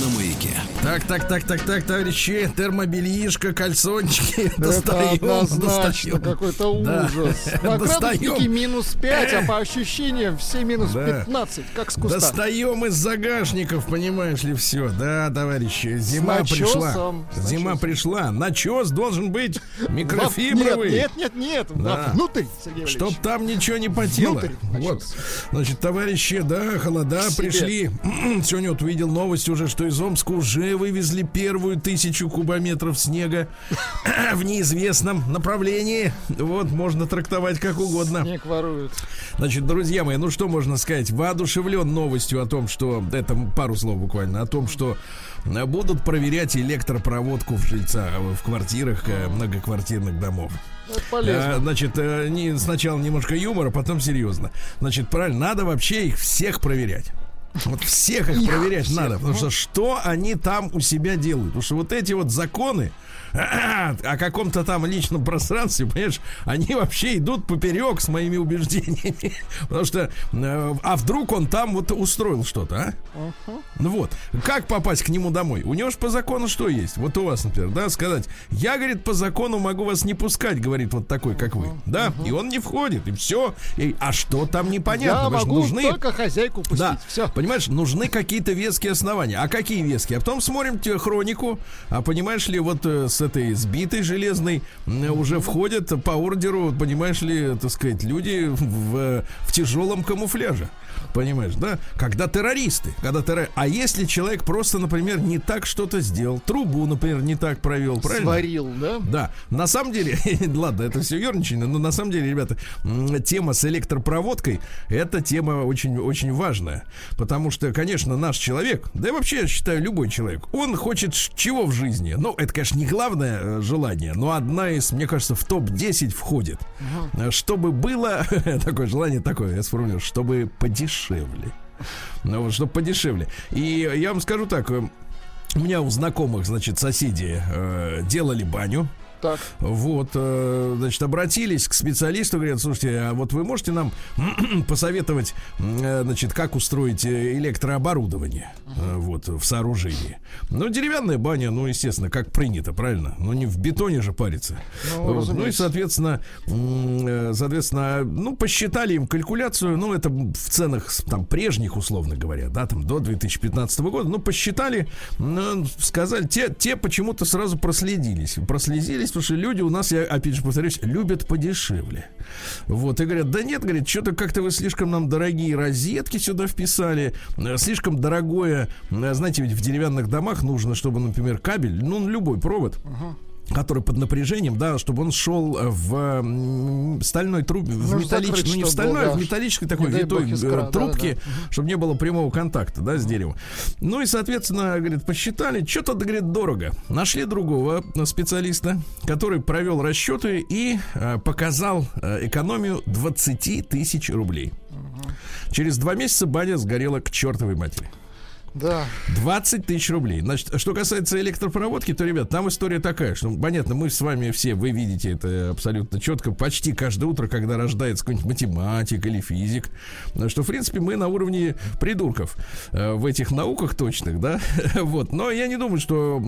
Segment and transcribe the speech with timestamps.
[0.00, 0.50] на маяке.
[0.82, 4.40] Так, так, так, так, так, товарищи, термобельишко, кальсончики.
[4.46, 6.20] Это достаем, однозначно достаем.
[6.22, 7.06] какой-то Да.
[7.12, 7.36] ужас.
[7.62, 8.20] На Достаем.
[8.20, 11.20] градуснике минус 5, а по ощущениям все минус Да.
[11.24, 12.20] 15, как с куста.
[12.20, 14.88] Достаем из загашников, понимаешь ли, все.
[14.90, 17.14] Да, товарищи, зима пришла.
[17.36, 18.30] Зима пришла.
[18.30, 20.90] Начес должен быть микрофибровый.
[20.90, 21.82] Нет, нет, нет, нет.
[21.84, 22.10] Да.
[22.14, 22.86] Внутрь, Сергей.
[22.86, 24.42] Чтоб там ничего не потело.
[24.62, 25.02] Вот.
[25.52, 27.90] Значит, товарищи, да, холода пришли.
[28.44, 33.48] Сегодня вот увидел новость уже, что из Омска уже вывезли первую тысячу кубометров снега
[34.34, 36.12] в неизвестном направлении.
[36.28, 38.22] Вот, можно трактовать как угодно.
[38.22, 38.92] Снег воруют.
[39.38, 41.10] Значит, друзья мои, ну что можно сказать?
[41.10, 43.04] Воодушевлен новостью о том, что...
[43.12, 44.42] Это пару слов буквально.
[44.42, 44.96] О том, что
[45.44, 50.52] будут проверять электропроводку в жильца, в квартирах э, многоквартирных домов.
[50.88, 51.58] Это А, полезно.
[51.58, 54.50] Значит, э, не, сначала немножко юмора, потом серьезно.
[54.80, 57.12] Значит, правильно, надо вообще их всех проверять.
[57.64, 59.38] Вот всех их проверять надо, потому ну.
[59.38, 61.48] что что они там у себя делают?
[61.48, 62.90] Потому что вот эти вот законы
[64.04, 69.32] о каком-то там личном пространстве, понимаешь, они вообще идут поперек с моими убеждениями.
[69.62, 73.32] Потому что, э, а вдруг он там вот устроил что-то, а?
[73.78, 74.12] Ну вот,
[74.44, 75.62] как попасть к нему домой?
[75.64, 76.96] У него же по закону что есть?
[76.96, 80.94] Вот у вас, например, да, сказать, я, говорит, по закону могу вас не пускать, говорит
[80.94, 83.54] вот такой, как вы, да, и он не входит, и все.
[83.76, 85.24] И, а что там непонятно?
[85.24, 86.78] Я могу нужны только хозяйку пустить.
[86.78, 87.28] да, Все.
[87.28, 89.38] понимаешь, нужны какие-то веские основания.
[89.38, 90.18] А какие веские?
[90.18, 95.10] А потом смотрим те хронику, а понимаешь ли, вот э, с этой сбитой железной м,
[95.18, 100.68] уже входят по ордеру, понимаешь ли, так сказать, люди в, э, в тяжелом камуфляже.
[101.14, 101.78] Понимаешь, да?
[101.96, 103.48] Когда террористы, когда террор...
[103.54, 108.32] А если человек просто, например, не так что-то сделал, трубу, например, не так провел, правильно?
[108.32, 108.98] Сварил, да?
[108.98, 110.18] Да, на самом деле,
[110.54, 112.56] ладно, это все ерничание, но на самом деле, ребята,
[113.24, 116.82] тема с электропроводкой это тема очень, очень важная.
[117.16, 121.66] Потому что, конечно, наш человек, да и вообще, я считаю, любой человек, он хочет чего
[121.66, 122.16] в жизни?
[122.18, 126.58] Ну, это, конечно, не главное э, желание, но одна из, мне кажется, в топ-10 входит.
[127.12, 128.26] Э, Чтобы было,
[128.64, 131.03] такое желание такое, я сформулирую, чтобы подешевле.
[132.22, 133.28] Ну, вот, чтобы подешевле.
[133.50, 134.82] И я вам скажу так, э,
[135.54, 138.88] у меня у знакомых, значит, соседи э, делали баню.
[139.24, 139.40] Так.
[139.60, 143.90] Вот, э, значит, обратились к специалисту, говорят, слушайте, а вот вы можете нам
[144.68, 148.52] посоветовать, э, значит, как устроить э, электрооборудование
[148.96, 150.18] вот в сооружении.
[150.50, 153.14] Ну, деревянная баня, ну, естественно, как принято, правильно?
[153.18, 154.58] Ну, не в бетоне же парится.
[154.94, 155.28] Ну, Вот.
[155.32, 156.20] Ну, и, соответственно,
[157.34, 162.84] соответственно, ну, посчитали им калькуляцию, ну, это в ценах там прежних, условно говоря, да, там
[162.84, 164.86] до 2015 года, ну, посчитали,
[165.18, 170.34] ну, сказали, те, те почему-то сразу проследились, прослезились, потому что люди у нас, я опять
[170.34, 172.10] же повторюсь, любят подешевле.
[172.66, 177.14] Вот, и говорят, да нет, говорит, что-то как-то вы слишком нам дорогие розетки сюда вписали,
[177.36, 182.40] э, слишком дорогое, э, знаете, ведь в деревянных домах нужно, чтобы, например, кабель, ну, любой
[182.40, 182.80] провод,
[183.50, 188.64] который под напряжением, да, чтобы он шел э, в стальной трубе, в металлической, ну не
[188.64, 189.20] в стальной, а в да.
[189.20, 191.20] металлической такой витой э, искра, да, трубке, да,
[191.50, 193.36] чтобы не было прямого контакта, да, с деревом.
[193.80, 196.72] Ну и, соответственно, говорит, посчитали, что-то, говорит, дорого.
[196.88, 204.52] Нашли другого э, специалиста, который провел расчеты и э, показал э, экономию 20 тысяч рублей.
[205.50, 207.88] Через два месяца баня сгорела к чертовой матери.
[208.54, 208.86] Да.
[209.16, 210.20] 20 тысяч рублей.
[210.20, 214.54] Значит, что касается электропроводки, то, ребят, там история такая, что, понятно, мы с вами все,
[214.54, 219.70] вы видите это абсолютно четко, почти каждое утро, когда рождается какой-нибудь математик или физик,
[220.28, 222.36] что, в принципе, мы на уровне придурков
[222.70, 224.40] э, в этих науках точных, да,
[224.74, 225.12] вот.
[225.12, 226.22] Но я не думаю, что...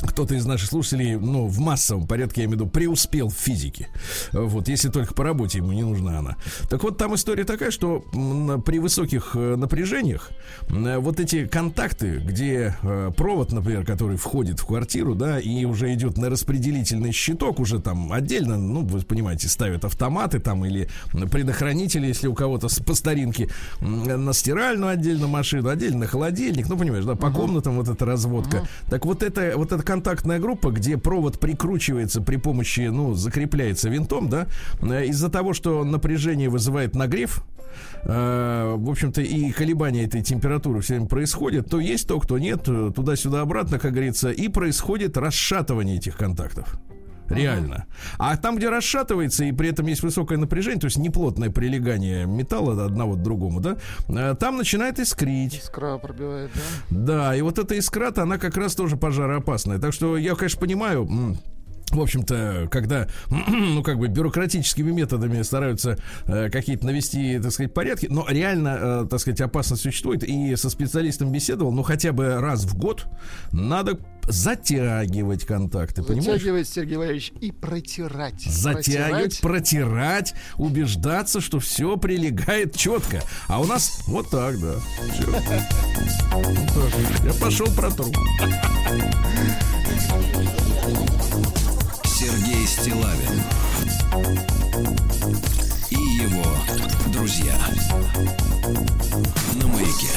[0.00, 3.88] кто-то из наших слушателей, ну, в массовом порядке, я имею в виду, преуспел в физике.
[4.32, 6.36] Вот, если только по работе ему не нужна она.
[6.68, 8.00] Так вот, там история такая, что
[8.64, 10.30] при высоких э, напряжениях
[10.68, 15.92] м, вот эти контакты, где э, провод, например, который входит в квартиру, да, и уже
[15.94, 20.88] идет на распределительный щиток, уже там отдельно, ну, вы понимаете, ставят автоматы там или
[21.30, 23.48] предохранители, если у кого-то по старинке
[23.80, 28.68] на стиральную отдельно машину, отдельно на холодильник, ну, понимаешь, да, по комнатам вот эта разводка.
[28.88, 34.28] Так вот это, вот эта контактная группа, где провод прикручивается при помощи, ну, закрепляется винтом,
[34.28, 34.46] да,
[34.82, 37.42] э, из-за того, что напряжение вызывает нагрев,
[38.02, 42.64] э, в общем-то, и колебания этой температуры все время происходят, то есть то, кто нет,
[42.66, 46.78] э, туда-сюда обратно, как говорится, и происходит расшатывание этих контактов.
[47.28, 47.86] Реально.
[48.18, 52.84] А там, где расшатывается, и при этом есть высокое напряжение, то есть неплотное прилегание металла
[52.84, 53.76] одного к другому, да,
[54.08, 55.54] э, там начинает искрить.
[55.54, 56.96] Искра пробивает, да?
[56.98, 59.78] Да, и вот эта искра-то, она как раз тоже пожароопасная.
[59.78, 61.08] Так что я, конечно, понимаю,
[61.96, 68.06] в общем-то, когда, ну, как бы бюрократическими методами стараются э, какие-то навести, так сказать, порядки,
[68.10, 70.24] но реально, э, так сказать, опасность существует.
[70.24, 73.06] И со специалистом беседовал, ну, хотя бы раз в год
[73.52, 73.98] надо
[74.28, 76.26] затягивать контакты, понимаешь?
[76.26, 78.42] Затягивать, Сергей Валерьевич, и протирать.
[78.42, 83.22] Затягивать, протирать, убеждаться, что все прилегает четко.
[83.46, 84.74] А у нас вот так, да.
[87.24, 88.12] Я пошел протру.
[92.80, 93.42] Стилавин
[95.90, 96.44] и его
[97.12, 97.58] друзья
[99.54, 100.08] на маяке.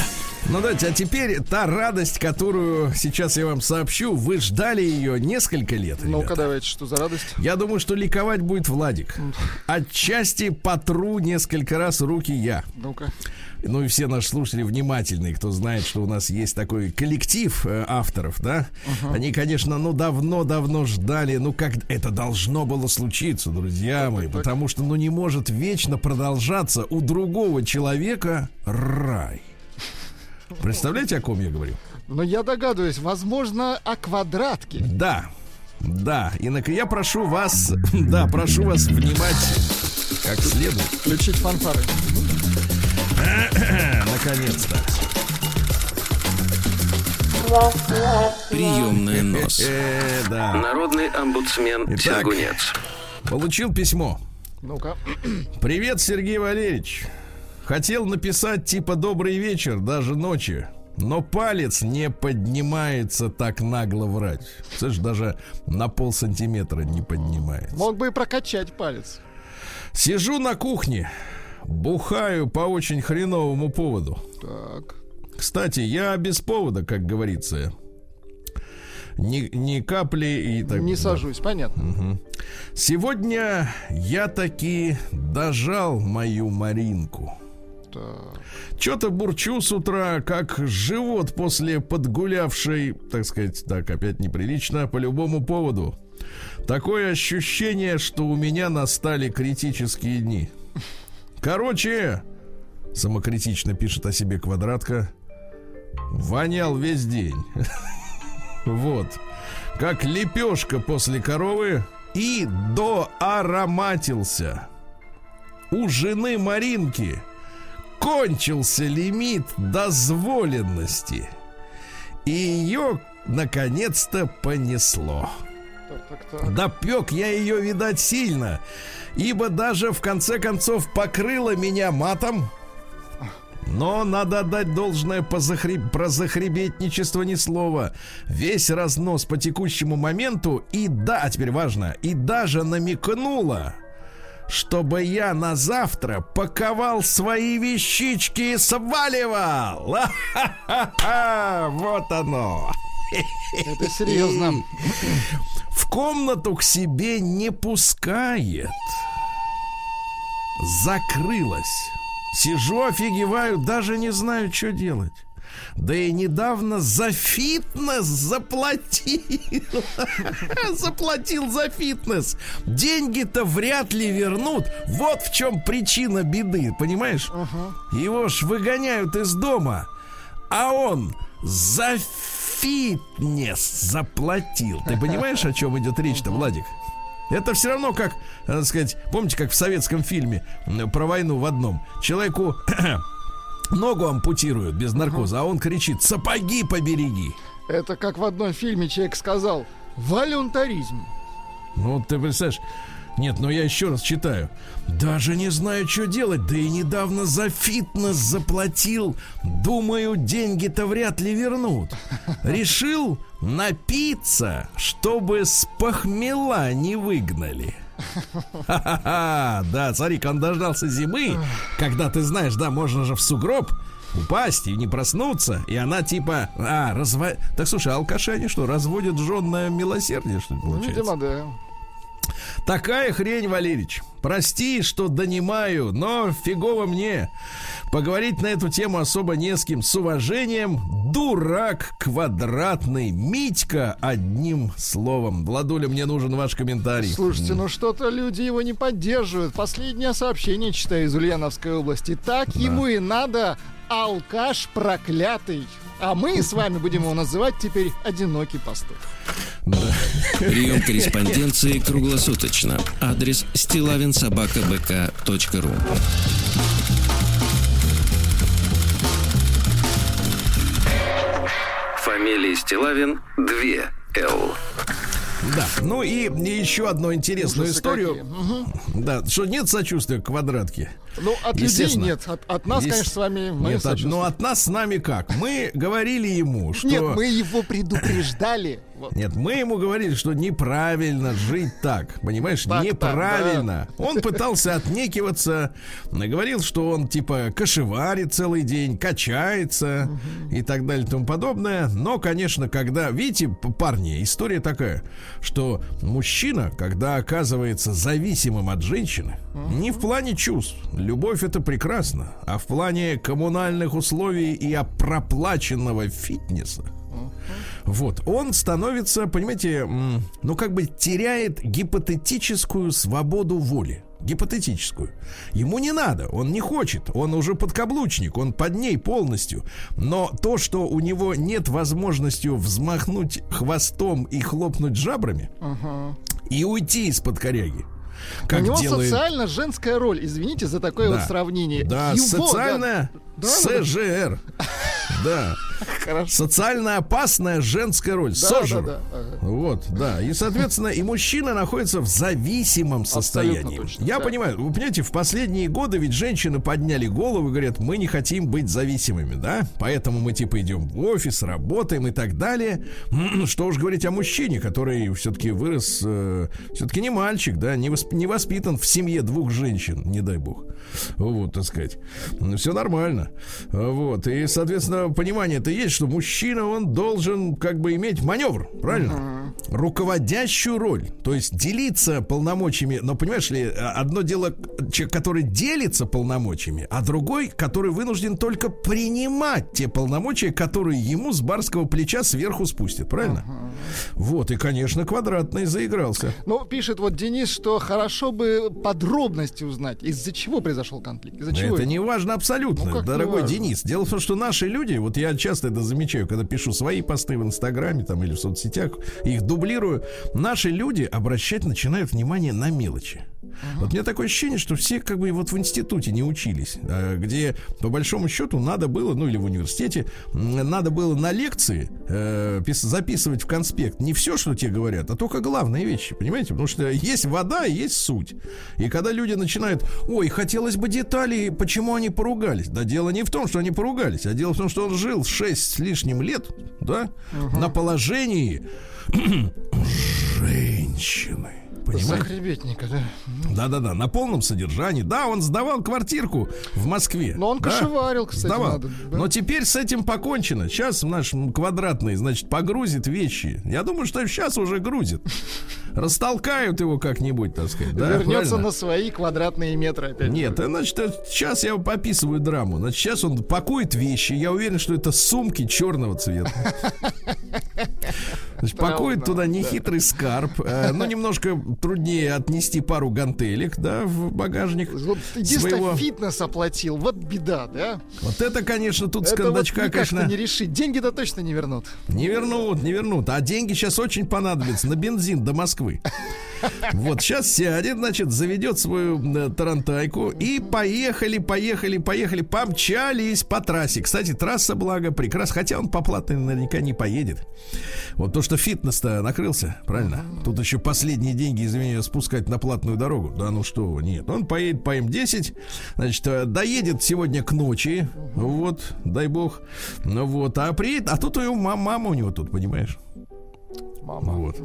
[0.48, 5.74] Ну давайте, а теперь та радость, которую сейчас я вам сообщу, вы ждали ее несколько
[5.74, 5.98] лет.
[6.02, 7.34] Ну-ка, давайте, что за радость?
[7.38, 9.16] Я думаю, что ликовать будет Владик.
[9.66, 12.62] Отчасти потру несколько раз руки я.
[12.76, 13.10] Ну-ка.
[13.62, 17.84] Ну и все наши слушатели внимательные, кто знает, что у нас есть такой коллектив э,
[17.88, 18.68] авторов, да?
[19.12, 24.82] Они, конечно, ну давно-давно ждали, ну как это должно было случиться, друзья мои, потому что
[24.82, 29.42] ну не может вечно продолжаться у другого человека рай.
[30.60, 31.74] Представляете, о ком я говорю?
[32.08, 34.80] Но я догадываюсь, возможно, о квадратке.
[34.80, 35.26] Да,
[35.80, 36.32] да.
[36.40, 39.58] И на- я прошу вас, да, прошу вас внимать
[40.22, 40.80] как следует.
[40.82, 41.80] Включить фанфары.
[44.06, 44.76] Наконец-то.
[48.50, 49.60] Приемная нос.
[49.60, 50.54] Э, да.
[50.54, 52.00] Народный омбудсмен Итак.
[52.00, 52.72] Сергунец.
[53.24, 54.18] Получил письмо.
[54.62, 54.96] Ну-ка.
[55.60, 57.04] Привет, Сергей Валерьевич.
[57.64, 60.66] Хотел написать типа добрый вечер, даже ночи.
[60.96, 64.46] Но палец не поднимается так нагло врать.
[64.76, 67.76] Слышь, даже на пол сантиметра не поднимается.
[67.76, 69.20] Мог бы и прокачать палец.
[69.92, 71.10] Сижу на кухне,
[71.66, 74.18] бухаю по очень хреновому поводу.
[74.40, 74.96] Так.
[75.36, 77.72] Кстати, я без повода, как говорится.
[79.18, 81.00] Ни, ни капли и так Не да.
[81.00, 82.18] сажусь, понятно.
[82.74, 87.32] Сегодня я таки дожал мою Маринку.
[88.78, 95.44] Что-то бурчу с утра, как живот после подгулявшей, так сказать, так, опять неприлично, по любому
[95.44, 95.94] поводу.
[96.66, 100.50] Такое ощущение, что у меня настали критические дни.
[101.42, 102.22] Короче,
[102.94, 105.12] самокритично пишет о себе квадратка,
[106.12, 107.44] вонял весь день.
[108.64, 109.08] Вот.
[109.76, 111.82] Как лепешка после коровы
[112.14, 112.46] и
[112.76, 114.68] доароматился.
[115.72, 117.20] У жены Маринки
[117.98, 121.28] кончился лимит дозволенности.
[122.24, 125.28] И ее наконец-то понесло.
[125.88, 126.54] Так, так, так.
[126.54, 128.60] Допек я ее, видать, сильно,
[129.16, 132.50] ибо даже в конце концов покрыла меня матом.
[133.66, 135.90] Но надо отдать должное по захреб...
[135.92, 137.94] про захребетничество ни слова.
[138.26, 143.74] Весь разнос по текущему моменту и да, а теперь важно, и даже намекнула,
[144.48, 149.96] чтобы я на завтра паковал свои вещички и сваливал.
[151.70, 152.72] Вот оно.
[153.66, 154.52] Это серьезно.
[155.70, 158.70] В комнату к себе не пускает.
[160.62, 161.90] Закрылась.
[162.34, 165.12] Сижу, офигеваю, даже не знаю, что делать.
[165.76, 169.22] Да и недавно за фитнес заплатил.
[170.72, 172.36] Заплатил за фитнес.
[172.64, 174.64] Деньги-то вряд ли вернут.
[174.86, 177.30] Вот в чем причина беды, понимаешь?
[177.92, 179.88] Его ж выгоняют из дома.
[180.48, 181.98] А он за
[182.60, 184.80] фитнес заплатил.
[184.86, 186.64] Ты понимаешь, о чем идет речь-то, Владик?
[187.32, 190.44] Это все равно как, э, так сказать, помните, как в советском фильме
[190.92, 191.82] про войну в одном.
[192.02, 192.54] Человеку
[193.70, 197.32] ногу ампутируют без наркоза, а он кричит «Сапоги побереги!»
[197.68, 199.64] Это как в одном фильме человек сказал
[199.96, 201.06] волюнтаризм.
[201.76, 202.60] Ну, ты представляешь,
[203.18, 204.48] нет, но я еще раз читаю.
[204.88, 209.16] Даже не знаю, что делать, да и недавно за фитнес заплатил.
[209.42, 211.90] Думаю, деньги-то вряд ли вернут.
[212.42, 217.74] Решил напиться, чтобы с похмела не выгнали.
[218.66, 221.36] Да, смотри, он дождался зимы,
[221.78, 223.70] когда ты знаешь, да, можно же в сугроб
[224.14, 227.32] упасть и не проснуться, и она типа, а, разво...
[227.56, 231.00] Так слушай, алкаши они что, разводят жен на милосердие, что ли, получается?
[231.00, 231.44] Видимо, да.
[232.66, 234.02] Такая хрень, Валерич.
[234.22, 237.28] Прости, что донимаю, но фигово мне.
[237.90, 239.82] Поговорить на эту тему особо не с кем.
[239.82, 240.80] С уважением,
[241.12, 243.10] дурак квадратный.
[243.10, 245.44] Митька, одним словом.
[245.44, 247.08] Владуля, мне нужен ваш комментарий.
[247.08, 249.54] Слушайте, ну что-то люди его не поддерживают.
[249.54, 252.16] Последнее сообщение читаю из Ульяновской области.
[252.16, 252.60] Так да.
[252.60, 255.66] ему и надо, алкаш проклятый.
[256.02, 258.96] А мы с вами будем его называть теперь «Одинокий пастух».
[260.40, 262.80] Прием корреспонденции круглосуточно.
[263.00, 265.70] Адрес стилавинсобакабк.ру
[271.98, 273.44] Фамилия Стилавин 2
[274.24, 274.56] Л.
[275.56, 278.24] Да, ну и еще одну интересную Ужасы историю.
[278.24, 279.02] Угу.
[279.02, 280.90] Да, что нет сочувствия к квадратке.
[281.20, 282.22] Ну, от людей нет.
[282.26, 282.94] От, от нас, Есть...
[282.94, 285.34] конечно, с вами мы Нет, от, ну от нас с нами как?
[285.36, 286.88] Мы говорили ему, что...
[286.88, 288.80] Нет, мы его предупреждали.
[289.12, 292.20] Нет, мы ему говорили, что неправильно жить так.
[292.20, 293.86] Понимаешь, так, неправильно.
[293.88, 294.04] Так, да.
[294.04, 295.74] Он пытался отнекиваться,
[296.10, 300.54] говорил, что он типа кошеварит целый день, качается угу.
[300.54, 301.88] и так далее и тому подобное.
[301.88, 305.02] Но, конечно, когда, видите, парни, история такая,
[305.40, 309.74] что мужчина, когда оказывается зависимым от женщины, угу.
[309.74, 316.84] не в плане чувств, любовь это прекрасно, а в плане коммунальных условий и проплаченного фитнеса,
[317.84, 319.86] вот, он становится, понимаете,
[320.42, 324.04] ну как бы теряет гипотетическую свободу воли.
[324.20, 325.10] Гипотетическую.
[325.52, 329.64] Ему не надо, он не хочет, он уже подкаблучник, он под ней полностью.
[329.96, 336.14] Но то, что у него нет возможности взмахнуть хвостом и хлопнуть жабрами uh-huh.
[336.50, 337.84] и уйти из-под коряги,
[338.46, 339.10] как У него делает...
[339.10, 340.24] социально женская роль.
[340.24, 341.16] Извините за такое да.
[341.16, 341.84] вот сравнение.
[341.84, 343.20] Да, Его, социальная да.
[343.38, 344.40] СЖР.
[345.24, 345.54] Да.
[346.04, 346.30] Хорошо.
[346.30, 348.30] Социально опасная женская роль.
[348.30, 348.82] Да, Сожер.
[348.82, 349.00] Да, да.
[349.12, 349.38] Ага.
[349.42, 350.20] Вот, да.
[350.20, 353.76] И, соответственно, и мужчина находится в зависимом состоянии.
[353.76, 354.24] Точно, Я да.
[354.24, 358.46] понимаю, вы понимаете, в последние годы ведь женщины подняли голову и говорят, мы не хотим
[358.46, 359.66] быть зависимыми, да?
[359.78, 362.84] Поэтому мы типа идем в офис, работаем и так далее.
[363.46, 368.12] Что уж говорить о мужчине, который все-таки вырос, э, все-таки не мальчик, да, не, восп,
[368.12, 370.64] не воспитан в семье двух женщин, не дай бог.
[371.16, 371.98] Вот, так сказать.
[372.56, 373.21] Все нормально.
[373.70, 374.26] Вот.
[374.26, 379.12] И, соответственно, понимание-то есть, что мужчина, он должен как бы иметь маневр, правильно?
[379.12, 379.76] Uh-huh.
[379.76, 381.10] Руководящую роль.
[381.22, 383.00] То есть делиться полномочиями.
[383.02, 384.54] Но, понимаешь ли, одно дело,
[384.92, 391.40] человек, который делится полномочиями, а другой, который вынужден только принимать те полномочия, которые ему с
[391.40, 393.44] барского плеча сверху спустят, правильно?
[393.46, 393.72] Uh-huh.
[394.14, 396.32] Вот, и, конечно, квадратный заигрался.
[396.46, 401.40] Ну, пишет вот Денис, что хорошо бы подробности узнать, из-за чего произошел конфликт.
[401.40, 403.82] Из-за чего это не важно абсолютно, ну, дорогой Денис.
[403.82, 407.38] Дело в том, что наши люди, вот я часто это замечаю, когда пишу свои посты
[407.38, 408.92] в Инстаграме там или в соцсетях,
[409.24, 410.04] их дублирую,
[410.34, 413.24] наши люди обращать начинают внимание на мелочи.
[413.42, 413.80] Uh-huh.
[413.80, 417.16] Вот у меня такое ощущение, что все как бы вот в институте не учились, а,
[417.16, 422.62] где по большому счету надо было, ну или в университете, надо было на лекции э,
[422.66, 426.48] записывать в конспект не все, что тебе говорят, а только главные вещи, понимаете?
[426.48, 428.34] Потому что есть вода и есть суть.
[428.78, 432.68] И когда люди начинают, ой, хотелось бы деталей, почему они поругались.
[432.68, 435.24] Да дело не в том, что они поругались, а дело в том, что он жил
[435.24, 436.48] 6 с лишним лет,
[436.80, 437.58] да, uh-huh.
[437.58, 438.62] на положении
[440.38, 441.61] женщины.
[441.92, 442.24] Понимаете?
[442.28, 443.02] Захребетника, да.
[443.54, 445.02] Да-да-да, на полном содержании.
[445.02, 447.34] Да, он сдавал квартирку в Москве.
[447.36, 447.70] Но он да?
[447.70, 448.46] кошеварил, кстати.
[448.46, 448.72] Сдавал.
[448.72, 449.16] Надо, да?
[449.16, 450.68] Но теперь с этим покончено.
[450.68, 453.60] Сейчас наш квадратный, значит, погрузит вещи.
[453.64, 455.22] Я думаю, что сейчас уже грузит.
[455.94, 457.94] Растолкают его как-нибудь, так сказать.
[457.94, 458.58] Да, Вернется правильно?
[458.58, 460.30] на свои квадратные метры опять.
[460.30, 462.78] Нет, значит, сейчас я пописываю драму.
[462.78, 464.32] Значит, сейчас он пакует вещи.
[464.32, 466.50] Я уверен, что это сумки черного цвета.
[468.62, 470.60] Значит, пакует туда нехитрый скарб.
[470.64, 474.92] Э, ну, немножко труднее отнести пару гантелек, да, в багажник.
[474.92, 476.96] Вот единственное, фитнес оплатил.
[476.96, 478.00] Вот беда, да?
[478.20, 480.26] Вот это, конечно, тут это с кондачка, вот конечно...
[480.28, 480.72] не решить.
[480.72, 481.86] Деньги-то точно не вернут.
[482.06, 483.28] Не вернут, не вернут.
[483.30, 486.00] А деньги сейчас очень понадобятся на бензин до Москвы.
[486.92, 494.00] Вот сейчас сядет, значит, заведет свою э, тарантайку и поехали, поехали, поехали, помчались по трассе.
[494.00, 497.46] Кстати, трасса, благо, прекрасна, хотя он по платной наверняка не поедет.
[498.14, 500.24] Вот то, что фитнес-то накрылся, правильно?
[500.44, 503.34] Тут еще последние деньги, извини, спускать на платную дорогу.
[503.36, 504.28] Да ну что, нет.
[504.28, 505.56] Он поедет по М10,
[505.96, 509.62] значит, э, доедет сегодня к ночи, вот, дай бог.
[510.04, 512.98] Ну вот, а приедет, а тут у него мама у него тут, понимаешь?
[514.02, 514.32] Мама.
[514.34, 514.56] Вот.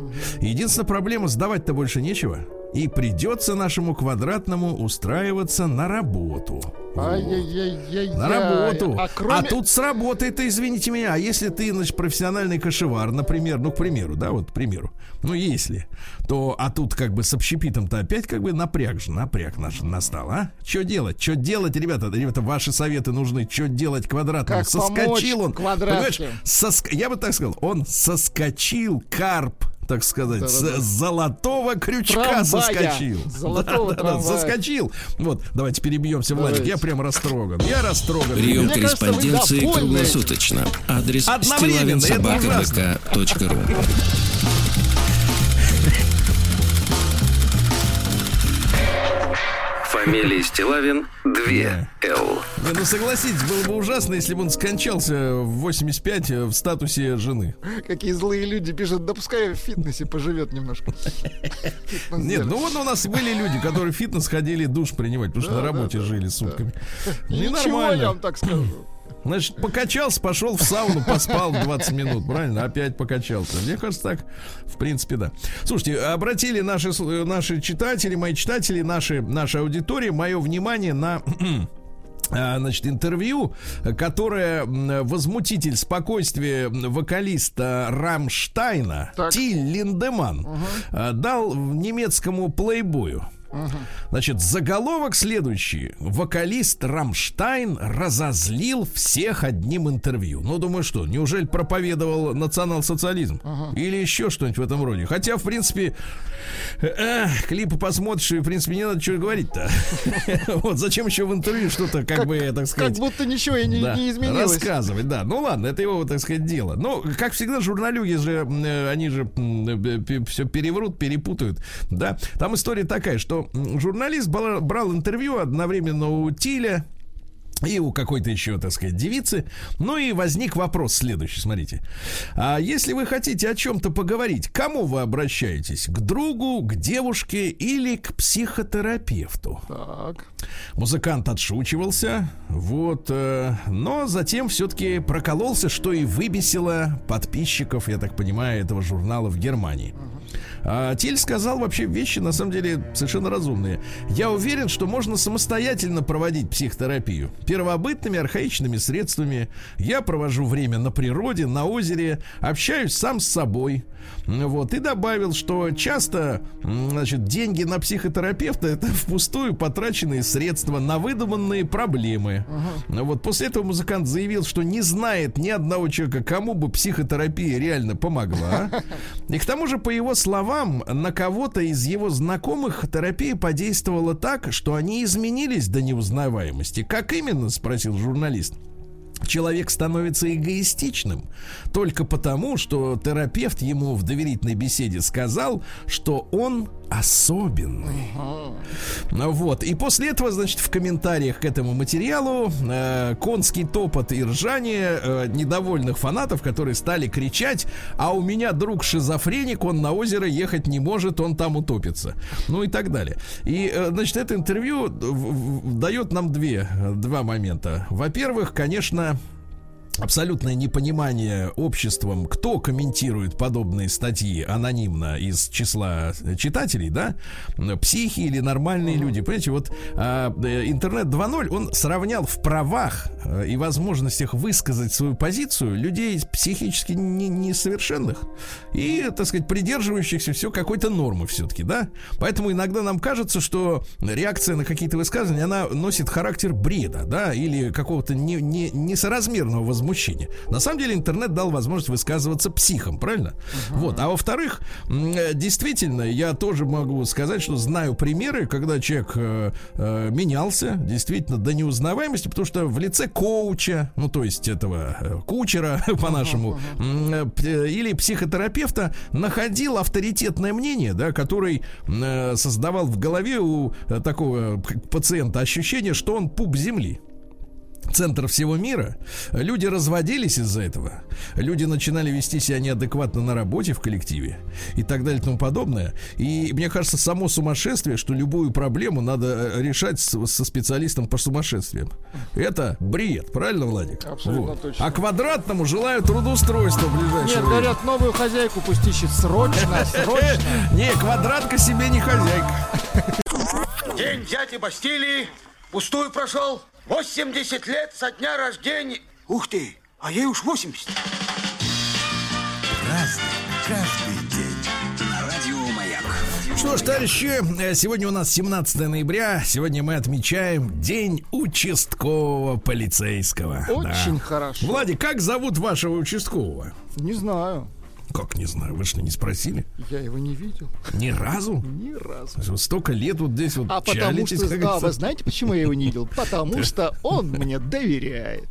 [0.41, 2.39] Единственная проблема, сдавать-то больше нечего.
[2.73, 6.61] И придется нашему квадратному устраиваться на работу.
[6.97, 8.09] Ай-яй-яй-яй.
[8.15, 8.95] На работу.
[8.99, 9.47] А, А, кроме...
[9.47, 11.13] тут сработает, извините меня.
[11.13, 14.91] А если ты, значит, профессиональный кошевар, например, ну, к примеру, да, вот, к примеру,
[15.23, 15.87] ну, если,
[16.27, 20.29] то, а тут как бы с общепитом-то опять как бы напряг же, напряг наш настал,
[20.29, 20.51] а?
[20.65, 21.21] Что делать?
[21.21, 22.09] Что делать, ребята?
[22.13, 23.47] Ребята, ваши советы нужны.
[23.49, 24.63] Что делать квадратному?
[24.63, 25.53] Как помочь Соскочил он.
[25.53, 26.17] квадратке?
[26.17, 30.81] Понимаешь, соск- я бы так сказал, он соскочил карп так сказать, с Да-да-да.
[30.81, 32.43] золотого крючка Трамвая.
[32.43, 33.21] соскочил.
[33.25, 34.37] С золотого Да-да-да, трамвая.
[34.37, 34.91] Соскочил.
[35.17, 36.65] Вот, давайте перебьемся, Владик.
[36.65, 37.61] Я прям растроган.
[37.61, 38.33] Я растроган.
[38.35, 39.79] Прием кажется, корреспонденции довольны.
[39.79, 40.67] круглосуточно.
[40.89, 43.57] Адрес Одновременно, это стилавинсобакавк.ру
[50.07, 52.41] Фамилия Стилавин 2 Л.
[52.63, 57.55] Не, ну согласитесь, было бы ужасно, если бы он скончался в 85 в статусе жены.
[57.85, 60.93] Какие злые люди пишут, да пускай в фитнесе поживет немножко.
[62.11, 65.51] Нет, ну вот у нас были люди, которые в фитнес ходили душ принимать, потому что
[65.51, 66.71] Да, на да, работе да, жили сутками.
[67.27, 68.07] Ничего, я нормально.
[68.07, 68.87] вам так скажу.
[69.23, 72.63] Значит, покачался, пошел в сауну, поспал 20 минут, правильно?
[72.63, 73.57] Опять покачался.
[73.65, 74.25] Мне кажется, так,
[74.65, 75.31] в принципе, да.
[75.63, 76.91] Слушайте, обратили наши,
[77.25, 81.21] наши читатели, мои читатели, наши, наша аудитория, мое внимание на
[82.31, 83.53] а, Значит, интервью,
[83.97, 89.31] которое возмутитель спокойствия вокалиста Рамштайна Так.
[89.31, 90.47] Тиль Линдеман
[90.91, 93.27] а, дал немецкому плейбою.
[94.09, 95.93] Значит, заголовок следующий.
[95.99, 100.41] Вокалист Рамштайн разозлил всех одним интервью.
[100.41, 103.41] Ну, думаю, что, неужели проповедовал национал-социализм?
[103.75, 105.05] Или еще что-нибудь в этом роде?
[105.05, 105.95] Хотя, в принципе,
[106.81, 109.69] э, клипы посмотришь, и, в принципе, не надо что говорить-то.
[110.57, 112.99] Вот, зачем еще в интервью что-то, как бы, так Как сказать...
[112.99, 114.53] будто ничего и не, Да, не изменилось.
[114.53, 115.23] Рассказывать, да.
[115.23, 116.75] Ну ладно, это его, так сказать, дело.
[116.75, 119.29] Но, как всегда, журналюги же, э, они же
[120.27, 121.59] все переврут, перепутают.
[121.89, 122.17] Да.
[122.39, 126.85] Там история такая, что м, журналист брал, интервью одновременно у Тиля,
[127.65, 129.45] и у какой-то еще, так сказать, девицы.
[129.79, 131.81] Ну и возник вопрос следующий, смотрите.
[132.35, 135.87] А если вы хотите о чем-то поговорить, к кому вы обращаетесь?
[135.87, 139.59] К другу, к девушке или к психотерапевту?
[139.67, 140.25] Так.
[140.73, 148.61] Музыкант отшучивался, вот, э, но затем все-таки прокололся, что и выбесило подписчиков, я так понимаю,
[148.61, 149.95] этого журнала в Германии.
[150.63, 153.79] А Тиль сказал вообще вещи, на самом деле, совершенно разумные.
[154.09, 157.31] Я уверен, что можно самостоятельно проводить психотерапию.
[157.45, 159.49] Первобытными, архаичными средствами.
[159.77, 163.85] Я провожу время на природе, на озере, общаюсь сам с собой.
[164.25, 171.65] Вот, и добавил, что часто, значит, деньги на психотерапевта это впустую потраченные средства на выдуманные
[171.65, 172.45] проблемы.
[172.87, 177.95] Вот после этого музыкант заявил, что не знает ни одного человека, кому бы психотерапия реально
[177.95, 178.69] помогла.
[179.29, 184.51] И к тому же, по его словам, на кого-то из его знакомых терапия подействовала так,
[184.51, 186.83] что они изменились до неузнаваемости.
[186.83, 188.53] Как именно, спросил журналист.
[189.25, 191.29] Человек становится эгоистичным
[191.73, 198.11] только потому, что терапевт ему в доверительной беседе сказал, что он особенный.
[199.11, 199.63] Ну Вот.
[199.63, 205.27] И после этого, значит, в комментариях к этому материалу э, конский топот и ржание э,
[205.27, 210.79] недовольных фанатов, которые стали кричать, а у меня друг шизофреник, он на озеро ехать не
[210.79, 212.15] может, он там утопится.
[212.47, 213.17] Ну и так далее.
[213.45, 217.85] И, э, значит, это интервью дает нам две, э, два момента.
[217.89, 219.17] Во-первых, конечно,
[219.97, 227.15] абсолютное непонимание обществом, кто комментирует подобные статьи анонимно из числа читателей, да,
[227.81, 229.21] психи или нормальные люди.
[229.21, 235.15] Понимаете, вот а, э, интернет 2.0, он сравнял в правах э, и возможностях высказать свою
[235.15, 238.21] позицию людей психически не- несовершенных
[238.73, 241.89] и, так сказать, придерживающихся все какой-то нормы все-таки, да.
[242.19, 247.71] Поэтому иногда нам кажется, что реакция на какие-то высказывания, она носит характер бреда, да, или
[247.71, 250.29] какого-то не, не, несоразмерного возмущения.
[250.49, 253.33] На самом деле интернет дал возможность высказываться психом, правильно?
[253.69, 253.99] Вот.
[253.99, 260.09] А во-вторых, э, действительно, я тоже могу сказать, что знаю примеры, когда человек э, э,
[260.11, 265.81] менялся, действительно, до неузнаваемости, потому что в лице коуча, ну, то есть этого э, кучера,
[266.01, 273.73] по-нашему, м, э, или психотерапевта, находил авторитетное мнение, да, который э, создавал в голове у
[273.87, 276.99] э, такого пациента ощущение, что он пуп земли
[277.93, 278.97] центр всего мира.
[279.31, 281.03] Люди разводились из-за этого.
[281.35, 284.39] Люди начинали вести себя неадекватно на работе, в коллективе
[284.75, 285.93] и так далее и тому подобное.
[286.17, 291.17] И мне кажется, само сумасшествие, что любую проблему надо э, решать с- со специалистом по
[291.17, 291.91] сумасшествиям.
[292.35, 294.05] Это бред, правильно, Владик?
[294.05, 294.85] Абсолютно точно.
[294.85, 297.49] А квадратному желаю трудоустройства в ближайшее Нет, время.
[297.49, 300.69] говорят, новую хозяйку пусть ищет срочно, срочно.
[300.73, 302.69] Не, квадратка себе не хозяйка.
[303.97, 305.27] День дяди Бастилии
[305.71, 306.61] пустую прошел.
[306.89, 308.99] 80 лет со дня рождения.
[309.27, 310.87] Ух ты, а ей уж 80.
[312.89, 313.23] Разный,
[313.67, 315.09] каждый день.
[315.09, 316.03] На радио Маяк.
[316.57, 319.43] Что ж, товарищи, э, сегодня у нас 17 ноября.
[319.45, 323.65] Сегодня мы отмечаем День участкового полицейского.
[323.69, 324.23] Очень Да.
[324.23, 324.65] хорошо.
[324.65, 326.73] Владик, как зовут вашего участкового?
[326.95, 327.67] Не знаю.
[328.17, 329.67] Как не знаю, вы что, не спросили?
[329.91, 330.67] Я его не видел.
[330.93, 331.63] Ни разу?
[331.63, 332.57] Ни разу.
[332.57, 335.85] Столько лет вот здесь вот А потому что, а, вы знаете, почему я его не
[335.85, 336.09] видел?
[336.15, 338.49] Потому что он мне доверяет.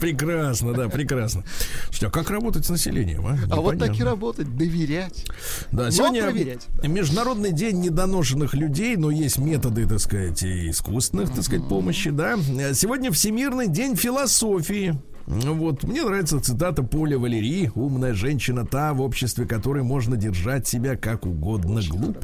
[0.00, 1.44] Прекрасно, да, прекрасно.
[1.90, 3.36] Что, а как работать с населением, а?
[3.50, 5.26] А вот так и работать, доверять.
[5.72, 6.68] Да, Но сегодня проверять.
[6.82, 12.38] Международный день недоношенных людей, но есть методы, так сказать, и искусственных, так сказать, помощи, да.
[12.72, 14.98] Сегодня Всемирный день философии.
[15.26, 17.70] Вот, мне нравится цитата Поля Валерии.
[17.74, 22.20] Умная женщина та, в обществе которой можно держать себя как угодно глупо.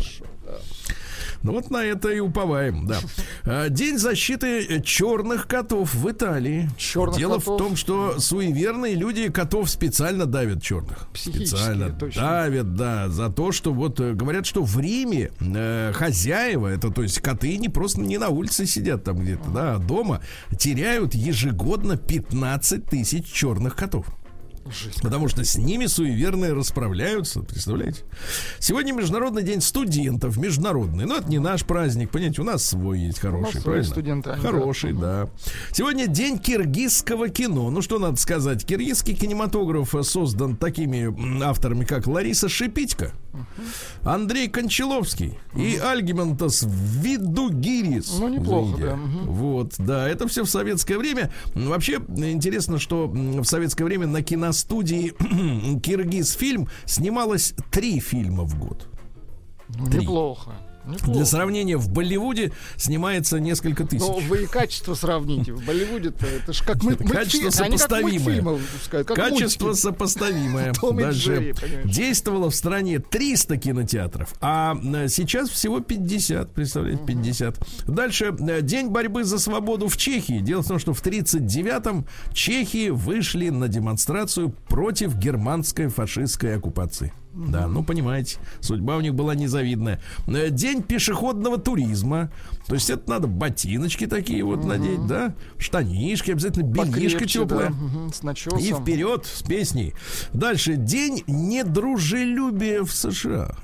[1.42, 2.98] Ну вот на это и уповаем, да.
[3.44, 6.68] А, День защиты черных котов в Италии.
[6.76, 7.54] Чёрных Дело котов?
[7.54, 11.08] в том, что суеверные люди котов специально давят черных.
[11.14, 12.22] Специально точно.
[12.22, 17.02] давят, да, за то, что вот э, говорят, что в Риме э, хозяева, это то
[17.02, 20.20] есть коты не просто не на улице сидят там где-то, да, а дома
[20.58, 24.06] теряют ежегодно 15 тысяч черных котов.
[25.02, 28.02] Потому что с ними суеверные расправляются, представляете?
[28.58, 31.06] Сегодня Международный день студентов, международный.
[31.06, 33.84] Но это не наш праздник, понимаете, у нас свой есть хороший, правильно?
[33.84, 35.28] студенты, Хороший, да.
[35.72, 37.70] Сегодня день киргизского кино.
[37.70, 43.12] Ну что надо сказать, киргизский кинематограф создан такими авторами, как Лариса Шипитько,
[44.02, 48.18] Андрей Кончаловский и Альгимантас Видугирис.
[48.18, 49.26] Ну, неплохо, да, мгм.
[49.30, 51.32] Вот, да, это все в советское время.
[51.54, 55.14] Вообще интересно, что в советское время на киностудии
[55.80, 58.88] Киргиз фильм снималось три фильма в год.
[59.68, 60.00] Ну, Три.
[60.00, 60.52] неплохо.
[60.86, 61.12] Неплохо.
[61.12, 64.06] Для сравнения, в Болливуде снимается несколько тысяч.
[64.06, 65.52] Ну, вы и качество сравните.
[65.52, 68.64] В Болливуде-то это ж как мы, качество сопоставимое.
[69.04, 70.72] Качество сопоставимое.
[70.96, 77.58] Даже действовало в стране 300 кинотеатров, а э, сейчас всего 50, представляете, 50.
[77.86, 80.40] Дальше э, День борьбы за свободу в Чехии.
[80.40, 87.12] Дело в том, что в 39-м чехи вышли на демонстрацию против германской фашистской оккупации.
[87.36, 90.00] Да, ну понимаете, судьба у них была незавидная.
[90.26, 92.30] Э, День пешеходного туризма.
[92.66, 97.68] То есть это надо ботиночки такие вот надеть, да, штанишки, обязательно бельишко Покрепче, теплое.
[97.68, 98.58] да, мгм, с начесом.
[98.58, 99.92] И вперед с песней.
[100.32, 100.76] Дальше.
[100.76, 103.54] День недружелюбия в США.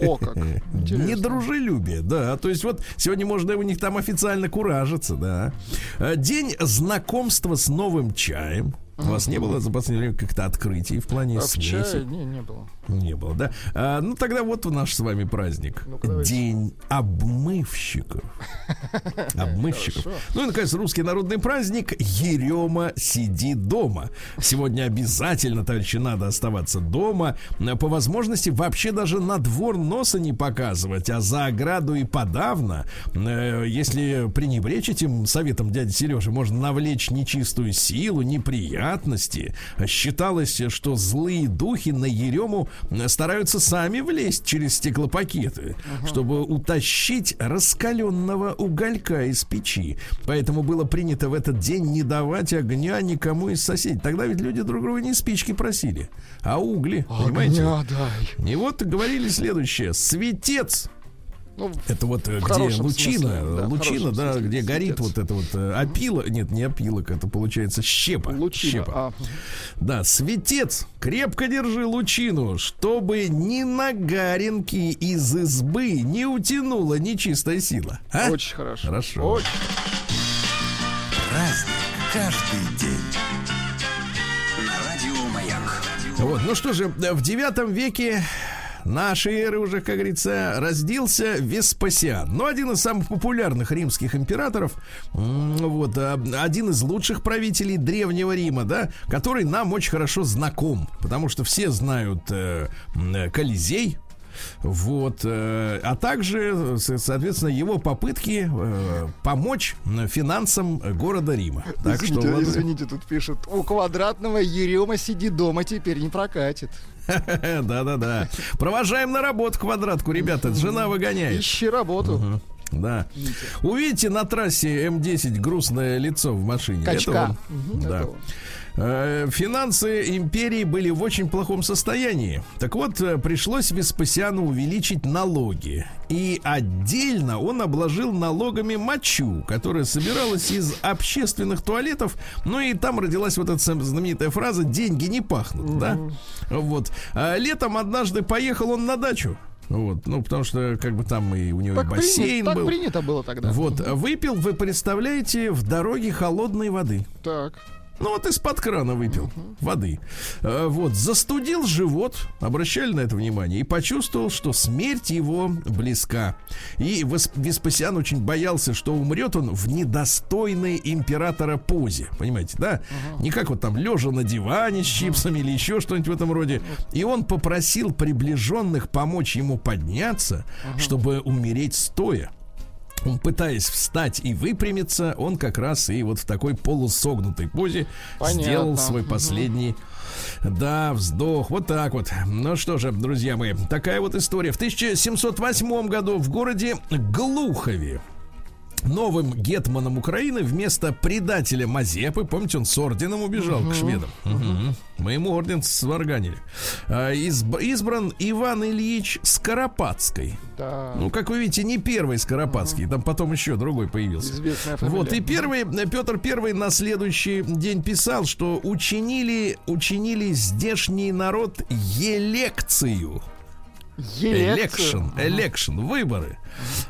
[0.00, 0.36] О, как.
[0.74, 1.04] Интересно.
[1.06, 2.36] Недружелюбие, да.
[2.36, 5.52] То есть вот сегодня можно у них там официально куражиться, да.
[5.98, 8.74] Э, День знакомства с новым чаем.
[8.98, 11.70] У вас не было за последнее время как-то открытий в плане А в смеси?
[11.70, 12.66] чае не, не было.
[12.88, 13.50] Не было, да?
[13.74, 15.84] А, ну тогда вот наш с вами праздник.
[16.02, 16.32] Давайте.
[16.32, 18.22] День обмывщиков.
[19.34, 20.04] Обмывщиков.
[20.04, 20.20] Хорошо.
[20.34, 24.10] Ну и, наконец, русский народный праздник Ерема сиди дома.
[24.40, 27.36] Сегодня обязательно, товарищи, надо оставаться дома.
[27.80, 32.86] По возможности вообще даже на двор носа не показывать, а за ограду и подавно.
[33.14, 39.54] Э, Если пренебречь этим советом дяди Сережи, можно навлечь нечистую силу, неприятности.
[39.86, 42.68] Считалось, что злые духи на Ерему
[43.06, 49.98] стараются сами влезть через стеклопакеты, чтобы утащить раскаленного уголька из печи.
[50.24, 54.00] Поэтому было принято в этот день не давать огня никому из соседей.
[54.00, 56.10] Тогда ведь люди друг друга не спички просили,
[56.42, 57.06] а угли.
[57.08, 57.62] Понимаете?
[57.62, 58.50] Огня дай.
[58.50, 59.94] И вот говорили следующее.
[59.94, 60.88] Светец
[61.56, 65.06] Ну, это вот э, где лучина, смысле, да, лучина, да, смысле, где горит светец.
[65.06, 68.30] вот это вот э, опила, нет, не опилок, это получается щепа.
[68.30, 68.72] лучина.
[68.72, 68.92] щепа.
[68.94, 69.12] А,
[69.80, 78.00] Да, светец, крепко держи лучину, чтобы ни на гаринки из избы не утянула нечистая сила.
[78.12, 78.30] А?
[78.30, 78.86] Очень хорошо.
[78.88, 79.30] Хорошо.
[79.30, 79.46] Очень.
[81.30, 82.98] Праздник каждый день.
[84.66, 85.82] На радио Маяк.
[86.18, 88.22] Вот, ну что же, в девятом веке
[88.86, 92.28] нашей эры уже, как говорится, родился Веспасиан.
[92.32, 94.74] Ну, один из самых популярных римских императоров,
[95.12, 101.28] вот, а, один из лучших правителей Древнего Рима, да, который нам очень хорошо знаком, потому
[101.28, 103.98] что все знают э, э, Колизей,
[104.62, 109.76] вот, э, а также, со- соответственно, его попытки э, помочь
[110.08, 111.64] финансам города Рима.
[111.82, 113.38] Так извините, что, извините, тут пишут.
[113.46, 116.70] У квадратного Ерема сиди дома теперь не прокатит.
[117.62, 118.28] Да-да-да.
[118.58, 120.52] Провожаем на работу квадратку, ребята.
[120.54, 121.40] Жена выгоняет.
[121.40, 122.40] Ищи работу.
[122.72, 123.06] Да.
[123.62, 126.84] Увидите на трассе М10 грустное лицо в машине.
[126.84, 127.10] Качка.
[127.10, 127.36] Это он.
[127.48, 127.96] Мгм, Да.
[128.00, 128.16] это он.
[128.76, 132.42] Э, Финансы империи были в очень плохом состоянии.
[132.58, 135.86] Так вот, э, пришлось Веспасиану увеличить налоги.
[136.08, 142.16] И отдельно он обложил налогами мочу, которая собиралась из общественных туалетов.
[142.44, 145.98] Ну и там родилась вот эта знаменитая фраза «деньги не пахнут», да?
[146.50, 146.92] Вот.
[147.14, 149.36] А летом однажды поехал он на дачу.
[149.68, 152.54] Вот, ну, потому что, как бы там и у него и Так, принято, бассейн так
[152.54, 152.66] был.
[152.66, 153.50] принято было тогда.
[153.50, 157.04] Вот, выпил, вы представляете, в дороге холодной воды.
[157.24, 157.54] Так.
[157.98, 159.30] Ну вот из-под крана выпил
[159.60, 160.00] воды.
[160.42, 166.36] Э, Вот, застудил живот, обращали на это внимание, и почувствовал, что смерть его близка.
[166.78, 172.08] И Вес- Веспасиан очень боялся, что умрет он в недостойной императора позе.
[172.18, 172.80] Понимаете, да?
[173.20, 176.60] Не как вот там лежа на диване с чипсами или еще что-нибудь в этом роде.
[176.92, 180.44] И он попросил приближенных помочь ему подняться,
[180.78, 182.30] чтобы умереть стоя.
[183.22, 187.86] Пытаясь встать и выпрямиться, он как раз и вот в такой полусогнутой позе
[188.18, 188.42] Понятно.
[188.42, 189.74] сделал свой последний
[190.42, 191.50] да, вздох.
[191.50, 192.12] Вот так вот.
[192.26, 194.52] Ну что же, друзья мои, такая вот история.
[194.52, 198.00] В 1708 году в городе Глухове
[198.84, 204.10] новым гетманом Украины вместо предателя Мазепы, помните, он с орденом убежал к шведам.
[204.24, 204.74] Мгм.
[204.98, 206.38] Мы ему орден сварганили.
[206.88, 210.38] А, изб- избран Иван Ильич Скоропадский.
[210.56, 210.94] Да.
[210.96, 214.32] Ну, как вы видите, не первый Скоропадский, там потом еще другой появился.
[214.32, 214.98] Известная фамилия.
[214.98, 223.22] Вот, и первый, Петр Первый на следующий день писал, что учинили, учинили здешний народ елекцию.
[223.96, 226.38] Election, election, выборы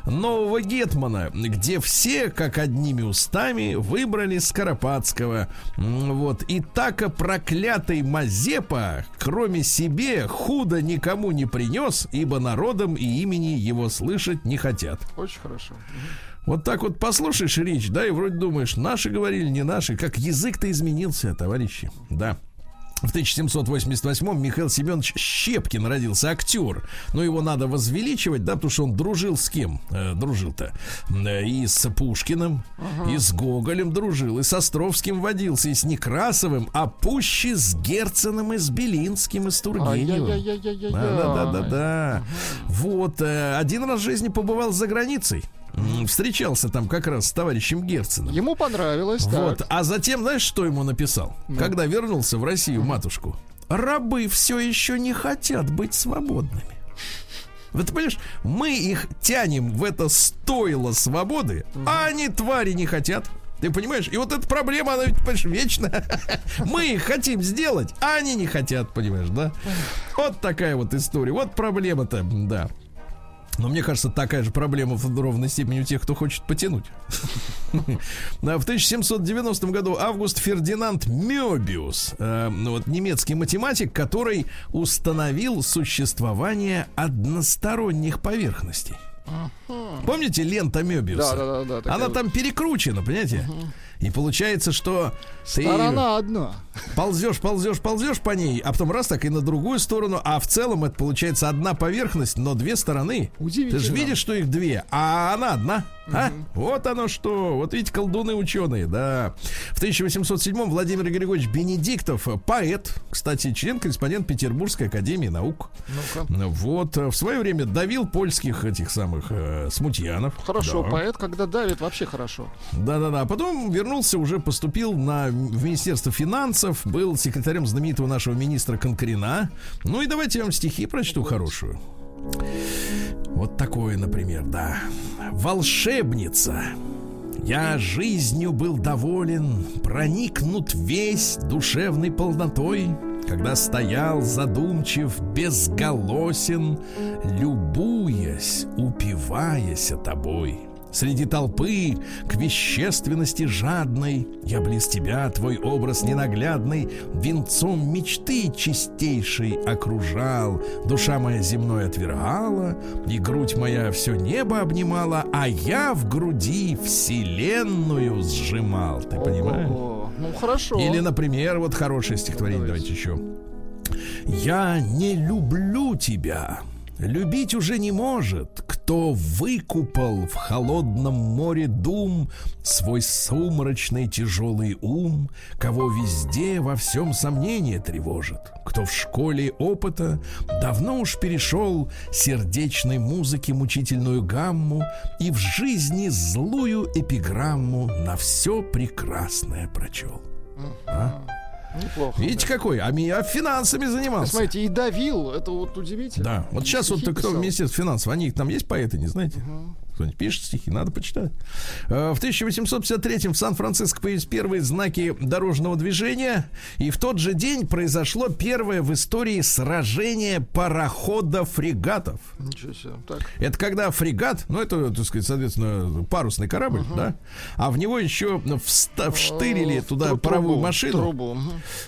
[0.05, 5.47] нового гетмана, где все, как одними устами, выбрали Скоропадского.
[5.77, 6.43] Вот.
[6.43, 13.89] И так проклятый Мазепа, кроме себе, худо никому не принес, ибо народом и имени его
[13.89, 14.99] слышать не хотят.
[15.15, 15.75] Очень хорошо.
[16.45, 20.71] Вот так вот послушаешь речь, да, и вроде думаешь, наши говорили, не наши, как язык-то
[20.71, 21.91] изменился, товарищи.
[22.09, 22.37] Да.
[23.01, 26.87] В 1788-м Михаил Семенович Щепкин родился, актер.
[27.13, 29.79] Но его надо возвеличивать, да, потому что он дружил с кем?
[29.91, 30.73] Э, дружил-то.
[31.09, 32.63] Э, И с Пушкиным,
[33.11, 38.53] и с Гоголем дружил, и с Островским водился, и с Некрасовым, а пуще с Герценом,
[38.53, 40.31] и с Белинским, и с Тургеневым.
[40.31, 40.91] Ай-яй-яй-яй-яй-яй.
[40.91, 42.23] Да, да, да, да, да.
[42.67, 45.43] Вот, э, один раз в жизни побывал за границей.
[46.07, 48.33] Встречался там как раз с товарищем Герценом.
[48.33, 49.67] Ему понравилось, Вот, так.
[49.69, 51.35] а затем, знаешь, что ему написал?
[51.57, 53.35] Когда вернулся в Россию матушку.
[53.69, 56.63] Рабы все еще не хотят быть свободными.
[57.73, 63.29] Вот понимаешь, мы их тянем в это стойло свободы, а они твари не хотят.
[63.59, 64.07] Ты понимаешь?
[64.11, 66.03] И вот эта проблема, она ведь, понимаешь, вечна.
[66.65, 69.51] Мы их хотим сделать, а они не хотят, понимаешь, да?
[70.15, 71.31] Вот такая вот история.
[71.31, 72.69] Вот проблема-то, да.
[73.57, 76.85] Но мне кажется, такая же проблема в ровной степени у тех, кто хочет потянуть.
[78.41, 88.21] В 1790 году Август Фердинанд Мёбиус, э, ну вот немецкий математик, который установил существование односторонних
[88.21, 88.95] поверхностей.
[90.05, 91.35] Помните лента Мёбиуса?
[91.35, 93.47] Да, да, да, Она там перекручена, понимаете?
[93.99, 95.11] И получается, что
[95.43, 96.51] ты Сторона одна.
[96.95, 100.47] ползешь, ползешь, ползешь по ней, а потом раз так и на другую сторону, а в
[100.47, 103.31] целом это получается одна поверхность, но две стороны.
[103.39, 103.79] Удивительно.
[103.79, 105.85] Ты же видишь, что их две, а она одна.
[106.13, 106.31] А?
[106.53, 107.55] Вот оно что.
[107.57, 109.33] Вот видите, колдуны ученые, да.
[109.73, 115.69] В 1807-м Владимир Григорьевич Бенедиктов, поэт, кстати, член-корреспондент Петербургской академии наук.
[115.89, 116.25] Ну-ка.
[116.47, 120.33] Вот, э, в свое время давил польских этих самых э, смутьянов.
[120.45, 120.89] Хорошо, Да.
[120.89, 122.47] поэт, когда давит, вообще хорошо.
[122.71, 123.25] Да-да-да.
[123.25, 123.86] Потом вернулся,
[124.17, 129.49] уже поступил на в Министерство финансов, был секретарем знаменитого нашего министра Конкрина.
[129.83, 131.79] Ну и давайте я вам стихи прочту хорошую.
[133.27, 134.77] Вот такое, например, да.
[135.31, 136.63] Волшебница.
[137.43, 142.89] Я жизнью был доволен, проникнут весь душевной полнотой,
[143.27, 146.79] когда стоял задумчив, безголосен,
[147.39, 150.66] любуясь, упиваясь тобой.
[150.91, 151.97] Среди толпы
[152.27, 161.41] к вещественности жадной Я близ тебя, твой образ ненаглядный Венцом мечты чистейшей окружал Душа моя
[161.41, 169.19] земной отвергала И грудь моя все небо обнимала А я в груди вселенную сжимал Ты
[169.19, 169.69] понимаешь?
[170.17, 170.79] Ну хорошо.
[170.79, 173.19] Или, например, вот хорошее стихотворение, давайте еще.
[174.25, 176.61] Я не люблю тебя.
[176.99, 182.31] Любить уже не может, кто выкупал в холодном море дум
[182.63, 185.29] свой сумрачный тяжелый ум,
[185.59, 190.19] кого везде во всем сомнение тревожит, кто в школе опыта
[190.61, 194.83] давно уж перешел сердечной музыки мучительную гамму
[195.19, 200.21] и в жизни злую эпиграмму на все прекрасное прочел.
[200.87, 201.23] А?
[201.75, 202.21] Неплохо.
[202.21, 202.79] Видите, какой?
[202.79, 204.31] А, а финансами занимался.
[204.31, 206.23] Смотрите, и давил, это вот удивительно.
[206.23, 207.37] Да, вот сейчас вот кто в.
[207.37, 209.41] Министерстве финансов, они там есть поэты, не знаете?
[209.97, 211.31] Кто-нибудь пишет стихи, надо почитать.
[211.89, 217.65] Э, В 1853 в Сан-Франциско появились первые знаки дорожного движения, и в тот же день
[217.65, 222.19] произошло первое в истории сражение пароходов-фрегатов.
[222.39, 222.93] Ничего себе.
[223.07, 223.21] Так.
[223.39, 227.15] Это когда фрегат, ну это, так сказать, соответственно, парусный корабль, да,
[227.55, 230.93] а в него еще вста- вштырили туда тру- паровую трубу, машину.
[230.93, 231.37] Трубу.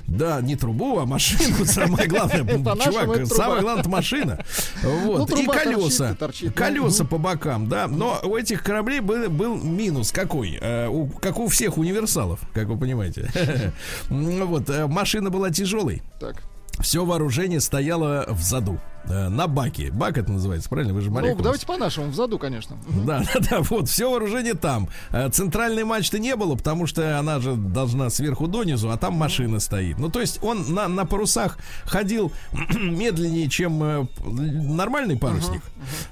[0.08, 1.64] Да, не трубу, а машину.
[1.66, 2.44] Самое главное,
[2.84, 4.44] чувак, самое главное, машина.
[4.84, 5.30] Вот.
[5.30, 6.16] Ну, И колеса.
[6.56, 7.88] Колеса по бокам, да.
[8.00, 10.58] Но у этих кораблей был, был минус какой?
[10.62, 13.30] Э, у- как у всех универсалов, как вы понимаете.
[14.10, 16.02] Вот, э, машина была тяжелой.
[16.20, 16.42] Так.
[16.80, 18.80] Все вооружение стояло в заду.
[19.06, 19.92] Э, На баке.
[19.92, 20.94] Бак это называется, правильно?
[20.94, 21.36] Вы же моряк.
[21.36, 22.78] у Ну, давайте по-нашему, в заду, конечно.
[23.06, 24.90] Да, да, да, вот, все вооружение там.
[25.12, 29.60] Э, Центральной мачты не было, потому что она же должна сверху донизу, а там машина
[29.60, 29.98] стоит.
[30.00, 32.32] Ну, то есть он на, на парусах ходил
[32.74, 35.62] медленнее, чем э, нормальный парусник,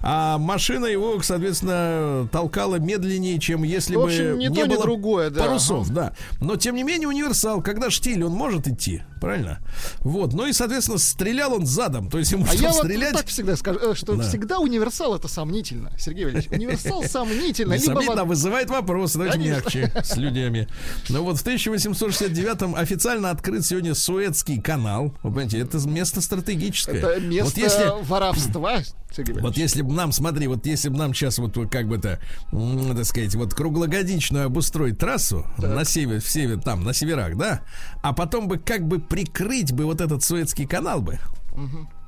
[0.02, 5.30] а машина его, соответственно, толкала медленнее, чем если В бы общем, не то, было другое,
[5.30, 5.42] да.
[5.42, 6.14] парусов, да.
[6.42, 9.60] Но, тем не менее, универсал, когда штиль, он может идти, правильно?
[10.00, 13.14] Вот, ну и, соответственно, стрелял он задом, то есть ему А вот стрелять...
[13.14, 14.24] так всегда скажу, э, что Да.
[14.24, 16.52] всегда универсал это сомнительно, Сергей Валерьевич.
[16.52, 17.74] Универсал сомнительно.
[17.74, 20.68] либо Несомненно, вот- вызывает вопросы, давайте мягче с людьми.
[21.10, 25.14] Но вот в 1869-м официально открыт сегодня Суэцкий канал.
[25.24, 26.96] Вы понимаете, это место стратегическое.
[26.98, 28.80] Это место Вот если, воровства,
[29.16, 32.20] Сергей вот если бы нам, смотри, вот если бы нам сейчас вот как бы это,
[32.52, 37.62] м, так сказать, вот круглогодичную обустроить трассу на север, в север, там, на северах, да,
[38.04, 41.20] а потом бы как бы прикрыть бы вот этот Суэцкий канал бы,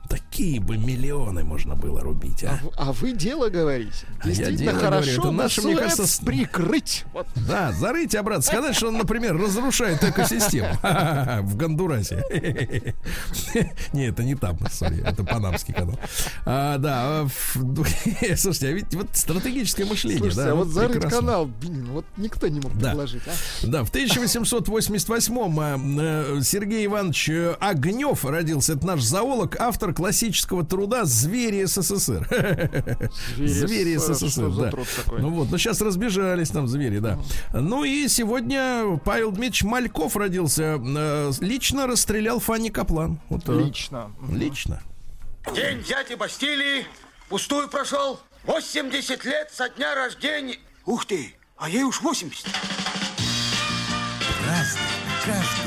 [0.10, 2.60] такие бы миллионы можно было рубить, а.
[2.60, 4.06] А вы- А вы дело говорите.
[4.22, 5.32] А я Действительно дело хорошо говорю.
[5.38, 7.06] Наше, мне кажется, с- прикрыть.
[7.14, 7.28] Вот.
[7.48, 8.42] Да, зарыть обратно.
[8.44, 10.68] Сказать, что он, например, разрушает экосистему
[11.44, 12.24] в Гондурасе.
[13.94, 16.00] Не, это не там, сори, это Панамский канал.
[16.46, 16.96] А, Да,
[17.26, 17.28] а,
[18.36, 22.48] слушайте, а ведь вот стратегическое мышление, Слушайте, да, а вот зарыть канал, блин, вот никто
[22.48, 23.68] не мог предложить, а?
[23.68, 25.60] Да, в 1888-м
[26.00, 28.74] э, э, Сергей Иванович э, Огнев родился.
[28.74, 32.26] Это наш зоолог, автор классического труда «Звери СССР».
[33.36, 34.72] Звери СССР, да.
[35.18, 37.20] Ну вот, но сейчас разбежались там звери, да.
[37.52, 40.80] Ну и сегодня Павел Дмитриевич Мальков родился.
[40.82, 43.20] Э, Лично расстрелял Фанни Каплан.
[43.28, 43.50] Вот.
[43.50, 44.12] Лично.
[44.32, 44.82] Лично.
[45.54, 46.86] День дяди Бастилии
[47.28, 48.22] пустую прошел.
[48.46, 50.60] 80 лет со дня рождения.
[50.86, 52.46] Ух ты, а ей уж 80.
[54.48, 54.82] Разный,
[55.26, 55.59] каждый.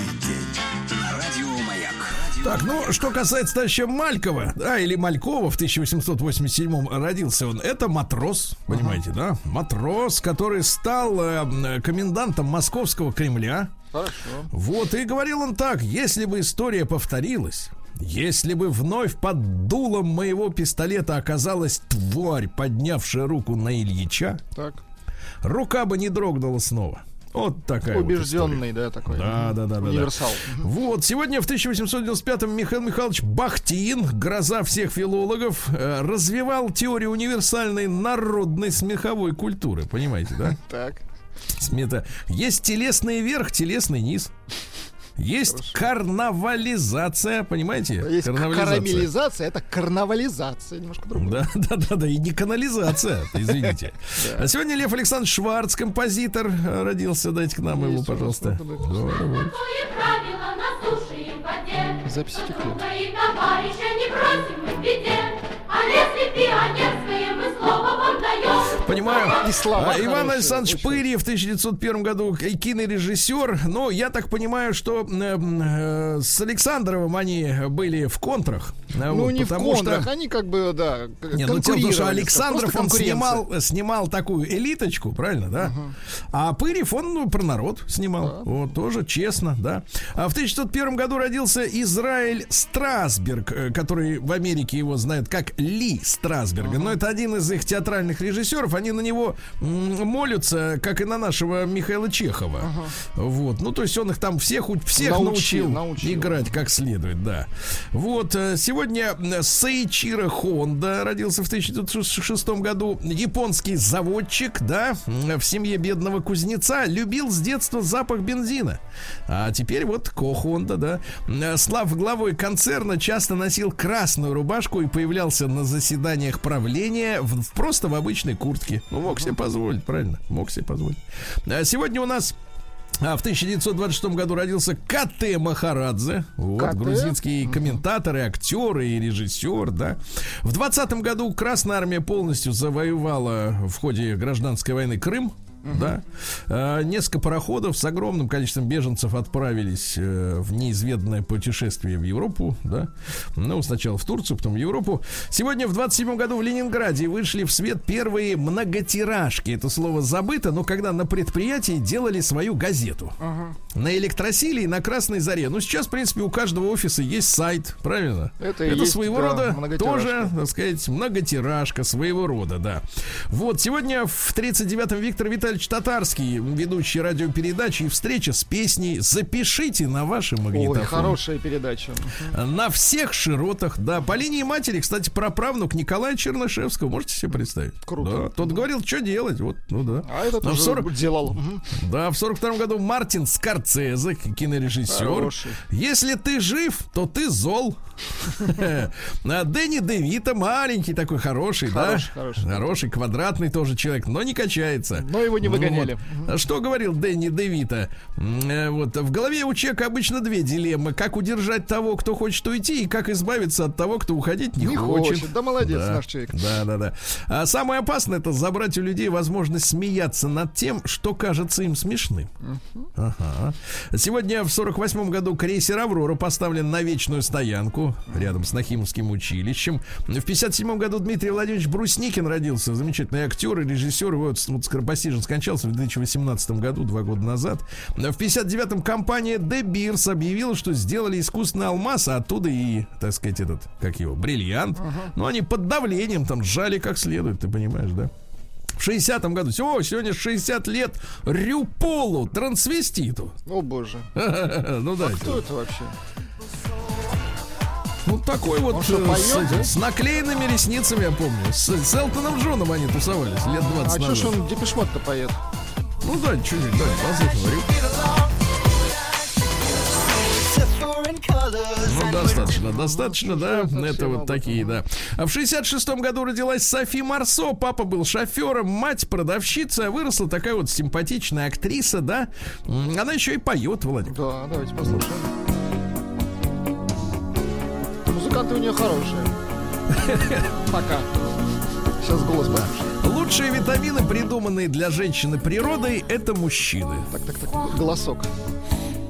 [2.44, 8.56] Так, ну, что касается товарища Малькова, да, или Малькова, в 1887 родился он, это матрос,
[8.66, 9.36] понимаете, да?
[9.44, 13.68] Матрос, который стал э, комендантом московского Кремля.
[13.92, 14.12] Хорошо.
[14.50, 20.48] Вот, и говорил он так, если бы история повторилась, если бы вновь под дулом моего
[20.48, 24.82] пистолета оказалась тварь, поднявшая руку на Ильича, Так.
[25.42, 27.02] рука бы не дрогнула снова.
[27.32, 28.16] Вот такая вот история.
[28.18, 29.18] Убежденный, да, такой.
[29.18, 29.88] Да, да, да, да, да.
[29.88, 30.30] Универсал.
[30.58, 38.70] Вот, сегодня в 1895-м Михаил Михайлович Бахтин, гроза всех филологов, э, развивал теорию универсальной народной
[38.70, 39.84] смеховой культуры.
[39.86, 40.56] Понимаете, да?
[40.68, 41.02] Так.
[41.58, 42.06] Смета.
[42.28, 44.30] Есть телесный верх, телесный низ.
[45.16, 47.94] Есть карнавализация, понимаете?
[48.08, 48.66] Есть Карнавализация.
[48.66, 51.30] карамелизация, это карнавализация, немножко другое.
[51.30, 53.92] Да, да, да, да, и не канализация, извините.
[54.38, 57.32] А сегодня Лев Александрович Шварц, композитор, родился.
[57.32, 58.56] Дайте к нам его, пожалуйста.
[58.60, 59.10] ну,
[61.34, 62.08] в воде.
[62.08, 62.40] Записи
[64.82, 65.18] беде.
[65.68, 68.51] А если пионерское мы слово вам даем.
[68.86, 69.48] Понимаю.
[69.48, 70.82] И слова А, Иван Александрович.
[70.82, 73.60] Пырьев в 1901 году и кинорежиссер.
[73.68, 78.74] Но я так понимаю, что э, э, с Александровым они были в контрах.
[78.94, 81.56] А, Ну, вот, не в потому что- контрах, они как бы, да, к- Не, ну
[81.56, 85.72] в том, что Александров он снимал, снимал такую элиточку, правильно, да?
[86.32, 88.42] А Пырев он ну, про народ снимал.
[88.44, 89.82] Вот, тоже честно, да.
[90.14, 96.00] А в 1901 году родился Израиль Страсберг, э, который в Америке его знают как Ли
[96.02, 96.78] Страсберга.
[96.78, 98.71] Но это один из их театральных режиссеров.
[98.74, 102.60] Они на него молятся, как и на нашего Михаила Чехова.
[103.14, 103.60] Вот.
[103.60, 106.12] Ну, то есть он их там всех, всех Научил, научил, научил.
[106.12, 107.46] играть как следует, да.
[107.92, 112.98] Вот, э, сегодня э, Сейчиро Хонда родился в 1906 году.
[113.02, 118.78] Японский заводчик, да, в семье бедного кузнеца, любил с детства запах бензина.
[119.28, 121.00] А теперь вот Ко Хонда, да.
[121.28, 127.88] Э, Слав главой концерна часто носил красную рубашку и появлялся на заседаниях правления в- просто
[127.88, 128.61] в обычной куртке.
[128.90, 130.18] Ну, мог себе позволить, правильно?
[130.28, 130.98] Мог себе позволить.
[131.46, 132.34] А сегодня у нас
[133.00, 136.78] А в 1926 году родился Кате Махарадзе, вот, Кате?
[136.78, 139.96] грузинский комментатор и актер и режиссер, да.
[140.42, 145.32] В 20 году Красная Армия полностью завоевала в ходе гражданской войны Крым,
[145.64, 146.02] да.
[146.48, 152.88] А, несколько пароходов с огромным количеством беженцев отправились э, в неизведанное путешествие в Европу, да.
[153.36, 155.02] Ну, сначала в Турцию, потом в Европу.
[155.30, 159.50] Сегодня в 27 году в Ленинграде вышли в свет первые многотиражки.
[159.50, 163.12] Это слово забыто, но когда на предприятии делали свою газету.
[163.74, 165.48] На электросиле и на Красной Заре.
[165.48, 168.32] Ну, сейчас, в принципе, у каждого офиса есть сайт, правильно?
[168.38, 172.82] Это и есть, своего да, рода тоже, так сказать, многотиражка своего рода, да.
[173.28, 180.04] Вот, сегодня в 39-м Виктор Витальевич Татарский, ведущий радиопередачи и встреча с песней «Запишите на
[180.04, 180.84] ваши Ой, магнитофоны».
[180.86, 181.92] хорошая передача.
[182.36, 184.00] На всех широтах, да.
[184.00, 186.88] По линии матери, кстати, праправнук Николая Чернышевского.
[186.88, 187.74] Можете себе представить?
[187.84, 188.24] Круто.
[188.24, 188.28] Да.
[188.30, 189.40] Тот говорил, что делать.
[189.40, 190.04] Вот, ну да.
[190.10, 191.36] А этот уже 40 делал.
[191.90, 195.06] Да, в 42 году Мартин Скорцезе, кинорежиссер.
[195.06, 195.50] Хороший.
[195.70, 197.76] Если ты жив, то ты зол.
[199.24, 202.20] А Дэнни Девита маленький такой, хороший, Хороший, да?
[202.20, 202.42] хороший.
[202.44, 205.04] Хороший, квадратный тоже человек, но не качается.
[205.08, 205.98] Но его не Ну выгоняли.
[206.26, 206.40] вот.
[206.40, 207.88] Что говорил Дэнни Девита?
[208.16, 212.84] Э, Вот в голове у человека обычно две дилеммы: как удержать того, кто хочет уйти,
[212.84, 215.32] и как избавиться от того, кто уходить не, Не хочет.
[215.32, 216.30] Да молодец наш человек.
[216.34, 216.94] Да, да, да.
[217.28, 222.28] А самое опасное это забрать у людей возможность смеяться над тем, что кажется им смешным.
[222.96, 223.52] Ага.
[223.96, 229.80] Сегодня в 48 году крейсер Аврора поставлен на вечную стоянку рядом с Нахимовским училищем.
[230.06, 234.14] В 57 году Дмитрий Владимирович Брусникин родился, замечательный актер и режиссер.
[234.14, 237.58] Вот, вот скоропостижно скончался в 2018 году, два года назад.
[237.96, 243.40] В 59-м компания De Beers объявила, что сделали искусственный алмаз, а оттуда и, так сказать,
[243.40, 244.78] этот, как его, бриллиант.
[245.16, 248.10] Но они под давлением там сжали как следует, ты понимаешь, да?
[248.78, 253.32] В 60-м году, все, сегодня 60 лет Рюполу, трансвеститу.
[253.46, 253.98] О боже.
[254.14, 255.84] Ну да, Кто это вообще?
[258.06, 259.62] Ну такой вот Он что, э, поет, да?
[259.64, 261.52] с, с наклеенными ресницами, я помню.
[261.52, 264.16] С, с Элтоном Джоном они тусовались лет 20 А что назад.
[264.16, 265.30] ж он Депешмот-то поет?
[266.04, 267.62] Ну да, чуть-чуть, да, послушай, Рю-
[271.94, 273.60] Ну, достаточно, достаточно, да.
[273.86, 274.84] Это вот такие, да.
[275.16, 277.52] А в 66-м году родилась Софи Марсо.
[277.54, 279.86] Папа был шофером, мать продавщица.
[279.86, 282.28] а Выросла такая вот симпатичная актриса, да.
[282.66, 284.14] Она еще и поет, Владик.
[284.14, 285.12] Да, давайте послушаем.
[288.14, 289.24] Музыканты у нее хорошие.
[290.72, 290.98] Пока.
[292.02, 293.16] Сейчас голос послушаем.
[293.16, 296.96] Лучшие витамины, придуманные для женщины природой, это мужчины.
[297.12, 297.76] Так, так, так.
[297.76, 298.18] Голосок.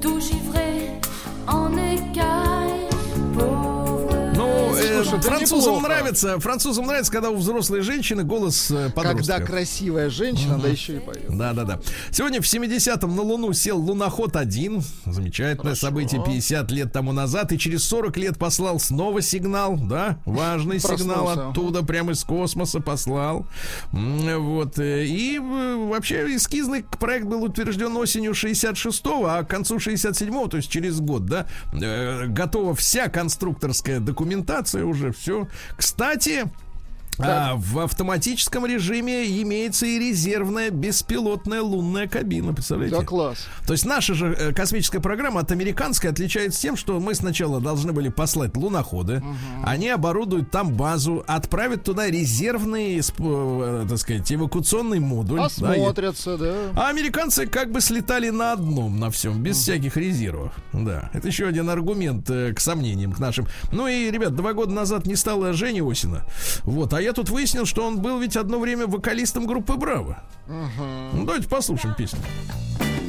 [0.01, 1.01] Tout givré
[1.47, 2.82] en écailles, pauvre.
[4.35, 5.89] Ну, э, Слушай, да французам неплохо.
[5.89, 9.35] нравится, французам нравится, когда у взрослой женщины голос э, подростка.
[9.35, 11.27] Когда красивая женщина, да еще и поет.
[11.29, 11.81] Да, да, да.
[12.11, 14.83] Сегодня в 70-м на Луну сел луноход-1.
[15.05, 17.53] Замечательное событие 50 лет тому назад.
[17.53, 20.19] И через 40 лет послал снова сигнал, да?
[20.25, 21.49] Важный сигнал Проснулся.
[21.51, 23.47] оттуда, прямо из космоса послал.
[23.93, 24.79] Вот.
[24.79, 30.57] э, И э, вообще эскизный проект был утвержден осенью 66-го, а к концу 67-го, то
[30.57, 34.22] есть через год, да, э, готова вся конструкторская документация
[34.85, 35.47] уже, все.
[35.77, 36.51] Кстати,
[37.19, 42.97] а, в автоматическом режиме имеется и резервная беспилотная лунная кабина, представляете?
[42.97, 43.47] Да, класс.
[43.67, 47.93] То есть наша же э, космическая программа от американской отличается тем, что мы сначала должны
[47.93, 49.23] были послать луноходы,
[49.63, 55.41] они оборудуют там базу, отправят туда резервный, э, так сказать, эвакуационный модуль.
[55.41, 56.55] Осмотрятся, да.
[56.75, 60.53] а американцы как бы слетали на одном, на всем, без всяких резервов.
[60.73, 63.47] Да, это еще один аргумент э, к сомнениям, к нашим.
[63.71, 66.25] Ну и, ребят, два года назад не стало Жени Осина.
[66.63, 70.23] Вот, а я тут выяснил, что он был ведь одно время вокалистом группы Браво.
[70.47, 72.21] Ну, давайте послушаем песню.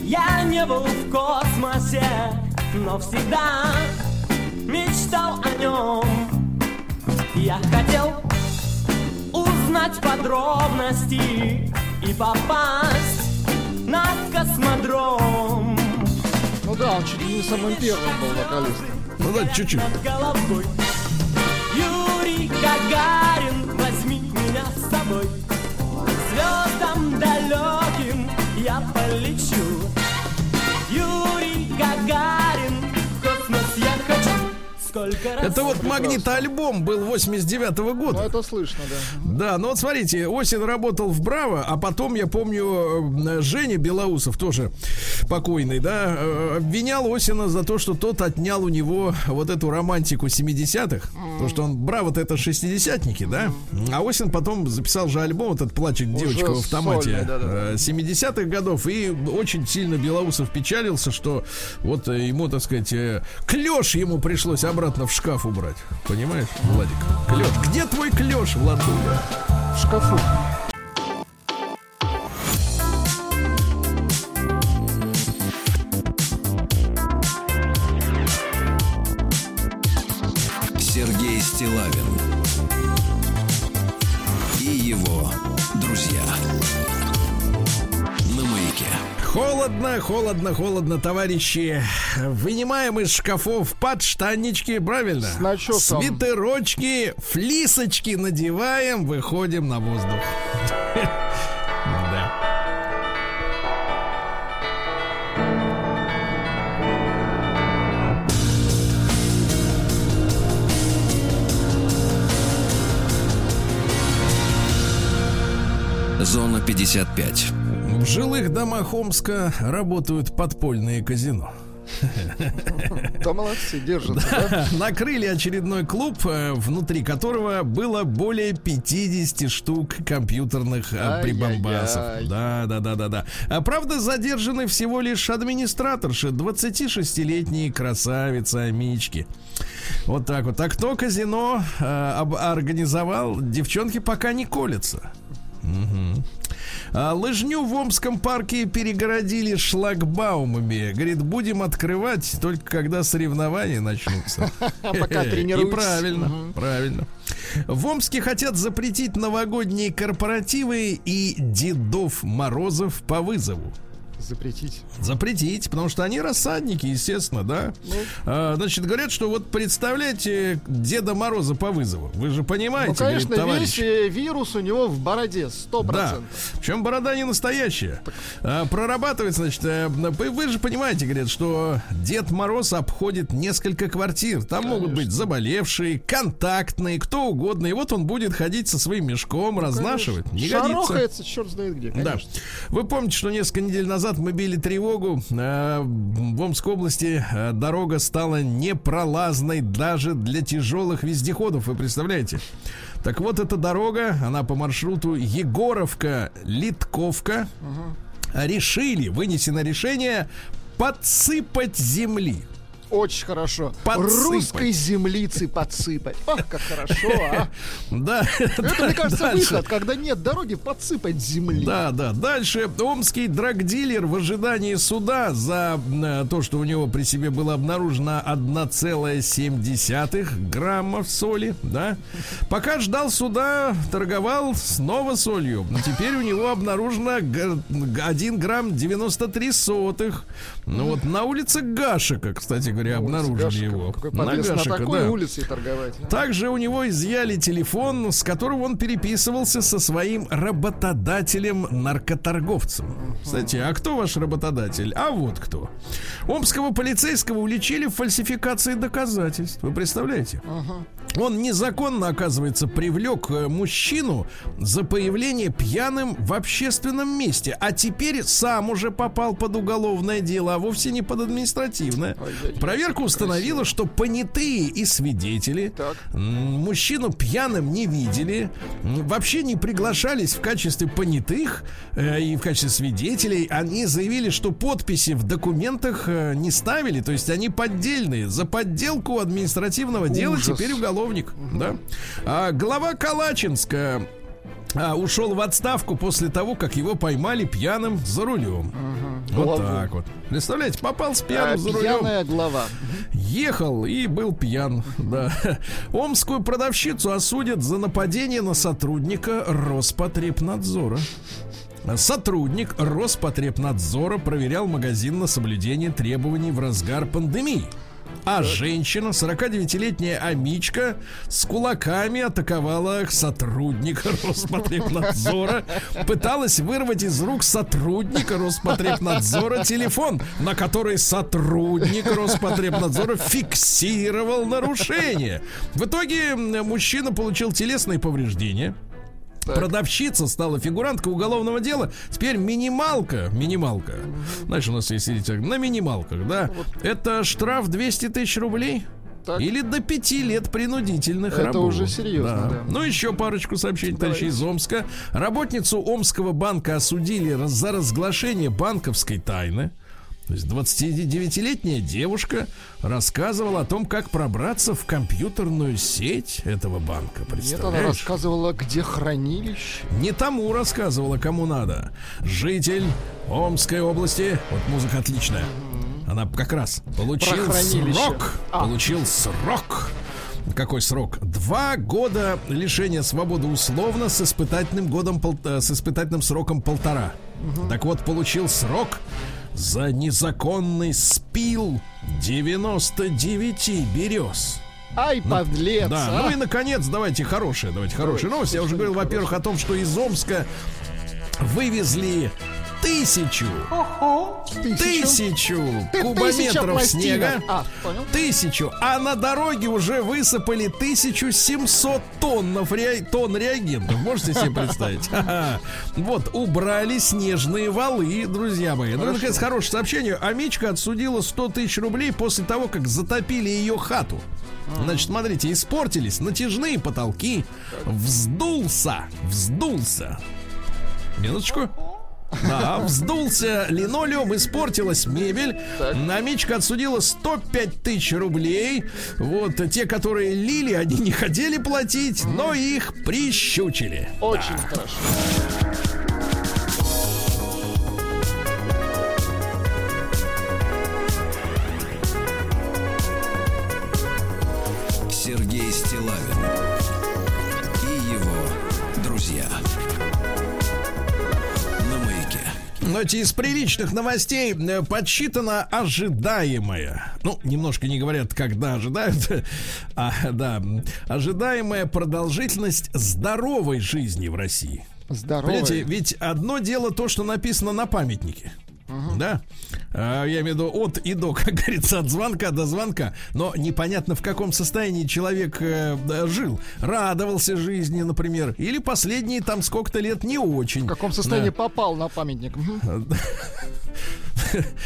[0.04, 2.04] Я не был в космосе,
[2.74, 3.74] но всегда
[4.66, 6.04] мечтал о нем.
[7.36, 8.22] Я хотел
[9.32, 11.72] узнать подробности
[12.02, 13.48] и попасть
[13.88, 15.78] на космодром.
[16.66, 18.86] Ну да, он чуть ли не самым первым был вокалистом.
[19.20, 19.82] Ну да, чуть-чуть.
[21.76, 23.78] Юрий Гагарин,
[24.94, 28.30] К Звездам далеким
[28.64, 29.90] я полечу.
[30.92, 34.30] Юрий Гагарин, в космос я хочу.
[34.88, 35.13] Сколько
[35.44, 38.22] Это вот магнитоальбом был 89-го Ну, года.
[38.24, 39.34] это слышно, да.
[39.52, 44.38] Да, ну вот смотрите, Осин работал в Браво, а потом, я помню, э, Женя Белоусов,
[44.38, 44.72] тоже
[45.30, 50.28] покойный, да, э, обвинял Осина за то, что тот отнял у него вот эту романтику
[50.28, 51.10] 70-х.
[51.34, 53.52] Потому что он, Браво-то это шестидесятники, да?
[53.92, 57.72] А Осин потом записал же альбом, вот этот «Плачет девочка в автомате» сольный, да-да-да.
[57.72, 58.88] э, 70-х годов.
[58.88, 61.44] И очень сильно Белоусов печалился, что
[61.82, 62.94] вот ему, так сказать,
[63.48, 65.78] клеш ему пришлось обратно в шкаф убрать.
[66.08, 66.96] Понимаешь, Владик?
[67.28, 67.48] Клеш.
[67.68, 69.20] Где твой клеш, Владуля?
[69.76, 70.20] В шкафу.
[80.80, 82.33] Сергей Стилавин
[89.34, 91.82] Холодно, холодно, холодно, товарищи.
[92.18, 95.26] Вынимаем из шкафов подштаннички, правильно?
[95.26, 96.04] С начесом.
[96.04, 100.20] Свитерочки, флисочки надеваем, выходим на воздух.
[116.24, 117.63] Зона 55.
[118.04, 121.54] В жилых домах Омска работают подпольные казино.
[123.24, 124.68] Да молодцы, держатся, да?
[124.78, 131.24] Накрыли очередной клуб, э, внутри которого было более 50 штук компьютерных э, Ай-яй-яй.
[131.24, 132.28] прибамбасов.
[132.28, 133.26] Да, да, да, да, да.
[133.48, 139.28] А правда, задержаны всего лишь администраторши, 26-летние красавицы Амички.
[140.08, 140.60] Вот так вот.
[140.60, 141.86] А кто казино э,
[142.38, 143.40] организовал?
[143.40, 145.14] Девчонки пока не колятся.
[146.96, 150.92] А, лыжню в Омском парке перегородили шлагбаумами.
[150.94, 154.52] Говорит, будем открывать только когда соревнования начнутся.
[154.82, 155.76] Пока И тренируются.
[155.76, 156.54] правильно, Мгм.
[156.54, 157.08] правильно.
[157.68, 163.74] В Омске хотят запретить новогодние корпоративы и Дедов Морозов по вызову.
[164.28, 164.82] Запретить.
[165.02, 167.74] Запретить, потому что они рассадники, естественно, да.
[167.86, 167.94] Ну.
[168.26, 172.10] А, значит, говорят, что вот представляете Деда Мороза по вызову.
[172.16, 173.78] Вы же Ну, понимаете, говорит конечно, товарищ.
[173.78, 175.90] весь э, вирус у него в бороде, сто Да.
[175.94, 176.26] процентов.
[176.60, 178.02] Причем борода не настоящая.
[178.42, 184.44] А, прорабатывается, значит, э, вы вы же понимаете, говорят, что Дед Мороз обходит несколько квартир.
[184.44, 187.68] Там могут быть заболевшие, контактные, кто угодно.
[187.68, 190.32] И вот он будет ходить со своим мешком, разнашивать.
[190.32, 190.60] Не годится.
[190.60, 192.12] Шарохается, черт знает где, Да.
[192.12, 192.30] конечно.
[192.70, 195.22] Вы помните, что несколько недель назад мы били тревогу.
[195.32, 201.68] Э, В Омской области э, дорога стала непролазной даже для тяжелых вездеходов.
[201.68, 202.40] Вы представляете?
[203.04, 207.48] Так вот, эта дорога, она по маршруту Егоровка-Литковка.
[208.34, 210.28] Решили, вынесено решение
[210.78, 212.38] подсыпать земли.
[212.94, 213.74] Очень хорошо.
[213.84, 214.24] Подсыпать.
[214.24, 216.16] Русской землицы подсыпать.
[216.28, 217.48] Ох, как хорошо, а.
[217.92, 218.22] Да.
[218.38, 221.66] Это, мне кажется, выход, когда нет дороги, подсыпать земли.
[221.66, 222.14] Да, да.
[222.14, 227.56] Дальше омский драгдилер в ожидании суда за э, то, что у него при себе было
[227.56, 231.98] обнаружено 1,7 граммов соли, да.
[232.50, 235.66] Пока ждал суда, торговал снова солью.
[235.72, 237.58] Но теперь у него обнаружено г-
[238.04, 240.26] 1 грамм 93 сотых.
[240.66, 243.92] Ну вот на улице Гашика, кстати говоря, обнаружили Гашика, его.
[243.92, 245.10] Какой На Гашика, такой да.
[245.10, 245.96] улице торговать.
[246.10, 253.16] Также у него изъяли телефон, с которого он переписывался со своим работодателем-наркоторговцем.
[253.24, 254.94] Кстати, а кто ваш работодатель?
[254.96, 255.70] А вот кто.
[256.28, 259.60] Омского полицейского уличили в фальсификации доказательств.
[259.62, 260.42] Вы представляете?
[261.16, 264.26] Он незаконно, оказывается, привлек э, мужчину
[264.60, 267.56] за появление пьяным в общественном месте.
[267.60, 272.16] А теперь сам уже попал под уголовное дело, а вовсе не под административное.
[272.20, 275.96] Ой-ой-ой, Проверка установила, что понятые и свидетели Так.
[276.14, 278.50] мужчину пьяным не видели,
[278.84, 281.64] вообще не приглашались в качестве понятых
[281.96, 283.48] э, и в качестве свидетелей.
[283.50, 288.30] Они заявили, что подписи в документах э, не ставили, то есть они поддельные.
[288.30, 290.58] За подделку административного дела Ужас.
[290.58, 290.74] теперь
[291.04, 291.34] уголовник.
[291.54, 291.76] Да?
[292.26, 294.02] А глава Калачинска
[294.76, 298.72] а, ушел в отставку после того, как его поймали пьяным за рулем.
[299.32, 299.64] Вот Главу.
[299.64, 300.06] так вот.
[300.30, 302.00] Представляете, попал с А, пьяным за рулем.
[302.00, 302.64] Пьяная глава.
[303.14, 305.32] Ехал и был пьян, да.
[305.92, 311.00] Омскую продавщицу осудят за нападение на сотрудника Роспотребнадзора.
[311.98, 317.66] Сотрудник Роспотребнадзора проверял магазин на соблюдение требований в разгар пандемии.
[318.26, 320.96] А женщина, 49-летняя Амичка,
[321.28, 325.66] с кулаками атаковала сотрудника Роспотребнадзора.
[326.08, 335.42] Пыталась вырвать из рук сотрудника Роспотребнадзора телефон, на который сотрудник Роспотребнадзора фиксировал нарушение.
[335.74, 338.74] В итоге мужчина получил телесные повреждения.
[339.46, 341.92] Продавщица стала фигуранткой уголовного дела.
[342.10, 343.94] Теперь минималка, минималка.
[344.46, 346.50] Знаешь, у нас есть сидите на минималках, да?
[346.82, 348.84] Это штраф 200 тысяч рублей.
[349.26, 349.40] Так.
[349.40, 351.74] Или до пяти лет принудительных Это работ.
[351.74, 352.64] уже серьезно, да.
[352.70, 354.86] Ну, еще парочку сообщений, товарищи из Омска.
[355.12, 359.72] Работницу Омского банка осудили за разглашение банковской тайны.
[360.28, 362.48] То есть 29-летняя девушка
[362.82, 367.24] рассказывала о том, как пробраться в компьютерную сеть этого банка.
[367.42, 369.86] Нет, она рассказывала, где хранилище.
[370.00, 371.92] Не тому рассказывала, кому надо.
[372.22, 372.86] Житель
[373.30, 374.40] Омской области.
[374.50, 375.46] Вот музыка отличная.
[376.08, 378.34] Она как раз получил срок.
[378.52, 378.66] А.
[378.66, 379.92] Получил срок.
[380.56, 381.20] Какой срок?
[381.22, 387.14] Два года лишения свободы условно с испытательным годом э, с испытательным сроком полтора.
[387.70, 389.00] Так вот, получил срок
[389.54, 391.80] за незаконный спил
[392.22, 394.60] 99 берез.
[394.96, 396.22] Ай, подлец, Да, а.
[396.24, 398.56] ну и наконец, давайте хорошие, давайте хорошие новости.
[398.56, 400.46] Я уже говорил, во-первых, о том, что из Омска
[401.40, 402.32] вывезли
[402.84, 403.48] тысячу,
[404.62, 407.42] тысячу кубометров снега.
[407.48, 407.66] А.
[408.12, 412.68] Тысячу, а на дороге уже высыпали 1700 тонн,
[413.12, 413.98] тонн реагентов.
[414.00, 415.10] Можете себе представить?
[415.96, 418.96] Вот, убрали снежные валы, друзья мои.
[418.96, 420.16] Ну, наконец, хорошее сообщение.
[420.16, 424.20] Амичка отсудила 100 тысяч рублей после того, как затопили ее хату.
[424.84, 427.46] Значит, смотрите, испортились натяжные потолки.
[427.86, 430.20] Вздулся, вздулся.
[431.20, 431.70] Минуточку.
[432.44, 435.58] Да, вздулся линолеум, испортилась мебель.
[435.94, 438.84] Намечка отсудила 105 тысяч рублей.
[439.18, 444.10] Вот те, которые лили, они не хотели платить, но их прищучили.
[444.22, 444.96] Очень хорошо.
[463.04, 467.12] Знаете, из приличных новостей э, подсчитано ожидаемое.
[467.24, 469.30] Ну, немножко не говорят, когда ожидают.
[469.96, 470.64] А, да,
[471.08, 474.86] ожидаемая продолжительность здоровой жизни в России.
[475.10, 475.48] Здорово.
[475.48, 478.54] Понимаете, ведь одно дело то, что написано на памятнике.
[479.18, 479.42] Да,
[479.94, 483.14] А, я имею в виду от и до, как говорится, от звонка до звонка.
[483.34, 486.60] Но непонятно, в каком состоянии человек э, жил.
[486.80, 488.56] Радовался жизни, например.
[488.58, 490.84] Или последние там сколько-то лет не очень.
[490.84, 491.56] В каком состоянии Да.
[491.56, 492.56] попал на памятник?
[492.56, 493.08] Мгм.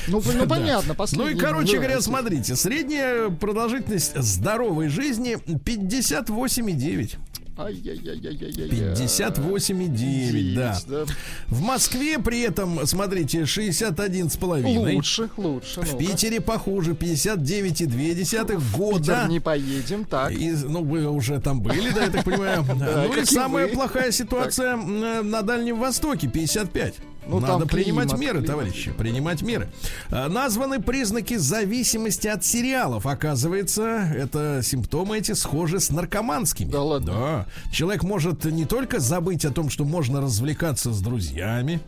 [0.07, 1.33] Ну, ну, понятно, Ну последний.
[1.33, 7.17] и, короче да, говоря, смотрите, средняя продолжительность здоровой жизни 58,9.
[7.57, 8.93] Ай-яй-яй-яй-яй-яй.
[8.93, 10.77] 58,9, да.
[10.87, 11.05] да.
[11.47, 14.95] В Москве при этом, смотрите, 61,5.
[14.95, 15.81] Лучше, лучше.
[15.81, 15.97] В ну-ка.
[15.97, 18.99] Питере похуже, 59,2 года.
[18.99, 20.31] Питер не поедем, так.
[20.31, 22.65] И, ну, вы уже там были, да, я так понимаю.
[22.77, 26.95] Ну и самая плохая ситуация на Дальнем Востоке, 55.
[27.30, 28.47] Ну, Надо там принимать климат, меры, климат.
[28.47, 29.67] товарищи, принимать меры.
[30.09, 33.05] А, Названы признаки зависимости от сериалов.
[33.05, 33.84] Оказывается,
[34.15, 36.69] это симптомы эти схожи с наркоманскими.
[36.71, 37.13] Да ладно?
[37.13, 37.45] Да.
[37.71, 41.80] Человек может не только забыть о том, что можно развлекаться с друзьями,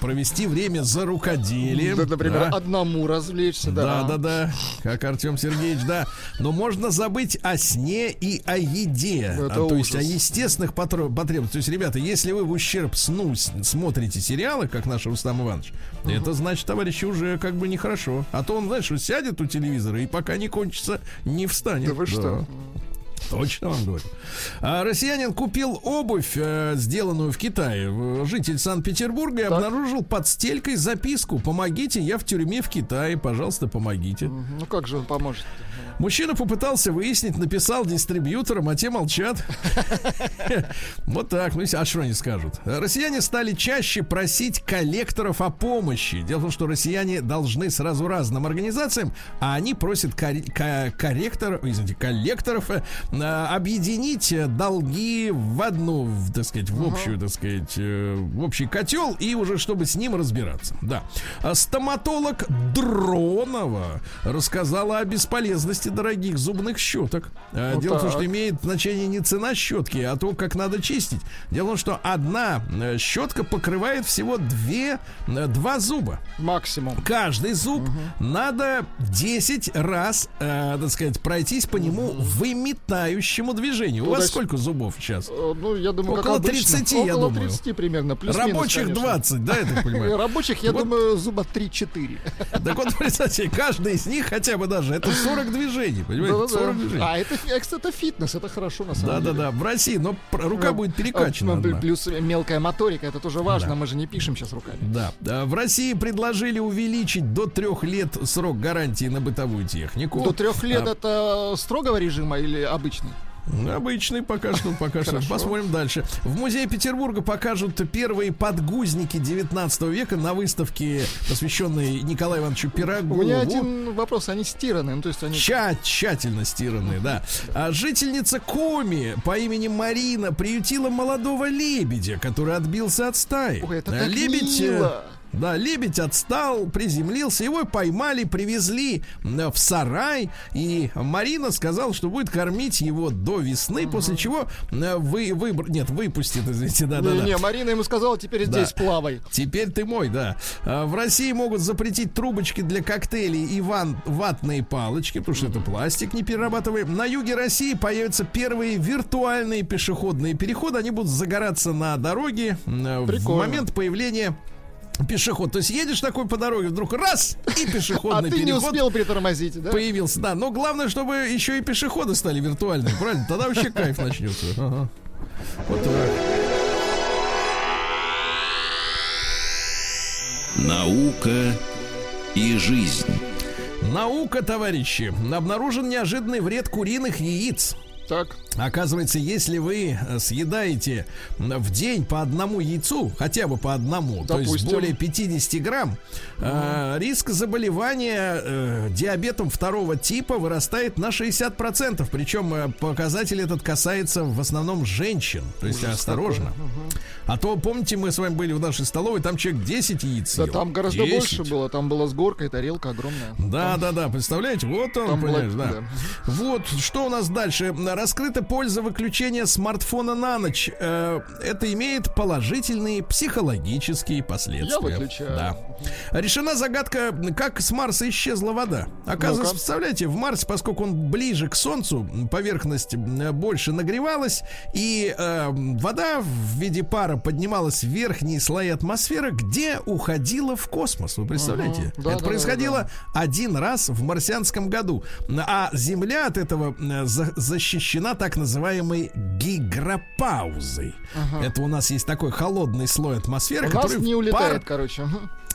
[0.00, 1.96] провести время за рукоделием.
[1.96, 2.56] Да, например, да.
[2.56, 4.08] одному развлечься, Да, да.
[4.08, 4.52] да, да,
[4.82, 6.06] как Артем Сергеевич, да.
[6.38, 9.22] Но можно забыть о сне и о еде.
[9.38, 10.04] Это А, то есть ужас.
[10.04, 11.50] о естественных потребностях.
[11.52, 15.72] То есть, ребята, если вы в ущерб сну смотрите сериалы, как наш Рустам Иванович,
[16.04, 18.24] это значит, товарищи, уже как бы нехорошо.
[18.32, 21.88] А то он, знаешь, сядет у телевизора и пока не кончится, не встанет.
[21.88, 22.46] Да вы что?
[23.30, 24.04] Точно вам говорю.
[24.60, 28.24] А, россиянин купил обувь, э, сделанную в Китае.
[28.26, 34.28] Житель Санкт-Петербурга и обнаружил под стелькой записку «Помогите, я в тюрьме в Китае, пожалуйста, помогите».
[34.28, 35.44] Ну как же он поможет?
[35.98, 39.44] Мужчина попытался выяснить, написал дистрибьюторам, а те молчат.
[41.06, 41.54] Вот так.
[41.54, 42.60] Ну, а что они скажут?
[42.64, 46.22] Россияне стали чаще просить коллекторов о помощи.
[46.22, 51.60] Дело в том, что россияне должны сразу разным организациям, а они просят кор- ко- корректор,
[51.62, 52.82] извините, коллекторов э,
[53.22, 58.66] объединить э, долги в одну, в, так сказать, в общую, так сказать, э, в общий
[58.66, 60.76] котел и уже чтобы с ним разбираться.
[60.82, 61.02] Да.
[61.42, 62.44] А Стоматолог
[62.74, 67.30] Дронова рассказала о бесполезности дорогих зубных щеток.
[67.52, 68.18] Э, Вот Дело в том, так.
[68.18, 71.20] что имеет значение не цена щетки, а то, как надо чистить.
[71.50, 76.20] Дело в том, что одна э, щетка покрывает всего две, э, два зуба.
[76.38, 76.96] Максимум.
[77.02, 77.82] Каждый зуб
[78.20, 82.12] надо 10 раз, э, так сказать, пройтись по нему
[83.08, 84.04] выметающему движению.
[84.06, 85.28] У вас Туда- сколько зубов сейчас?
[85.28, 86.78] Э, Ну, я думаю, как Около обычно.
[86.78, 87.48] 30, я думаю.
[87.48, 88.16] 30 примерно.
[88.22, 89.02] Рабочих конечно.
[89.02, 90.16] 20, да, я так понимаю?
[90.18, 90.84] Рабочих, я Вот.
[90.84, 92.18] думаю, зуба 3-4.
[92.64, 96.48] Так вот, представьте, каждый из них хотя бы даже, это 40 движений, понимаете?
[96.54, 97.02] 40 движений.
[97.02, 97.34] А это,
[97.76, 99.32] это фитнес, это хорошо на самом деле.
[99.32, 101.54] Да-да-да, в России, но рука Ну, будет а, перекачана.
[101.54, 101.80] ну, одна.
[101.80, 103.74] Плюс мелкая моторика, это тоже важно, Да.
[103.74, 104.78] мы же не пишем сейчас руками.
[104.80, 105.12] Да.
[105.20, 110.20] Да, В России предложили увеличить до трех лет срок гарантии на бытовую технику.
[110.20, 112.62] До трех лет А, это строгого режима или
[112.98, 113.12] обычный?
[113.74, 115.20] Обычный пока что, пока что.
[115.28, 116.04] Посмотрим дальше.
[116.24, 123.22] В музее Петербурга покажут первые подгузники 19 века на выставке, посвященной Николаю Ивановичу У Пирогову.
[123.22, 125.34] меня один вопрос, они стираны, ну то есть они...
[125.34, 127.22] Тща- тщательно стиранные, да.
[127.54, 133.64] А жительница Коми по имени Марина приютила молодого лебедя, который отбился от стаи.
[133.66, 135.04] Ой, это так Лебедь, э, мило.
[135.32, 142.30] Да, лебедь отстал, приземлился, его поймали, привезли э, в сарай, и Марина сказала, что будет
[142.30, 145.70] кормить его до весны, после чего э, вы, выбр...
[145.70, 147.24] нет, выпустит, извините, да, да, да.
[147.24, 148.60] Не, Марина ему сказала, теперь Да.
[148.62, 149.20] здесь плавай.
[149.30, 150.36] Теперь ты мой, да.
[150.64, 155.60] А, В России могут запретить трубочки для коктейлей и ван- ватные палочки, потому что это
[155.60, 156.94] пластик не перерабатываем.
[156.96, 160.78] На юге России появятся первые виртуальные пешеходные переходы.
[160.78, 163.42] Они будут загораться на дороге э, в Прикольно.
[163.46, 164.36] момент появления
[165.06, 165.52] пешеход.
[165.52, 169.60] То есть едешь такой по дороге, вдруг раз, и А пешеходный ты не успел притормозить,
[169.62, 169.70] да?
[169.70, 170.20] появился.
[170.20, 173.26] Да, но главное, чтобы еще и пешеходы стали виртуальными, правильно?
[173.28, 174.46] Тогда вообще кайф начнется.
[174.56, 174.88] Ага.
[175.68, 175.92] Вот так.
[180.56, 181.52] Наука
[182.34, 183.06] и жизнь.
[183.92, 185.14] Наука, товарищи.
[185.32, 187.76] Обнаружен неожиданный вред куриных яиц.
[188.08, 188.28] Так.
[188.56, 191.06] Оказывается, если вы э, съедаете
[191.38, 194.70] в день по одному яйцу, хотя бы по одному, то есть Допустим.
[194.70, 195.96] более 50 грамм,
[196.38, 202.08] э, риск заболевания э, диабетом второго типа вырастает на 60%.
[202.10, 205.44] Причем э, показатель этот касается в основном женщин.
[205.60, 206.52] То есть осторожно.
[207.26, 210.44] А то, помните, мы с вами были в нашей столовой, там человек 10 яиц Да
[210.44, 210.52] съел.
[210.54, 211.12] там гораздо 10.
[211.18, 211.68] больше было.
[211.68, 213.34] Там была с горкой, тарелка огромная.
[213.38, 215.66] Да, да, да, представляете, вот он, Там была- понимаешь, да.
[215.80, 215.84] да.
[216.26, 217.74] Вот, что у нас дальше?
[217.98, 220.70] Раскрыта польза выключения смартфона на ночь.
[220.78, 224.88] Э, это имеет положительные психологические последствия.
[224.88, 225.30] Я выключаю.
[225.30, 225.56] Да.
[226.12, 228.86] Решена загадка, как с Марса исчезла вода.
[229.04, 229.50] Оказывается, Ну-ка.
[229.50, 234.42] представляете, в Марсе, поскольку он ближе к Солнцу, поверхность больше нагревалась,
[234.74, 241.18] и э, вода в виде пара поднималась в верхние слои атмосферы, где уходила в космос.
[241.18, 241.92] Вы представляете?
[241.96, 242.02] Ага.
[242.04, 245.02] Да, Это да, происходило да, один раз в марсианском году.
[245.36, 247.06] А Земля от этого э,
[247.88, 250.94] защищена так называемой гигропаузой.
[251.42, 254.62] Это у нас есть такой холодный слой атмосферы, У нас который не в улетает, пар
[254.64, 255.08] короче.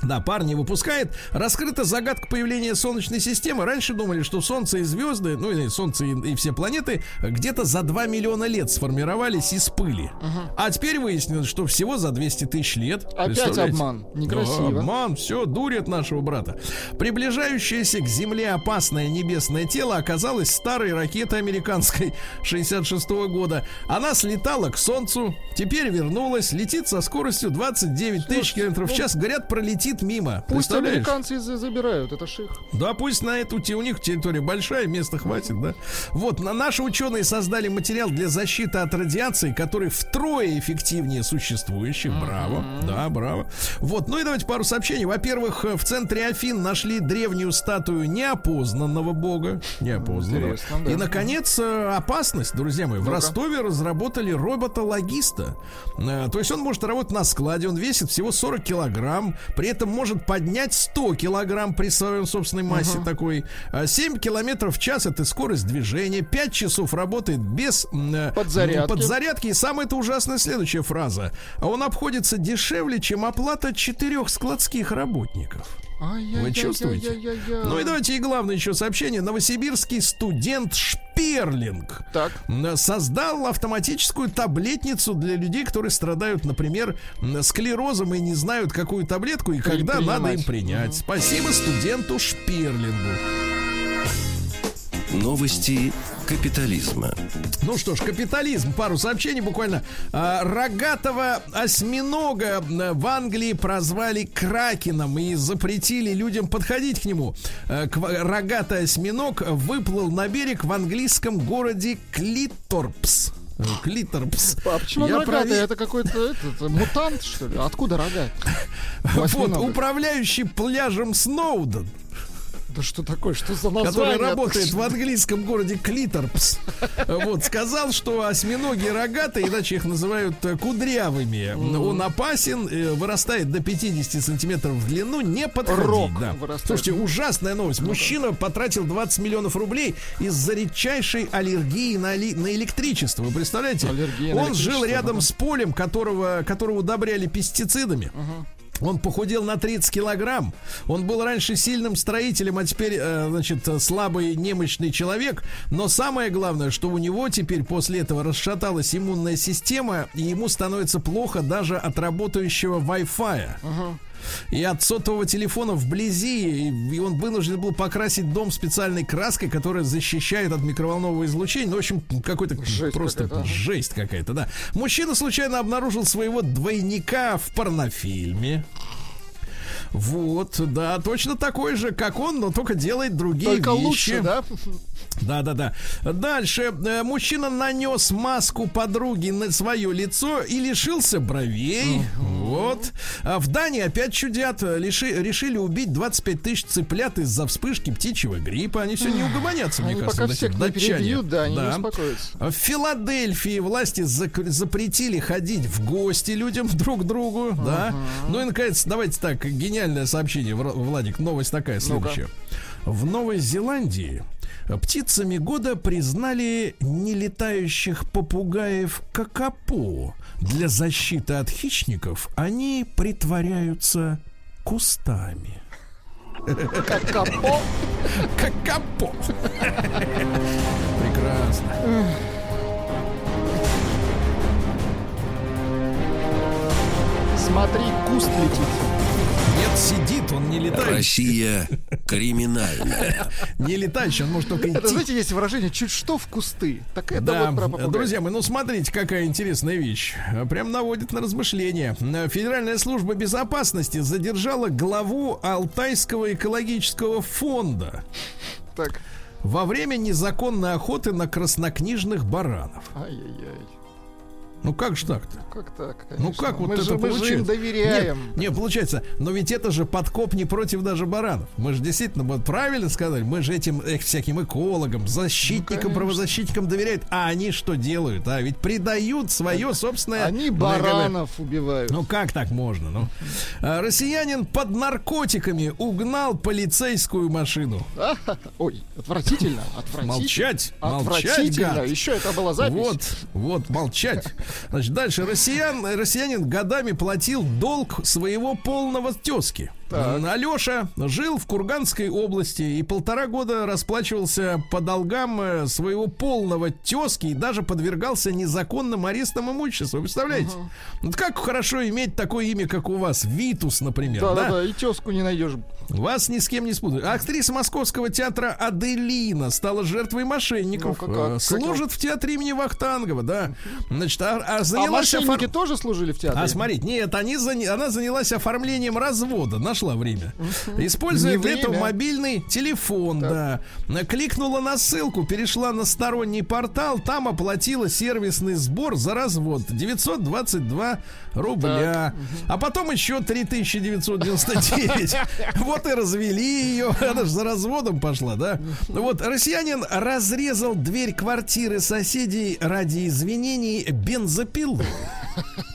[0.03, 1.13] Да, пар не выпускает.
[1.31, 3.65] Раскрыта загадка появления Солнечной системы.
[3.65, 7.83] Раньше думали, что Солнце и звезды, ну и Солнце и, и все планеты где-то за
[7.83, 10.11] 2 миллиона лет сформировались из пыли.
[10.57, 13.05] А теперь выяснилось, что всего за 200 тысяч лет.
[13.17, 14.05] Опять обман.
[14.13, 14.71] Некрасиво.
[14.71, 16.59] Да, обман, все, дурят нашего брата.
[16.99, 23.65] Приближающееся к Земле опасное небесное тело оказалось старой ракетой американской 66 года.
[23.87, 29.15] Она слетала к Солнцу, теперь вернулась, летит со скоростью 29 тысяч километров в ну, час.
[29.15, 30.43] Говорят, пролетит мимо.
[30.47, 32.51] Пусть американцы за- забирают, это ж их.
[32.73, 35.73] Да, пусть на эту у них территория большая, места хватит, да.
[36.11, 42.11] Вот, на наши ученые создали материал для защиты от радиации, который втрое эффективнее существующих.
[42.19, 43.47] Браво, да, браво.
[43.79, 45.05] Вот, ну и давайте пару сообщений.
[45.05, 49.61] Во-первых, э, в центре Афин нашли древнюю статую неопознанного бога.
[49.79, 50.57] Неопознанного.
[50.85, 50.91] Да.
[50.91, 52.99] И, наконец, э, опасность, друзья мои.
[52.99, 53.09] В.
[53.09, 55.55] Ростове разработали робота-логиста.
[55.97, 59.82] Э, То есть он может работать на складе, он весит всего 40 килограмм, при этом
[59.85, 63.45] может поднять 100 килограмм при своем собственной массе такой.
[63.71, 67.85] А 7 километров в час это скорость движения, 5 часов работает без
[68.35, 68.87] Подзарядки.
[68.87, 69.47] подзарядки.
[69.47, 71.31] И самое это ужасная следующая фраза.
[71.57, 75.67] А он обходится дешевле, чем оплата четырех складских работников.
[76.41, 77.17] Вы чувствуете?
[77.65, 79.21] Ну и давайте и главное еще сообщение.
[79.21, 82.31] Новосибирский студент Шперлинг Так.
[82.75, 86.97] создал автоматическую таблетницу для людей, которые страдают, например,
[87.41, 90.45] склерозом и не знают, какую таблетку и когда надо им принимать.
[90.45, 90.95] принять.
[90.95, 93.09] Спасибо студенту Шперлингу.
[95.11, 95.93] Новости
[96.25, 97.13] капитализма.
[97.63, 98.73] Ну что ж, капитализм.
[98.73, 99.83] Пару сообщений буквально.
[100.11, 107.35] А, Рогатого осьминога э, в Англии прозвали Кракеном и запретили людям подходить к нему.
[107.69, 113.31] Э, Рогатый осьминог выплыл на берег в английском городе Клиторпс.
[113.59, 114.57] Э, Клиторпс.
[114.65, 115.51] А почему Я рогатый?
[115.51, 117.57] прове- Это какой-то этот, мутант, что ли?
[117.57, 118.29] Откуда рога?
[119.15, 121.85] Вот, управляющий пляжем Сноуден,
[122.75, 123.33] Да что такое?
[123.33, 124.17] Что за который название?
[124.17, 126.57] работает в английском городе Клиторпс,
[127.07, 131.53] вот, сказал, что осьминоги рогатые, иначе их называют э, кудрявыми.
[131.53, 135.85] Он опасен, э, вырастает до 50 сантиметров в длину, не подходить.
[135.85, 136.35] Рог да.
[136.65, 137.81] Слушайте, ужасная новость.
[137.81, 143.23] Мужчина потратил 20 миллионов рублей из-за редчайшей аллергии на, ли- на электричество.
[143.23, 143.87] Вы представляете?
[143.87, 145.21] Аллергия Он жил рядом ага.
[145.25, 148.11] с полем, которого, которого удобряли пестицидами.
[148.81, 150.53] Он похудел на 30 килограмм.
[150.87, 155.43] Он был раньше сильным строителем, а теперь, э, значит, слабый, немощный человек.
[155.71, 160.99] Но самое главное, что у него теперь после этого расшаталась иммунная система, и ему становится
[160.99, 163.49] плохо даже от работающего Wi-Fi.
[164.51, 169.83] И от сотового телефона вблизи, и и он вынужден был покрасить дом специальной краской, которая
[169.83, 171.67] защищает от микроволнового излучения.
[171.67, 172.55] Ну, в общем, какой-то
[172.91, 174.47] просто какая-то, жесть какая-то, да.
[174.73, 178.65] Мужчина случайно обнаружил своего двойника в порнофильме.
[179.91, 183.83] Вот, да, точно такой же, как он, но только делает другие Только вещи.
[183.83, 184.43] лучше, да?
[185.21, 185.73] Да, да, да.
[186.03, 186.73] Дальше.
[186.85, 192.01] Э, Мужчина нанес маску подруги на свое лицо и лишился бровей.
[192.17, 192.91] Вот.
[193.23, 194.61] А в Дании опять чудят.
[194.61, 198.81] Лиши- решили убить 25 тысяч цыплят из-за вспышки птичьего гриппа.
[198.81, 200.21] Они все не угомонятся, мне Они кажется.
[200.23, 200.87] пока всех не датчане.
[200.97, 201.75] перебьют, да, они не Да.
[201.77, 202.37] успокоятся.
[202.39, 207.93] В Филадельфии власти зак- запретили ходить в гости людям друг к другу, да.
[208.29, 212.27] Ну и наконец, давайте так, гениальное сообщение, Владик, новость такая следующая.
[212.85, 214.23] В Новой Зеландии
[214.67, 220.15] птицами года признали нелетающих попугаев какапо.
[220.39, 224.19] Для защиты от хищников они притворяются
[224.63, 225.61] кустами.
[226.45, 227.01] Как
[228.63, 229.13] капо.
[230.99, 232.07] Прекрасно.
[237.37, 238.92] Смотри, куст летит.
[239.57, 240.89] Нет, сидит, он не летает.
[240.89, 241.67] Россия
[242.07, 243.29] криминальная.
[243.59, 244.77] Не летающий, он может только идти.
[244.77, 246.81] Это, знаете, есть выражение «чуть что в кусты».
[246.93, 247.87] Так это Да, вот про попугая.
[247.87, 250.15] друзья мои, ну смотрите, какая интересная вещь.
[250.49, 251.95] Прям наводит на размышления.
[251.95, 258.03] Федеральная служба безопасности задержала главу Алтайского экологического фонда
[258.75, 259.01] Так,
[259.43, 262.83] во время незаконной охоты на краснокнижных баранов.
[262.95, 263.72] ай-яй-яй.
[264.63, 265.37] Ну как же так-то?
[265.53, 266.45] Как так, Ну конечно.
[266.45, 267.25] как вот мы это же, мы получается?
[267.27, 268.17] же им доверяем.
[268.27, 271.49] Нет, не, получается, но ведь это же подкоп не против даже баранов.
[271.57, 275.99] Мы же действительно, вот правильно сказали, мы же этим эх, всяким экологам, защитникам, Ну, конечно.
[275.99, 277.03] правозащитникам доверяют.
[277.09, 278.27] А они что делают?
[278.27, 280.25] А ведь предают свое собственное...
[280.25, 281.91] Они баранов убивают.
[281.91, 282.89] Ну как так можно?
[282.89, 283.07] Ну,
[283.61, 287.85] А, россиянин под наркотиками угнал полицейскую машину.
[287.97, 288.15] А,
[288.57, 290.13] Ой, отвратительно, отвратительно.
[290.13, 291.73] Молчать, молчать, Отвратительно.
[291.75, 291.87] гад.
[291.87, 292.73] Еще это была запись.
[292.73, 293.01] Вот,
[293.33, 294.25] вот, молчать.
[294.69, 295.25] Значит, дальше.
[295.25, 299.71] Россиян, россиянин годами платил долг своего полного тезки.
[299.89, 300.23] Так.
[300.25, 307.27] Алеша жил в Курганской области и полтора года расплачивался по долгам э, своего полного тезки
[307.27, 309.97] и даже подвергался незаконным арестам имущества.
[309.97, 310.51] Вы представляете?
[311.01, 313.23] Вот как хорошо иметь такое имя, как у вас.
[313.25, 314.21] Витус, например.
[314.21, 314.43] Да, да?
[314.43, 315.53] да, да, и тезку не найдешь.
[315.89, 317.05] Вас ни с кем не спутают.
[317.05, 320.99] Актриса Московского театра Аделина стала жертвой мошенников.
[321.01, 321.31] Ну-ка, как?
[321.37, 323.51] Э, Служит в театре имени Вахтангова, да.
[323.89, 326.41] Значит, а, а А занялась офор- мошенники тоже служили в театре?
[326.41, 330.33] а смотрите, нет, они заня- она занялась оформлением развода, нашла время.
[330.77, 333.59] Используя для этого мобильный телефон, да.
[334.07, 340.99] Кликнула на ссылку, перешла на сторонний портал, там оплатила сервисный сбор за развод 922
[341.33, 342.13] рубля.
[342.47, 345.15] А потом еще 3999.
[345.63, 346.91] Вот и развели ее.
[347.01, 348.59] Она же за разводом пошла, да?
[348.89, 354.85] Вот россиянин разрезал дверь квартиры соседей ради извинений бензопилой.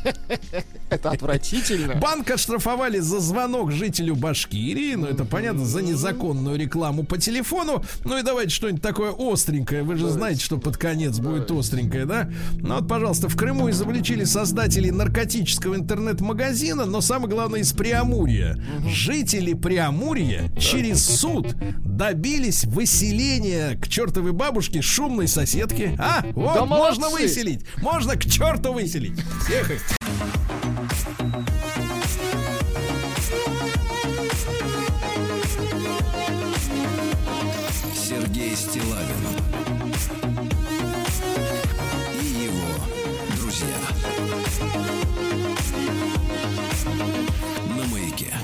[0.90, 1.94] Это отвратительно.
[1.96, 4.96] Банк оштрафовали за звонок жителю Башкирии.
[4.96, 7.82] Ну, это понятно, за незаконную рекламу по телефону.
[8.04, 9.82] Ну и давайте что-нибудь такое остренькое.
[9.82, 12.30] Вы же знаете, что под конец будет остренькое, да?
[12.58, 18.62] Ну вот, пожалуйста, в Крыму изобличили создателей наркотического интернет-магазина, но самое главное из Преамурья.
[18.86, 25.96] Жители Преамурья через суд добились выселения к чертовой бабушке шумной соседки.
[25.98, 27.22] А, вот, Да можно молодцы.
[27.26, 27.64] выселить.
[27.78, 29.18] Можно к черту выселить.
[29.46, 29.80] Всех их.
[38.58, 39.14] Стилагин
[42.20, 42.68] и его
[43.36, 43.66] друзья.
[47.76, 48.34] На маяке.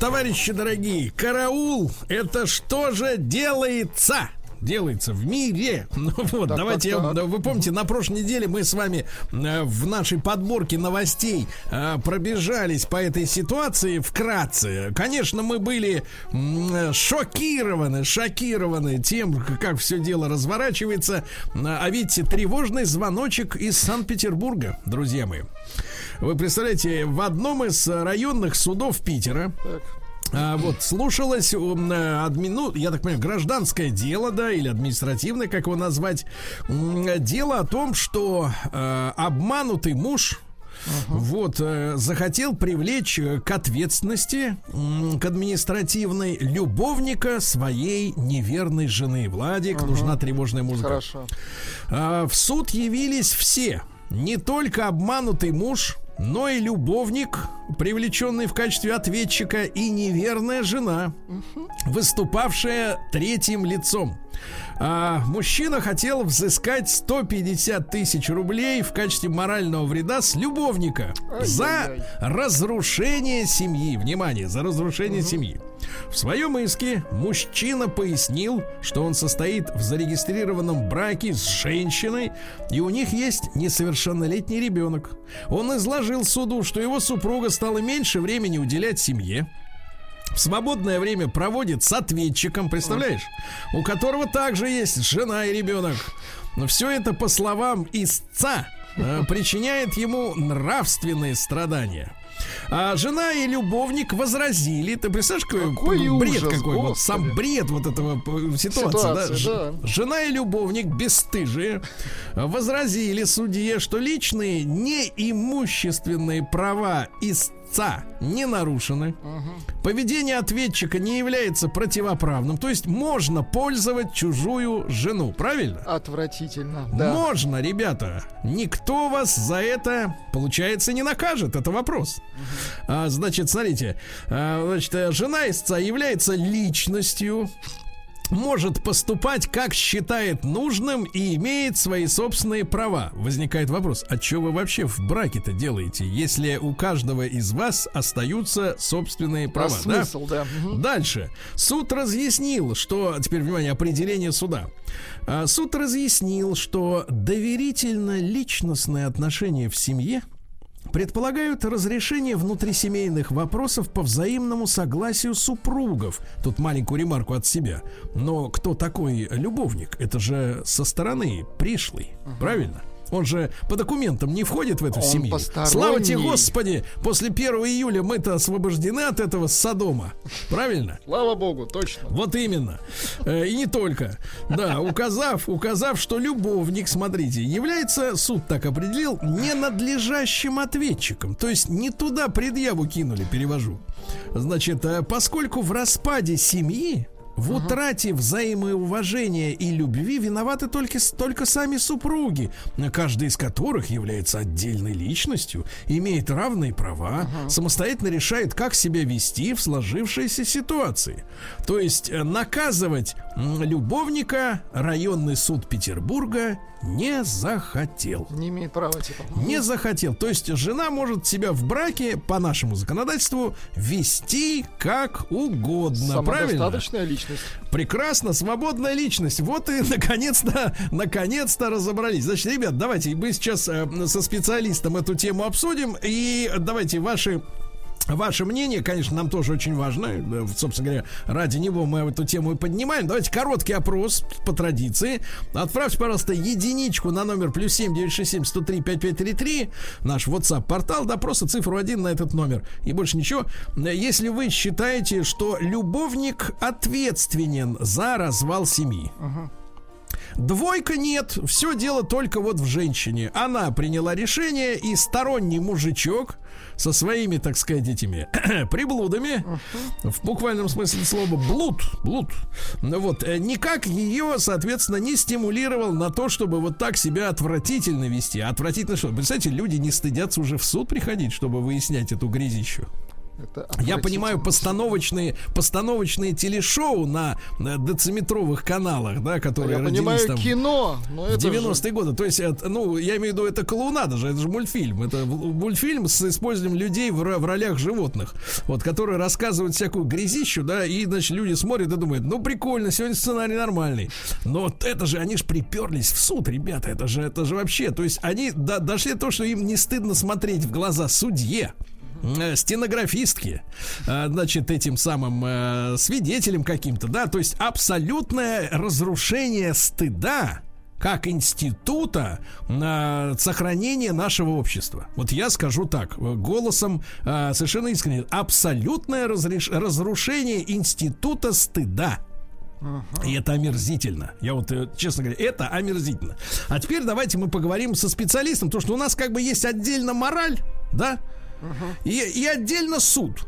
[0.00, 4.30] Товарищи дорогие, караул, это что же делается?
[4.62, 5.86] Делается в мире.
[5.96, 7.24] Ну вот, Так, давайте, так, я- так.
[7.26, 12.86] вы помните, на прошлой неделе мы с вами э, в нашей подборке новостей э, пробежались
[12.86, 14.92] по этой ситуации вкратце.
[14.94, 16.02] Конечно, мы были
[16.32, 21.24] э, шокированы, шокированы тем, как все дело разворачивается.
[21.54, 25.42] А ведь тревожный звоночек из Санкт-Петербурга, друзья мои.
[26.20, 29.82] Вы представляете, в одном из районных судов Питера Так.
[30.32, 35.66] А, вот, слушалось, э, адми- ну, я так понимаю, гражданское дело, да, или административное, как
[35.66, 36.24] его назвать,
[36.68, 40.40] м, дело о том, что э, обманутый муж
[41.06, 44.56] вот, э, захотел привлечь э, к ответственности,
[45.20, 49.28] к административной, любовника своей неверной жены.
[49.28, 50.88] Владик, нужна тревожная музыка.
[50.88, 51.26] Хорошо.
[51.88, 53.82] А, В суд явились все.
[54.10, 57.46] Не только обманутый муж, но и любовник,
[57.78, 61.14] привлеченный в качестве ответчика, и неверная жена,
[61.86, 64.21] выступавшая третьим лицом.
[64.78, 72.04] А, мужчина хотел взыскать 150 тысяч рублей в качестве морального вреда с любовника за Ай-яй-яй.
[72.20, 73.96] разрушение семьи.
[73.96, 75.60] Внимание, за разрушение семьи.
[76.10, 82.32] В своем иске мужчина пояснил, что он состоит в зарегистрированном браке с женщиной,
[82.70, 85.12] и у них есть несовершеннолетний ребенок.
[85.48, 89.48] Он изложил суду, что его супруга стала меньше времени уделять семье,
[90.36, 93.22] свободное время проводит с ответчиком, представляешь,
[93.74, 95.96] у которого также есть жена и ребенок.
[96.56, 102.12] Но все это, по словам истца, э, причиняет ему нравственные страдания.
[102.70, 104.94] А жена и любовник возразили.
[104.94, 106.76] Ты представляешь, какой, Какой бред ужас, какой?
[106.76, 109.46] Вот сам бред вот этого э, ситуации.
[109.46, 109.72] да?
[109.72, 109.86] Да.
[109.86, 111.82] Жена и любовник бесстыжие
[112.34, 117.52] возразили судье, что личные неимущественные права истца
[118.20, 119.14] не нарушены.
[119.82, 122.56] Поведение ответчика не является противоправным.
[122.58, 125.80] То есть можно пользовать чужую жену, правильно?
[125.80, 126.88] Отвратительно.
[126.92, 127.12] Да.
[127.12, 128.24] Можно, ребята.
[128.44, 131.56] Никто вас за это, получается, не накажет.
[131.56, 132.20] Это вопрос.
[132.86, 133.96] А, значит, смотрите.
[134.28, 137.48] а, значит, жена истца является личностью
[138.30, 143.10] может поступать, как считает нужным и имеет свои собственные права.
[143.14, 148.76] Возникает вопрос, а что вы вообще в браке-то делаете, если у каждого из вас остаются
[148.78, 149.74] собственные А права?
[149.84, 150.04] да?
[150.04, 150.46] смысл, да.
[150.76, 151.30] Дальше.
[151.54, 153.16] Суд разъяснил, что...
[153.22, 154.68] Теперь, внимание, определение суда.
[155.26, 160.22] А, Суд разъяснил, что доверительно-личностные отношения в семье
[160.92, 166.20] предполагают разрешение внутрисемейных вопросов по взаимному согласию супругов.
[166.42, 167.82] Тут маленькую ремарку от себя.
[168.14, 169.96] Но кто такой любовник?
[169.98, 172.82] Это же со стороны пришлый, правильно?
[173.12, 175.30] Он же по документам не входит в эту Он семью.
[175.30, 175.70] посторонний.
[175.70, 180.14] Слава тебе, Господи, после 1 июля мы-то освобождены от этого Содома.
[180.48, 180.98] Правильно?
[181.04, 182.08] Слава богу, точно.
[182.08, 182.80] Вот именно.
[183.26, 184.18] Э, И не только.
[184.48, 191.34] Да, указав, указав, что любовник, смотрите, является, суд так определил, ненадлежащим ответчиком.
[191.34, 193.78] То есть не туда предъяву кинули, перевожу.
[194.34, 197.06] Значит, э, поскольку в распаде семьи
[197.36, 202.50] в утрате взаимоуважения и любви виноваты только, только сами супруги,
[202.92, 209.60] каждый из которых является отдельной личностью, имеет равные права, самостоятельно решает, как себя вести в
[209.60, 211.24] сложившейся ситуации.
[211.66, 218.26] То есть э, наказывать любовника районный суд Петербурга не захотел.
[218.30, 219.22] Не имеет права, типа.
[219.36, 220.14] Не захотел.
[220.14, 226.22] То есть жена может себя в браке по нашему законодательству вести как угодно.
[226.22, 226.58] Правильно?
[226.58, 227.31] Самодостаточная личность.
[227.70, 229.40] Прекрасно, свободная личность.
[229.40, 232.24] Вот и наконец-то, наконец-то разобрались.
[232.24, 235.96] Значит, ребят, давайте мы сейчас э, со специалистом эту тему обсудим.
[236.02, 237.40] И давайте ваши
[238.08, 240.08] Ваше мнение, конечно, нам тоже очень важно.
[240.18, 243.06] Да, Собственно говоря, ради него мы эту тему и поднимаем.
[243.06, 245.20] Давайте короткий опрос по традиции.
[245.54, 249.70] Отправьте, пожалуйста, единичку на номер плюс 7 967 103 5533.
[250.02, 251.04] Наш WhatsApp портал.
[251.04, 252.66] Да, просто цифру один на этот номер.
[252.84, 253.46] И больше ничего.
[253.76, 259.10] Если вы считаете, что любовник ответственен за развал семьи.
[260.36, 263.30] Двойка нет, все дело только вот в женщине.
[263.34, 266.38] Она приняла решение, и сторонний мужичок
[266.82, 268.28] со своими, так сказать, этими
[268.70, 269.44] приблудами,
[270.02, 272.30] в буквальном смысле слова блуд, блуд,
[272.82, 278.08] ну вот, э, никак ее, соответственно, не стимулировал на то, чтобы вот так себя отвратительно
[278.08, 278.40] вести.
[278.40, 279.08] А Отвратительно что?
[279.08, 282.86] Представляете, люди не стыдятся уже в суд приходить, чтобы выяснять эту грязищу.
[283.80, 290.36] Я понимаю постановочные, постановочные телешоу на, на дециметровых каналах, да, которые Я родились понимаю там
[290.38, 292.12] кино, но это же- 90-е годы.
[292.14, 295.02] То есть, это, ну, я имею в виду, это клоунада же, это же мультфильм.
[295.02, 298.34] Это мультфильм с использованием людей в, в ролях животных,
[298.66, 303.16] вот, которые рассказывают всякую грязищу, да, и, значит, люди смотрят и думают, ну, прикольно, сегодня
[303.16, 304.10] сценарий нормальный.
[304.44, 307.90] Но вот это же, они же приперлись в суд, ребята, это же, это же вообще,
[307.90, 311.72] то есть, они до- дошли до того, что им не стыдно смотреть в глаза судье,
[312.54, 313.62] стенографистки,
[314.06, 320.62] э, значит, этим самым э, свидетелем каким-то, да, то есть абсолютное разрушение стыда
[321.02, 325.08] как института э, сохранения нашего общества.
[325.16, 332.20] Вот я скажу так, э, голосом э, совершенно искренне, абсолютное разреш- разрушение института стыда.
[333.24, 334.32] И это омерзительно.
[334.40, 336.36] Я вот, э, честно говоря, это омерзительно.
[336.68, 340.14] А теперь давайте мы поговорим со специалистом, потому что у нас как бы есть отдельно
[340.14, 340.58] мораль,
[340.92, 341.18] да,
[342.04, 343.46] и, и отдельно суд.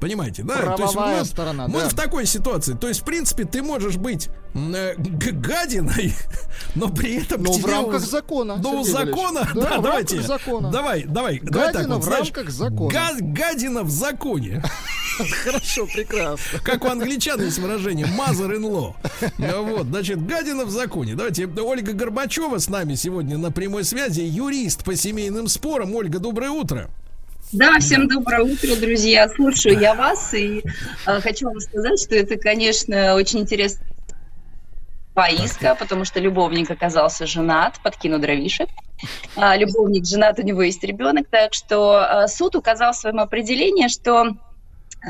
[0.00, 0.56] Понимаете, да?
[0.56, 1.88] Правовая мы, сторона, мы да.
[1.88, 2.74] в такой ситуации.
[2.74, 6.12] То есть, в принципе, ты можешь быть э, гадиной,
[6.74, 10.20] но при этом Но в рамках уз- закона, Да, у закона, Да, да, давайте.
[10.20, 10.70] закона.
[10.70, 12.90] Давай, давай, давай так Гадина вот, в знаешь, рамках закона.
[12.92, 14.62] га- гадина в законе.
[15.44, 16.58] Хорошо, прекрасно.
[16.62, 18.94] Как у англичан есть выражение mother in law.
[19.38, 21.14] Ну Вот, значит, гадина в законе.
[21.14, 25.94] Давайте, Ольга Горбачева с нами сегодня на прямой связи, юрист по семейным спорам.
[25.94, 26.90] Ольга, доброе утро.
[27.52, 29.28] Да, всем доброе утро, друзья.
[29.28, 30.62] Слушаю я вас и
[31.06, 33.84] э, хочу вам сказать, что это, конечно, очень интересно
[35.14, 38.68] поиска, потому что любовник оказался женат, подкину дровишек.
[39.36, 43.88] А, любовник женат, у него есть ребенок, так что э, суд указал в своем определении,
[43.88, 44.36] что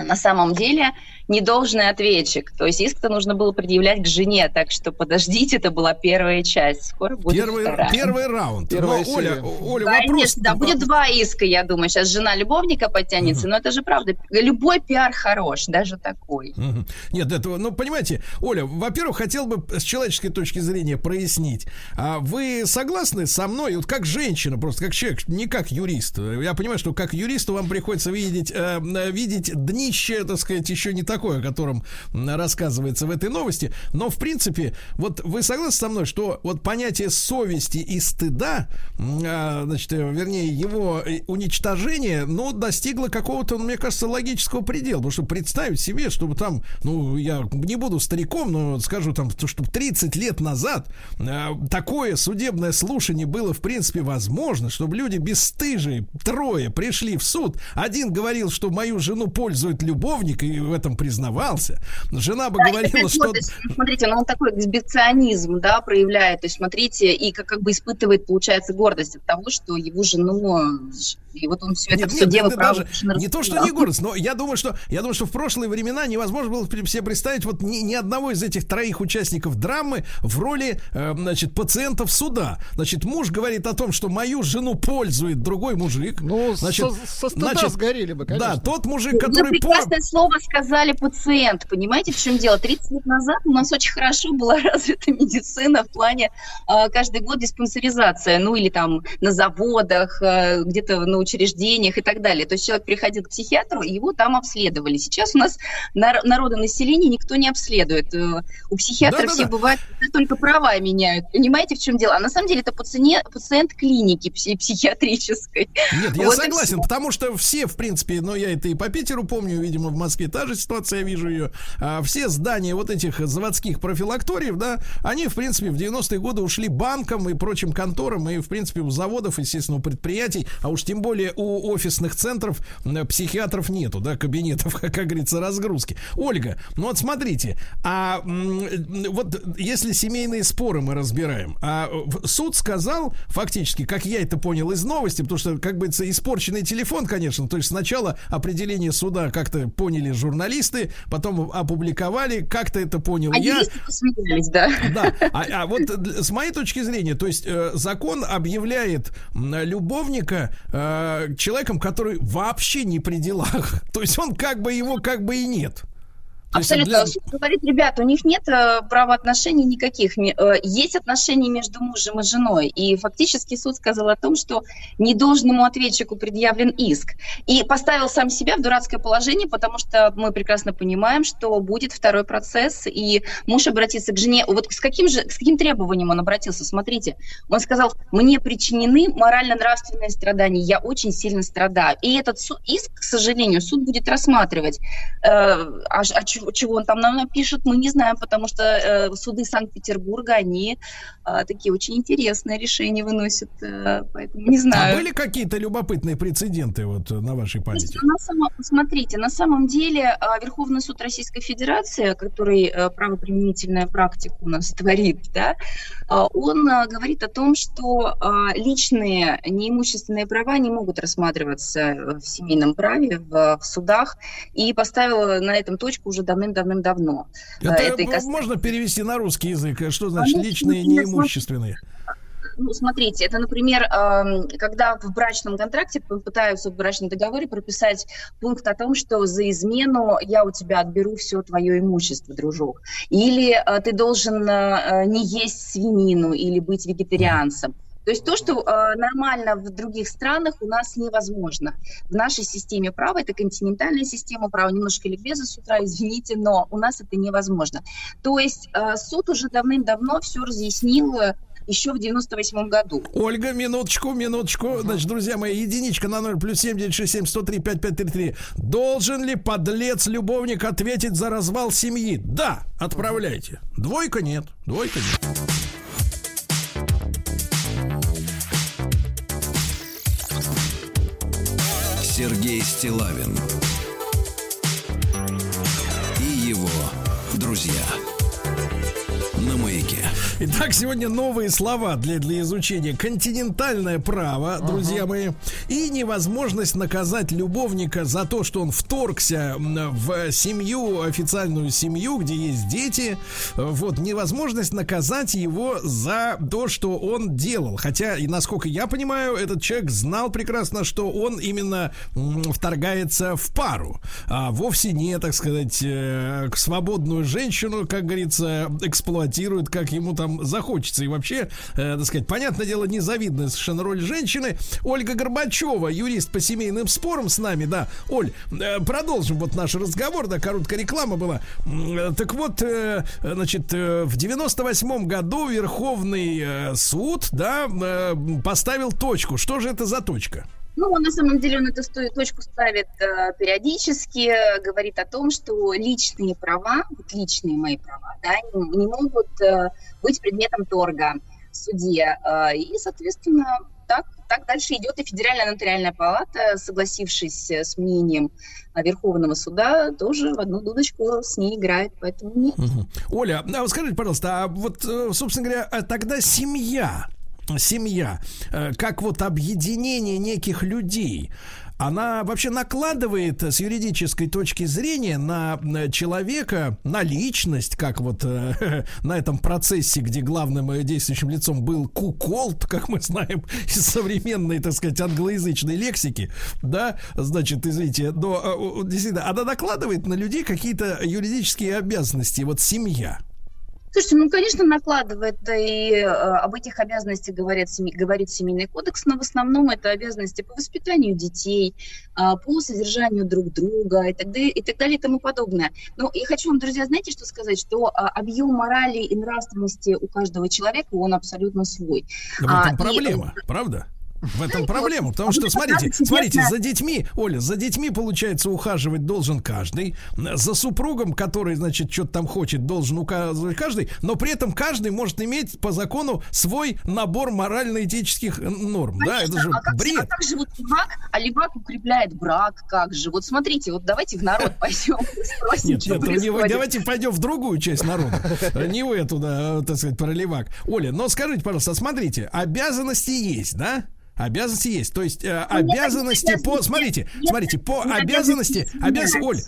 [0.03, 0.91] на самом деле
[1.29, 2.53] недолжный ответчик.
[2.57, 6.85] То есть иск-то нужно было предъявлять к жене, так что подождите, это была первая часть.
[6.87, 7.91] Скоро будет Первый, вторая.
[7.91, 8.69] первый раунд.
[8.69, 9.43] Первая Но, Оля.
[9.43, 10.11] Оля, Да, вопрос.
[10.11, 11.89] конечно, да, будет два иска, я думаю.
[11.89, 14.15] Сейчас жена любовника подтянется, но это же правда.
[14.31, 16.53] Любой пиар хорош, даже такой.
[16.57, 16.87] Мгм.
[17.13, 21.67] Нет, это, ну, понимаете, Оля, во-первых, хотел бы с человеческой точки зрения прояснить.
[21.97, 26.19] А вы согласны со мной, вот как женщина, просто как человек, не как юрист.
[26.19, 28.79] Я понимаю, что как юристу вам приходится видеть, э,
[29.11, 29.51] видеть
[29.85, 33.73] днище, так сказать, еще не такое, о котором рассказывается в этой новости.
[33.93, 38.69] Но, в принципе, вот вы согласны со мной, что вот понятие совести и стыда,
[38.99, 44.99] а, значит, э, вернее, его э, уничтожение, ну, достигло какого-то, ну, мне кажется, логического предела.
[44.99, 49.47] Потому что представить себе, чтобы там, ну, я не буду стариком, но скажу там, то,
[49.47, 56.07] что 30 лет назад э, такое судебное слушание было, в принципе, возможно, чтобы люди бесстыжие,
[56.25, 57.59] трое, пришли в суд.
[57.75, 61.81] Один говорил, что мою жену пользует любовник, и в этом признавался.
[62.11, 63.27] Жена бы Да, говорила, опять что...
[63.29, 66.41] вот, есть, смотрите, ну он такой эксбиционизм, да, проявляет.
[66.41, 70.91] То есть, смотрите, и как, как бы испытывает, получается, гордость от того, что его жену,
[71.35, 73.73] и вот он все это Нет, в нет, суде это даже не то, что не
[73.73, 77.45] гордость, но я думаю, что я думаю, что в прошлые времена невозможно было себе представить
[77.45, 82.59] вот ни, ни одного из этих троих участников драмы в роли, э, значит, пациентов суда.
[82.75, 86.21] Значит, муж говорит о том, что мою жену пользует другой мужик.
[86.21, 88.55] Ну, значит, со, со стыда сгорели бы, конечно.
[88.55, 91.67] да, тот мужик, который по- прекрасное слово сказали пациент.
[91.69, 92.59] Понимаете, в чем дело?
[92.59, 96.31] 30 лет назад у нас очень хорошо была развита медицина в плане
[96.69, 102.21] э, каждый год диспансеризация, ну или там на заводах, э, где-то на учреждениях и так
[102.23, 102.47] далее.
[102.47, 104.97] То есть человек приходил к психиатру, и его там обследовали.
[104.97, 105.59] Сейчас у нас
[105.95, 108.15] нар- народонаселение никто не обследует.
[108.15, 109.35] Э, У психиатров Да-да-да.
[109.43, 109.81] все бывает
[110.13, 111.27] только права меняют.
[111.33, 112.15] Понимаете, в чем дело?
[112.17, 115.69] А на самом деле это пациент, пациент клиники пси- психиатрической.
[116.01, 119.25] Нет, я Вот согласен, потому что все, в принципе, ну я это и по Питеру
[119.25, 121.51] помню, видимо, в Москве та же ситуация, я вижу ее.
[121.81, 126.69] А, все здания вот этих заводских профилакториев, да, они, в принципе, в 90-е годы ушли
[126.69, 131.03] банкам и прочим конторам, и, в принципе, у заводов, естественно, у предприятий, а уж тем
[131.03, 132.61] более у офисных центров
[133.09, 135.97] психиатров нету, да, кабинетов, как говорится, разгрузки.
[136.15, 141.91] Ольга, ну вот смотрите, а вот если семейные споры мы разбираем, а
[142.25, 147.07] суд сказал, фактически, как я это понял из новости, потому что, как бы, испорченный телефон,
[147.07, 153.39] конечно, то есть сначала определение суда как-то поняли журналисты, потом опубликовали, как-то это понял А
[153.39, 153.61] я.
[153.85, 154.71] посмеялись, да.
[154.95, 161.35] Да, а, а вот с моей точки зрения, то есть э, закон объявляет любовника э,
[161.37, 163.83] человеком, который вообще не при делах.
[163.93, 165.83] То есть он как бы его как бы и нет.
[166.59, 167.05] Абсолютно.
[167.05, 170.17] для- говорит, ребят, у них нет э, правоотношений никаких.
[170.19, 172.69] Э, Есть отношения между мужем и женой.
[172.69, 174.63] И фактически суд сказал о том, что
[174.99, 177.17] недолжному ответчику предъявлен иск.
[177.47, 182.25] И поставил сам себя в дурацкое положение, потому что мы прекрасно понимаем, что будет второй
[182.25, 184.45] процесс, и муж обратится к жене.
[184.47, 186.65] Вот с каким же, с каким требованием он обратился?
[186.65, 187.17] Смотрите,
[187.49, 191.97] он сказал, мне причинены морально-нравственные страдания, я очень сильно страдаю.
[192.03, 194.79] И этот иск, к сожалению, суд будет рассматривать.
[195.23, 199.15] Э, а, а чего, чего он там нам напишет, мы не знаем, потому что э,
[199.15, 200.79] суды Санкт-Петербурга, они
[201.27, 204.97] э, такие очень интересные решения выносят, э, поэтому не А знаю.
[204.97, 207.99] были какие-то любопытные прецеденты вот э, на вашей памяти?
[208.03, 214.35] На самом- смотрите, на самом деле а, Верховный суд Российской Федерации, который э, правоприменительная практика
[214.41, 215.55] у нас творит, да,
[216.04, 222.21] а, он а, говорит о том, что а, личные неимущественные права не могут рассматриваться в
[222.21, 224.17] семейном праве, в, в судах,
[224.53, 227.29] и поставил на этом точку уже давным-давным-давно.
[227.61, 229.81] Это это можно перевести на русский язык.
[229.83, 231.79] А Что значит личные неимущественные?
[232.57, 238.07] Ну, смотрите, это, например, эм, когда в брачном контракте пытаются в брачном договоре прописать
[238.41, 242.83] пункт о том, что за измену я у тебя отберу все твое имущество, дружок.
[243.11, 247.75] Или э, ты должен э, не есть свинину или быть вегетарианцем.
[248.05, 251.75] То есть то, что э, нормально в других странах, у нас невозможно.
[252.11, 256.79] В нашей системе права, это континентальная система права, немножко ликбеза с утра, извините, но у
[256.79, 257.83] нас это невозможно.
[258.23, 261.35] То есть э, суд уже давным-давно все разъяснил э,
[261.67, 263.03] еще в 98 году.
[263.13, 264.79] Ольга, минуточку, минуточку.
[264.81, 268.35] Значит, друзья мои, единичка на 0 плюс 7 967 103 5533.
[268.57, 272.21] Должен ли подлец-любовник ответить за развал семьи?
[272.23, 273.61] Да, отправляйте.
[273.77, 275.39] Двойка нет, двойка нет.
[282.03, 283.37] Сергей Стилавин
[286.21, 286.71] и его
[287.35, 287.73] друзья
[289.39, 289.99] на маяке.
[290.41, 292.97] Итак, сегодня новые слова для, для изучения.
[292.97, 295.31] Континентальное право, друзья мои,
[295.69, 302.67] и невозможность наказать любовника за то, что он вторгся в семью, официальную семью, где есть
[302.67, 303.17] дети.
[303.55, 307.77] Вот, невозможность наказать его за то, что он делал.
[307.77, 311.93] Хотя, и насколько я понимаю, этот человек знал прекрасно, что он именно
[312.51, 319.93] вторгается в пару, а вовсе не, так сказать, э, свободную женщину, как говорится, эксплуатирует, как
[319.93, 321.05] ему там захочется.
[321.05, 324.57] И вообще, э, так сказать, понятное дело, незавидная совершенно роль женщины.
[324.83, 327.89] Ольга Горбачева, юрист по семейным спорам с нами, да.
[328.09, 331.41] Оль, э, продолжим вот наш разговор, да, короткая реклама была.
[331.67, 338.93] Э, Так вот, э, значит, э, в 98 году Верховный э, суд, да, э, поставил
[338.93, 339.37] точку.
[339.37, 340.47] Что же это за точка?
[340.77, 341.83] Ну, на самом деле он эту
[342.15, 344.29] точку ставит э, периодически,
[344.65, 349.71] говорит о том, что личные права, вот личные мои права, да, не, не могут э,
[350.03, 351.15] быть предметом торга
[351.53, 352.19] в суде.
[352.25, 358.33] Э, и, соответственно, так, так дальше идет и Федеральная нотариальная палата, согласившись э, с мнением
[358.75, 362.59] Верховного суда, тоже в одну дудочку с ней играет, поэтому нет.
[362.59, 362.89] Мгм.
[363.13, 364.83] Оля, а вот скажите, пожалуйста, а вот,
[365.13, 367.07] собственно говоря, а тогда семья,
[367.59, 368.21] семья,
[368.79, 371.31] как вот объединение неких людей,
[371.87, 375.59] она вообще накладывает с юридической точки зрения на
[375.91, 382.67] человека, на личность, как вот э, на этом процессе, где главным действующим лицом был Куколт,
[382.67, 386.33] как мы знаем из современной, так сказать, англоязычной лексики,
[386.63, 393.19] да, значит, извините, но э, действительно, она накладывает на людей какие-то юридические обязанности, вот семья.
[393.95, 399.07] Слушайте, ну, конечно, накладывает, да и э, об этих обязанностях говорят, семи- говорит Семейный кодекс,
[399.07, 401.77] но в основном это обязанности по воспитанию детей,
[402.17, 405.71] а, по содержанию друг друга и так, далее, и так далее и тому подобное.
[405.97, 407.61] Но я хочу вам, друзья, знаете, что сказать?
[407.61, 412.05] Что а, объем морали и нравственности у каждого человека, он абсолютно свой.
[412.41, 413.87] В А, этом и- проблема, правда?
[414.35, 419.05] В этом проблема, потому что, Ну, смотрите, смотрите, за детьми, Оля, за детьми, получается, ухаживать
[419.05, 424.53] должен каждый, за супругом, который, значит, что-то там хочет, должен указывать каждый, но при этом
[424.53, 429.77] каждый может иметь по закону свой набор морально-этических норм, да, это же а как, а
[429.77, 430.09] бред.
[430.09, 433.11] как же вот левак, а левак укрепляет брак, как же?
[433.11, 434.99] Вот смотрите, вот давайте в народ пойдем,
[435.37, 438.21] спросим, Нет, что нет, давайте пойдем в другую часть народа.
[438.69, 440.49] Не в эту, да, так сказать, про левак.
[440.67, 443.85] Оля, но скажите, пожалуйста, смотрите, обязанности есть, да?
[444.17, 444.95] Обязанности есть.
[444.95, 446.63] То есть э, Ну, обязанности по.
[446.63, 448.69] Смотрите, смотрите, по обязанности.
[448.81, 449.19] Обязанности.
[449.21, 449.41] Оль.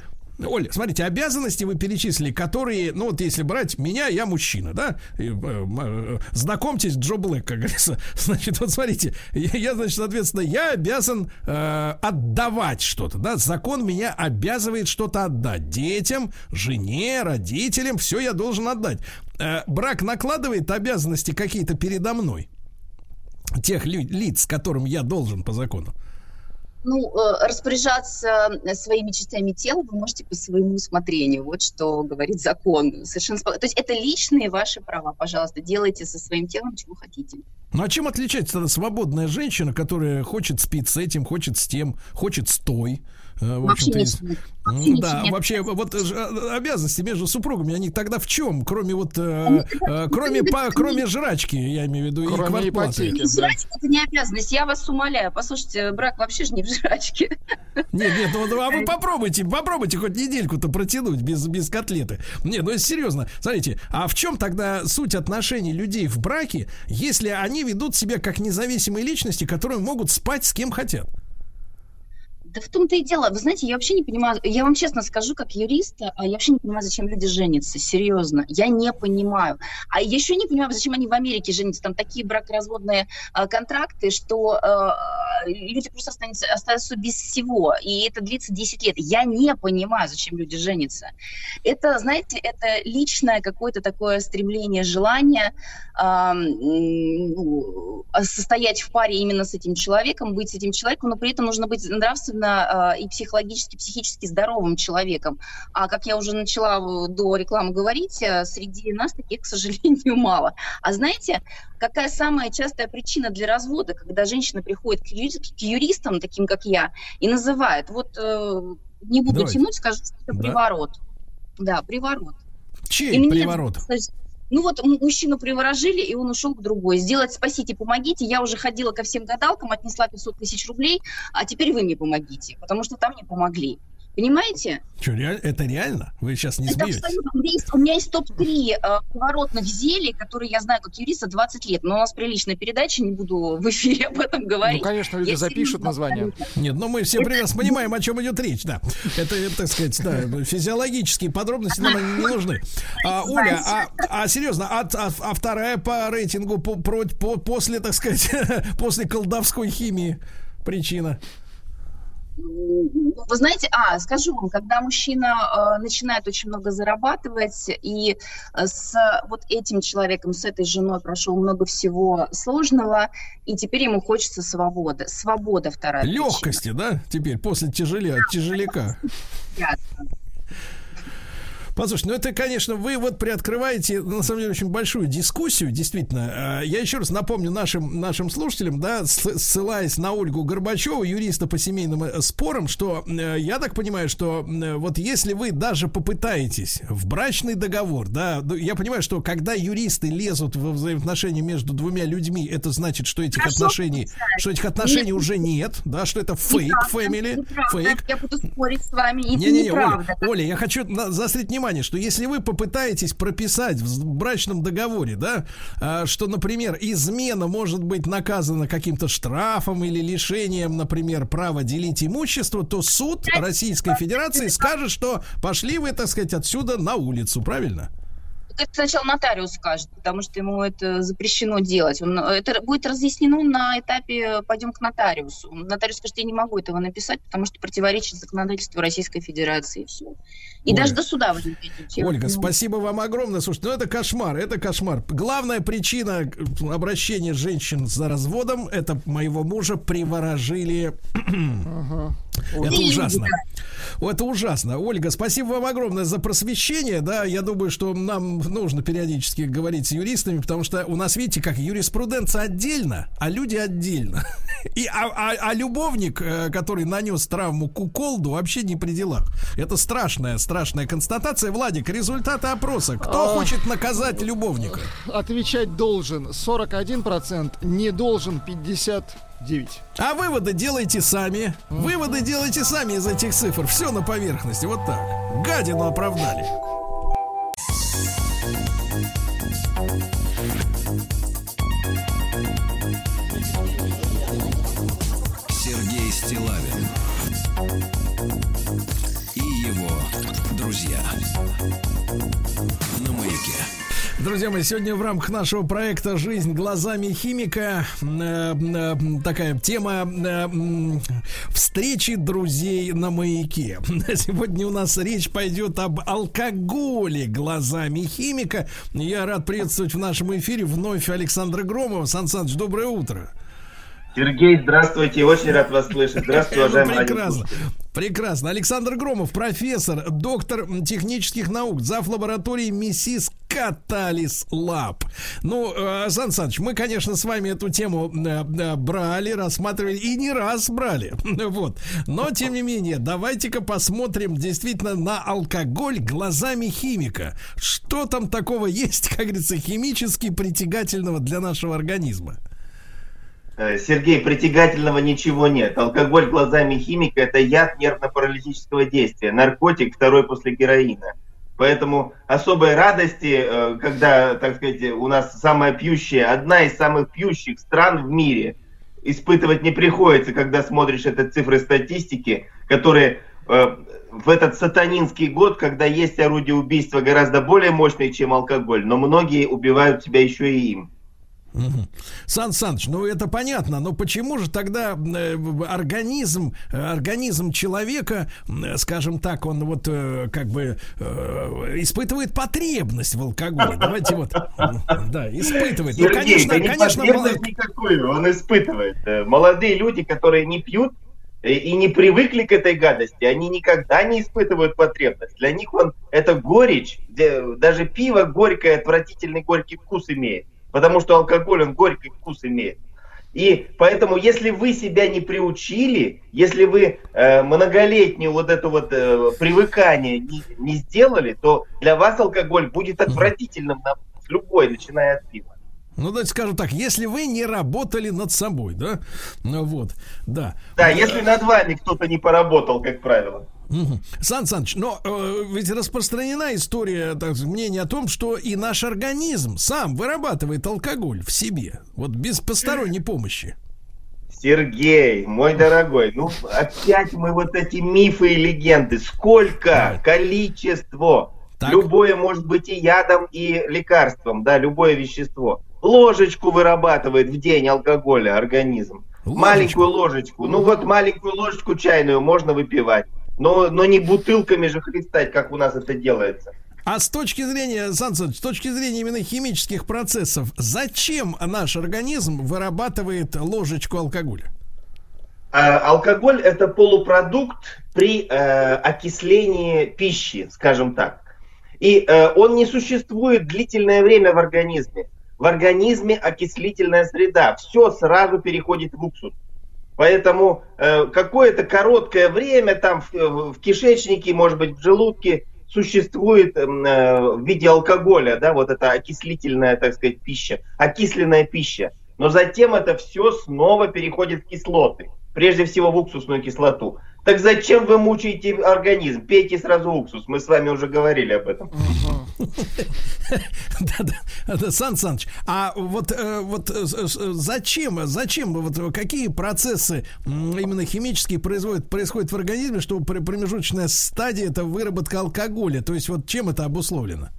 [0.44, 4.98] Оля, смотрите, обязанности вы перечислили, которые, ну вот если брать меня, я мужчина, да?
[5.18, 7.98] И, э, э, знакомьтесь, Джо Блэк, как говорится.
[8.14, 13.36] Значит, вот смотрите, я, я, значит, соответственно, я обязан э, отдавать что-то, да?
[13.36, 18.98] Закон меня обязывает что-то отдать детям, жене, родителям, все я должен отдать.
[19.38, 22.50] Э, брак накладывает обязанности какие-то передо мной
[23.62, 25.94] тех лиц, которым я должен по закону.
[26.84, 31.42] Ну, э, распоряжаться своими частями тела вы можете по своему усмотрению.
[31.42, 33.04] Вот что говорит закон.
[33.04, 35.12] Совершенно То есть это личные ваши права.
[35.12, 37.38] Пожалуйста, делайте со своим телом, чего хотите.
[37.72, 42.48] Ну а чем отличается свободная женщина, которая хочет спить с этим, хочет с тем, хочет
[42.48, 43.02] с той?
[43.40, 43.92] Э, В Вообще.
[43.92, 44.18] Вообще
[44.68, 45.32] М, Да, нет.
[45.32, 48.64] вообще вот э, обязанности между супругами, они тогда в чем?
[48.64, 53.08] Кроме вот, э, э, кроме, по, кроме жрачки, я имею в виду, и Кроме квартплаты.
[53.08, 53.22] ипотеки.
[53.22, 55.30] Не жрачка это не обязанность, я вас умоляю.
[55.30, 57.38] Послушайте, брак вообще же не в жрачке.
[57.92, 62.18] Нет, нет, ну, ну, а вы попробуйте, попробуйте хоть недельку-то протянуть без, без котлеты.
[62.42, 67.28] Нет, ну если серьезно, смотрите, а в чем тогда суть отношений людей в браке, если
[67.28, 71.06] они ведут себя как независимые личности, которые могут спать с кем хотят?
[72.56, 73.28] Да в том-то и дело.
[73.28, 76.52] Вы знаете, я вообще не понимаю, я вам честно скажу, как юриста, а я вообще
[76.52, 77.78] не понимаю, зачем люди женятся.
[77.78, 78.46] Серьезно.
[78.48, 79.58] Я не понимаю.
[79.90, 81.82] А еще не понимаю, зачем они в Америке женятся.
[81.82, 84.96] Там такие бракоразводные а, контракты, что а,
[85.44, 87.74] люди просто останутся, остаются без всего.
[87.82, 88.94] И это длится 10 лет.
[88.96, 91.10] Я не понимаю, зачем люди женятся.
[91.62, 95.52] Это, знаете, это личное какое-то такое стремление, желание
[95.92, 101.32] а, ну, состоять в паре именно с этим человеком, быть с этим человеком, но при
[101.32, 105.38] этом нужно быть нравственно а, и психологически, психически здоровым человеком.
[105.72, 110.16] А как я уже начала э, до рекламы говорить, э, среди нас таких, к сожалению,
[110.16, 110.54] мало.
[110.82, 111.42] А знаете,
[111.78, 116.64] какая самая частая причина для развода, когда женщина приходит к, юри- к юристам, таким как
[116.64, 118.62] я, и называет, вот э,
[119.02, 119.58] не буду Давайте.
[119.58, 120.38] тянуть, скажу, что это Да.
[120.40, 120.90] приворот.
[121.58, 122.34] Да, приворот.
[122.88, 123.76] Чей И меня приворот?
[123.76, 123.96] это-
[124.50, 126.98] Ну вот мужчину приворожили, и он ушел к другой.
[126.98, 128.24] Сделать спасите, помогите.
[128.24, 131.00] Я уже ходила ко всем гадалкам, отнесла 500 тысяч рублей,
[131.32, 133.78] а теперь вы мне помогите, потому что там не помогли.
[134.16, 134.80] Понимаете?
[134.98, 136.14] Что, реаль- это реально?
[136.22, 137.02] Вы сейчас не Это смеетесь?
[137.02, 137.30] абсолютно.
[137.34, 138.78] У меня есть, у меня есть топ-3 э,
[139.12, 141.82] поворотных зелий, которые я знаю как юриста 20 лет.
[141.84, 144.82] Но у нас приличная передача, не буду в эфире об этом Ну, говорить.
[144.82, 146.28] конечно, люди Я запишут название.
[146.28, 146.60] абсолютно.
[146.60, 148.80] Нет, но мы все прекрасно понимаем, о чем идет речь, да.
[149.18, 152.62] Это, это, так сказать, да, физиологические подробности нам не нужны.
[153.04, 157.92] А, Оля, а, а серьезно, а, а- а вторая по рейтингу по, по- после, так
[157.92, 158.30] сказать,
[158.78, 160.18] после колдовской химии
[160.64, 161.20] причина?
[162.36, 168.94] Вы знаете, а, скажу вам, когда мужчина э, начинает очень много зарабатывать и э, с
[169.28, 173.10] вот этим человеком, с этой женой прошел много всего сложного,
[173.46, 175.08] и теперь ему хочется свободы.
[175.08, 176.24] Свобода вторая причина.
[176.24, 178.98] Легкости, да, теперь после тяжеля, тяжеляка.
[179.56, 180.06] Ясно.
[181.76, 186.60] Послушайте, ну это, конечно, вы вот приоткрываете, на самом деле, очень большую дискуссию, действительно.
[186.62, 191.58] Э, Я еще раз напомню нашим, нашим слушателям, да, ссылаясь на Ольгу Горбачеву, юриста по
[191.58, 196.80] семейным э, спорам, что э, я так понимаю, что э, вот если вы даже попытаетесь
[196.88, 202.06] в брачный договор, да, ну, я понимаю, что когда юристы лезут во взаимоотношения между двумя
[202.06, 204.08] людьми, это значит, что этих Хорошо, отношений,
[204.38, 208.02] что этих отношений уже нет, да, что это фейк, фэмили, фейк.
[208.08, 210.16] Я буду спорить с вами, это Не-не-не, Оля, неправда.
[210.26, 215.46] Оля, я хочу заострить внимание, что если вы попытаетесь прописать в брачном договоре, да,
[215.80, 222.64] а, что, например, измена может быть наказана каким-то штрафом или лишением, например, права делить имущество,
[222.64, 227.90] то суд Российской Федерации скажет, что пошли вы, так сказать, отсюда на улицу, правильно?
[228.58, 232.00] Это сначала нотариус скажет, потому что ему это запрещено делать.
[232.00, 235.52] Он, это будет разъяснено на этапе «пойдем к нотариусу».
[235.52, 239.82] Нотариус скажет, я не могу этого написать, потому что противоречит законодательству Российской Федерации.
[239.82, 240.14] И, все.
[240.64, 242.04] и даже до суда вы не дойдете.
[242.04, 243.40] Ольга, Ну, спасибо вам огромное.
[243.40, 245.02] Слушайте, ну это кошмар, это кошмар.
[245.08, 250.94] Главная причина э, обращения женщин за разводом это моего мужа приворожили
[252.52, 253.26] Это Люди, ужасно.
[254.00, 254.78] Это ужасно.
[254.78, 257.00] Ольга, спасибо вам огромное за просвещение.
[257.00, 261.40] Да, я думаю, что нам нужно периодически говорить с юристами, потому что у нас, видите,
[261.42, 264.24] как юриспруденция отдельно, а люди отдельно.
[264.74, 269.24] И, а, а- а любовник, э, который нанес травму куколду, вообще не при делах.
[269.56, 271.52] Это страшная, страшная констатация.
[271.52, 272.96] Владик, результаты опроса.
[272.98, 273.38] Кто А.
[273.38, 274.80] хочет наказать любовника?
[275.06, 278.40] Отвечать должен 41%, не должен
[279.40, 279.68] 59%.
[279.98, 281.54] А выводы делайте сами.
[281.70, 283.66] Выводы делайте сами из этих цифр.
[283.66, 284.66] Все на поверхности.
[284.66, 285.00] Вот так.
[285.44, 286.44] Гадину оправдали.
[304.26, 310.48] Друзья мои, сегодня в рамках нашего проекта «Жизнь глазами химика» э, э, такая тема э,
[311.50, 313.78] встречи друзей на маяке.
[314.16, 318.66] Сегодня у нас речь пойдет об алкоголе глазами химика.
[318.92, 322.06] Я рад приветствовать в нашем эфире вновь Александра Громова.
[322.06, 323.30] Сан Саныч, доброе утро.
[324.16, 326.24] Сергей, здравствуйте, очень рад вас слышать.
[326.24, 327.46] Здравствуйте, Ну, уважаемые прекрасно.
[327.92, 328.50] Прекрасно.
[328.50, 332.08] Александр Громов, профессор, доктор технических наук, зав.
[332.08, 335.04] лаборатории МИСИС Catalysis Lab.
[335.42, 340.14] Ну, э, Сан Саныч, мы, конечно, с вами эту тему э, э, брали, рассматривали и
[340.16, 341.14] не раз брали.
[341.46, 341.78] Вот.
[342.06, 347.34] Но, тем не менее, давайте-ка посмотрим действительно на алкоголь глазами химика.
[347.56, 352.36] Что там такого есть, как говорится, химически притягательного для нашего организма?
[353.56, 355.78] Сергей, притягательного ничего нет.
[355.78, 361.14] Алкоголь глазами химика– это яд нервно-паралитического действия, наркотик второй после героина.
[361.56, 367.58] Поэтому особой радости, э, когда, так сказать, у нас самая пьющая, одна из самых пьющих
[367.58, 368.56] стран в мире,
[369.02, 373.76] испытывать не приходится, когда смотришь это цифры статистики, которые э,
[374.10, 379.46] в этот сатанинский год, когда есть орудие убийства гораздо более мощные, чем алкоголь, но многие
[379.46, 380.90] убивают себя еще и им.
[382.26, 385.36] Сан Саныч, ну это понятно, но почему же тогда э,
[385.68, 390.78] организм, э, организм человека, э, скажем так, он вот как бы
[391.76, 393.76] испытывает потребность в алкоголе?
[393.78, 394.32] Давайте вот,
[395.10, 395.96] да, испытывает.
[395.96, 399.26] Ну, Сергей, конечно, да не конечно, потребность мало- никакую он испытывает.
[399.26, 400.92] Молодые люди, которые не пьют
[401.42, 405.36] и не привыкли к этой гадости, они никогда не испытывают потребность.
[405.36, 410.46] Для них он это горечь, даже пиво горькое, отвратительный горький вкус имеет,
[410.76, 412.76] потому что алкоголь он горький вкус имеет.
[413.32, 419.30] И поэтому, если вы себя не приучили, если вы э, многолетнюю вот это вот э,
[419.38, 423.94] привыкание не, не сделали, то для вас алкоголь будет отвратительным на
[424.28, 425.56] любой, начиная от пива.
[425.96, 428.98] ну давайте скажем так, если вы не работали над собой, да,
[429.44, 429.94] ну вот,
[430.26, 430.56] да.
[430.76, 433.46] Да, если над вами кто-то не поработал, как правило.
[433.68, 434.00] Мгм.
[434.20, 439.56] Сан Саныч, но э, ведь распространена история, так мнение о том, что и наш организм
[439.56, 443.56] сам вырабатывает алкоголь в себе, вот без посторонней помощи.
[444.30, 448.98] Сергей, мой дорогой, ну опять мы вот эти мифы и легенды.
[448.98, 450.00] Сколько?
[450.04, 451.32] Количество.
[451.58, 451.70] Так.
[451.70, 455.62] Любое может быть и ядом, и лекарством, да, любое вещество.
[455.80, 459.04] Ложечку вырабатывает в день алкоголя организм.
[459.24, 459.40] Ложечку?
[459.40, 460.46] Маленькую ложечку.
[460.46, 463.06] Ну вот маленькую ложечку чайную можно выпивать.
[463.38, 466.52] Но, но не бутылками же хлестать, как у нас это делается.
[466.84, 472.42] А с точки зрения, Сан Саныч, с точки зрения именно химических процессов, зачем наш организм
[472.42, 474.44] вырабатывает ложечку алкоголя?
[475.50, 477.56] А, Алкоголь это полупродукт
[477.92, 481.22] при э, окислении пищи, скажем так.
[481.80, 485.08] И э, он не существует длительное время в организме.
[485.38, 487.56] В организме окислительная среда.
[487.56, 489.32] Все сразу переходит в уксус.
[489.96, 496.84] Поэтому э, какое-то короткое время там в, в кишечнике, может быть, в желудке существует эм,
[496.84, 501.92] э, в виде алкоголя, да, вот эта окислительная, так сказать, пища, окисленная пища.
[502.18, 506.98] Но затем это все снова переходит в кислоты, прежде всего в уксусную кислоту.
[507.26, 509.20] Так зачем вы мучаете организм?
[509.26, 510.24] Пейте сразу уксус.
[510.28, 511.70] Мы с вами уже говорили об этом.
[513.80, 520.84] Да-да, Сан Саныч, а вот, э, вот э, с- зачем, зачем, вот какие процессы именно
[520.84, 525.82] химические производят, происходят в организме, чтобы пр- промежуточная стадия это выработка алкоголя?
[525.82, 527.30] То есть вот чем это обусловлено?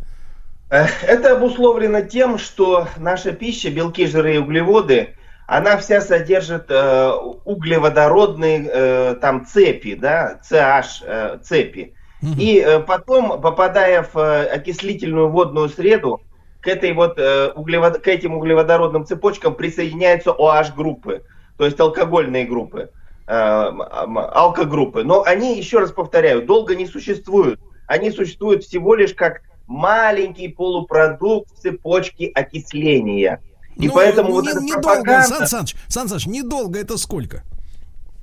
[0.70, 5.16] Э, Это обусловлено тем, что наша пища, белки, жиры и углеводы,
[5.48, 7.12] она вся содержит э,
[7.46, 11.94] углеводородные э, там цепи, да, CH э, цепи.
[12.38, 16.22] И э, потом, попадая в э, окислительную водную среду,
[16.60, 21.24] к, этой вот, э, углевод- к этим углеводородным цепочкам присоединяются OH-группы,
[21.58, 22.90] то есть алкогольные группы,
[23.28, 25.04] э, алкогруппы.
[25.04, 27.62] Но они, еще раз повторяю, долго не существуют.
[27.88, 33.42] Они существуют всего лишь как маленький полупродукт цепочки окисления.
[33.80, 35.28] И Ну, поэтому не- вот эта недолго, пропаганда...
[35.28, 37.44] Сан Саныч, Сан Саныч, недолго это сколько?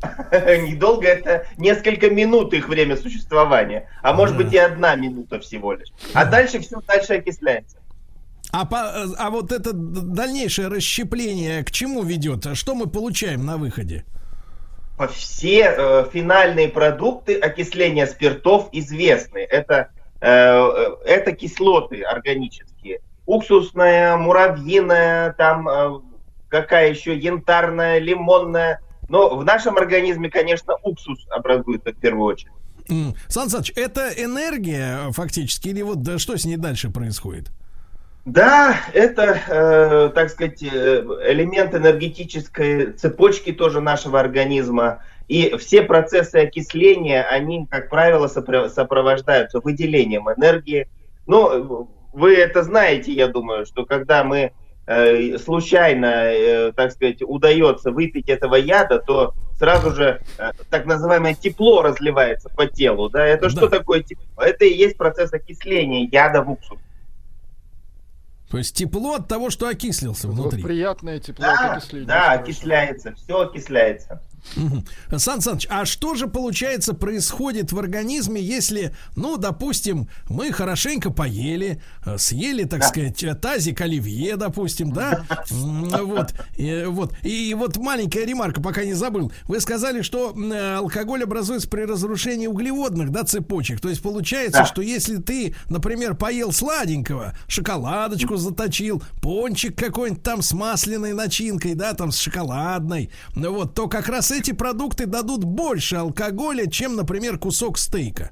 [0.32, 5.88] Недолго, это несколько минут их время существования, а может быть и одна минута всего лишь.
[6.12, 7.78] А дальше все дальше окисляется.
[8.52, 12.46] А, по- а вот это дальнейшее расщепление к чему ведет?
[12.56, 14.04] Что мы получаем на выходе?
[15.12, 19.38] Все э, финальные продукты окисления спиртов известны.
[19.38, 19.88] Это,
[20.20, 22.68] э, э, это кислоты органические.
[23.26, 26.00] Уксусная, муравьиная, там э,
[26.48, 28.80] какая еще, янтарная, лимонная.
[29.08, 32.52] Но в нашем организме, конечно, уксус образуется в первую очередь.
[33.28, 37.50] Сан Саныч, это энергия э, фактически, или вот да, что с ней дальше происходит?
[38.24, 40.66] Да, это, э, так сказать, э,
[41.26, 45.02] элемент энергетической цепочки тоже нашего организма.
[45.28, 50.88] И все процессы окисления, они, как правило, сопро- сопровождаются выделением энергии.
[51.26, 54.52] Ну, вы это знаете, я думаю, что когда мы
[54.86, 61.34] э, случайно, э, так сказать, удается выпить этого яда, то сразу же э, так называемое
[61.34, 63.08] тепло разливается по телу.
[63.10, 63.24] Да?
[63.26, 63.78] Это что Да.
[63.78, 64.42] такое тепло?
[64.42, 66.78] Это и есть процесс окисления яда в уксус.
[68.50, 70.62] То есть тепло от того, что окислился Вот внутри.
[70.62, 72.06] приятное тепло от Да, окисления.
[72.06, 74.22] да, окисляется, все окисляется.
[75.16, 81.82] Сан Саныч, а что же получается происходит в организме, если, ну, допустим, мы хорошенько поели,
[82.04, 85.24] э, съели, так сказать, э, тазик оливье, допустим, да?
[85.50, 87.14] М, Вот, и, вот.
[87.22, 89.32] И вот маленькая ремарка, пока не забыл.
[89.44, 93.80] Вы сказали, что э, алкоголь образуется при разрушении углеводных, да, цепочек.
[93.80, 94.66] То есть получается, Да.
[94.66, 101.94] что если ты, например, поел сладенького, шоколадочку заточил, пончик какой-нибудь там с масляной начинкой, да,
[101.94, 107.38] там с шоколадной, ну вот, то как раз эти продукты дадут больше алкоголя, чем, например,
[107.38, 108.30] кусок стейка.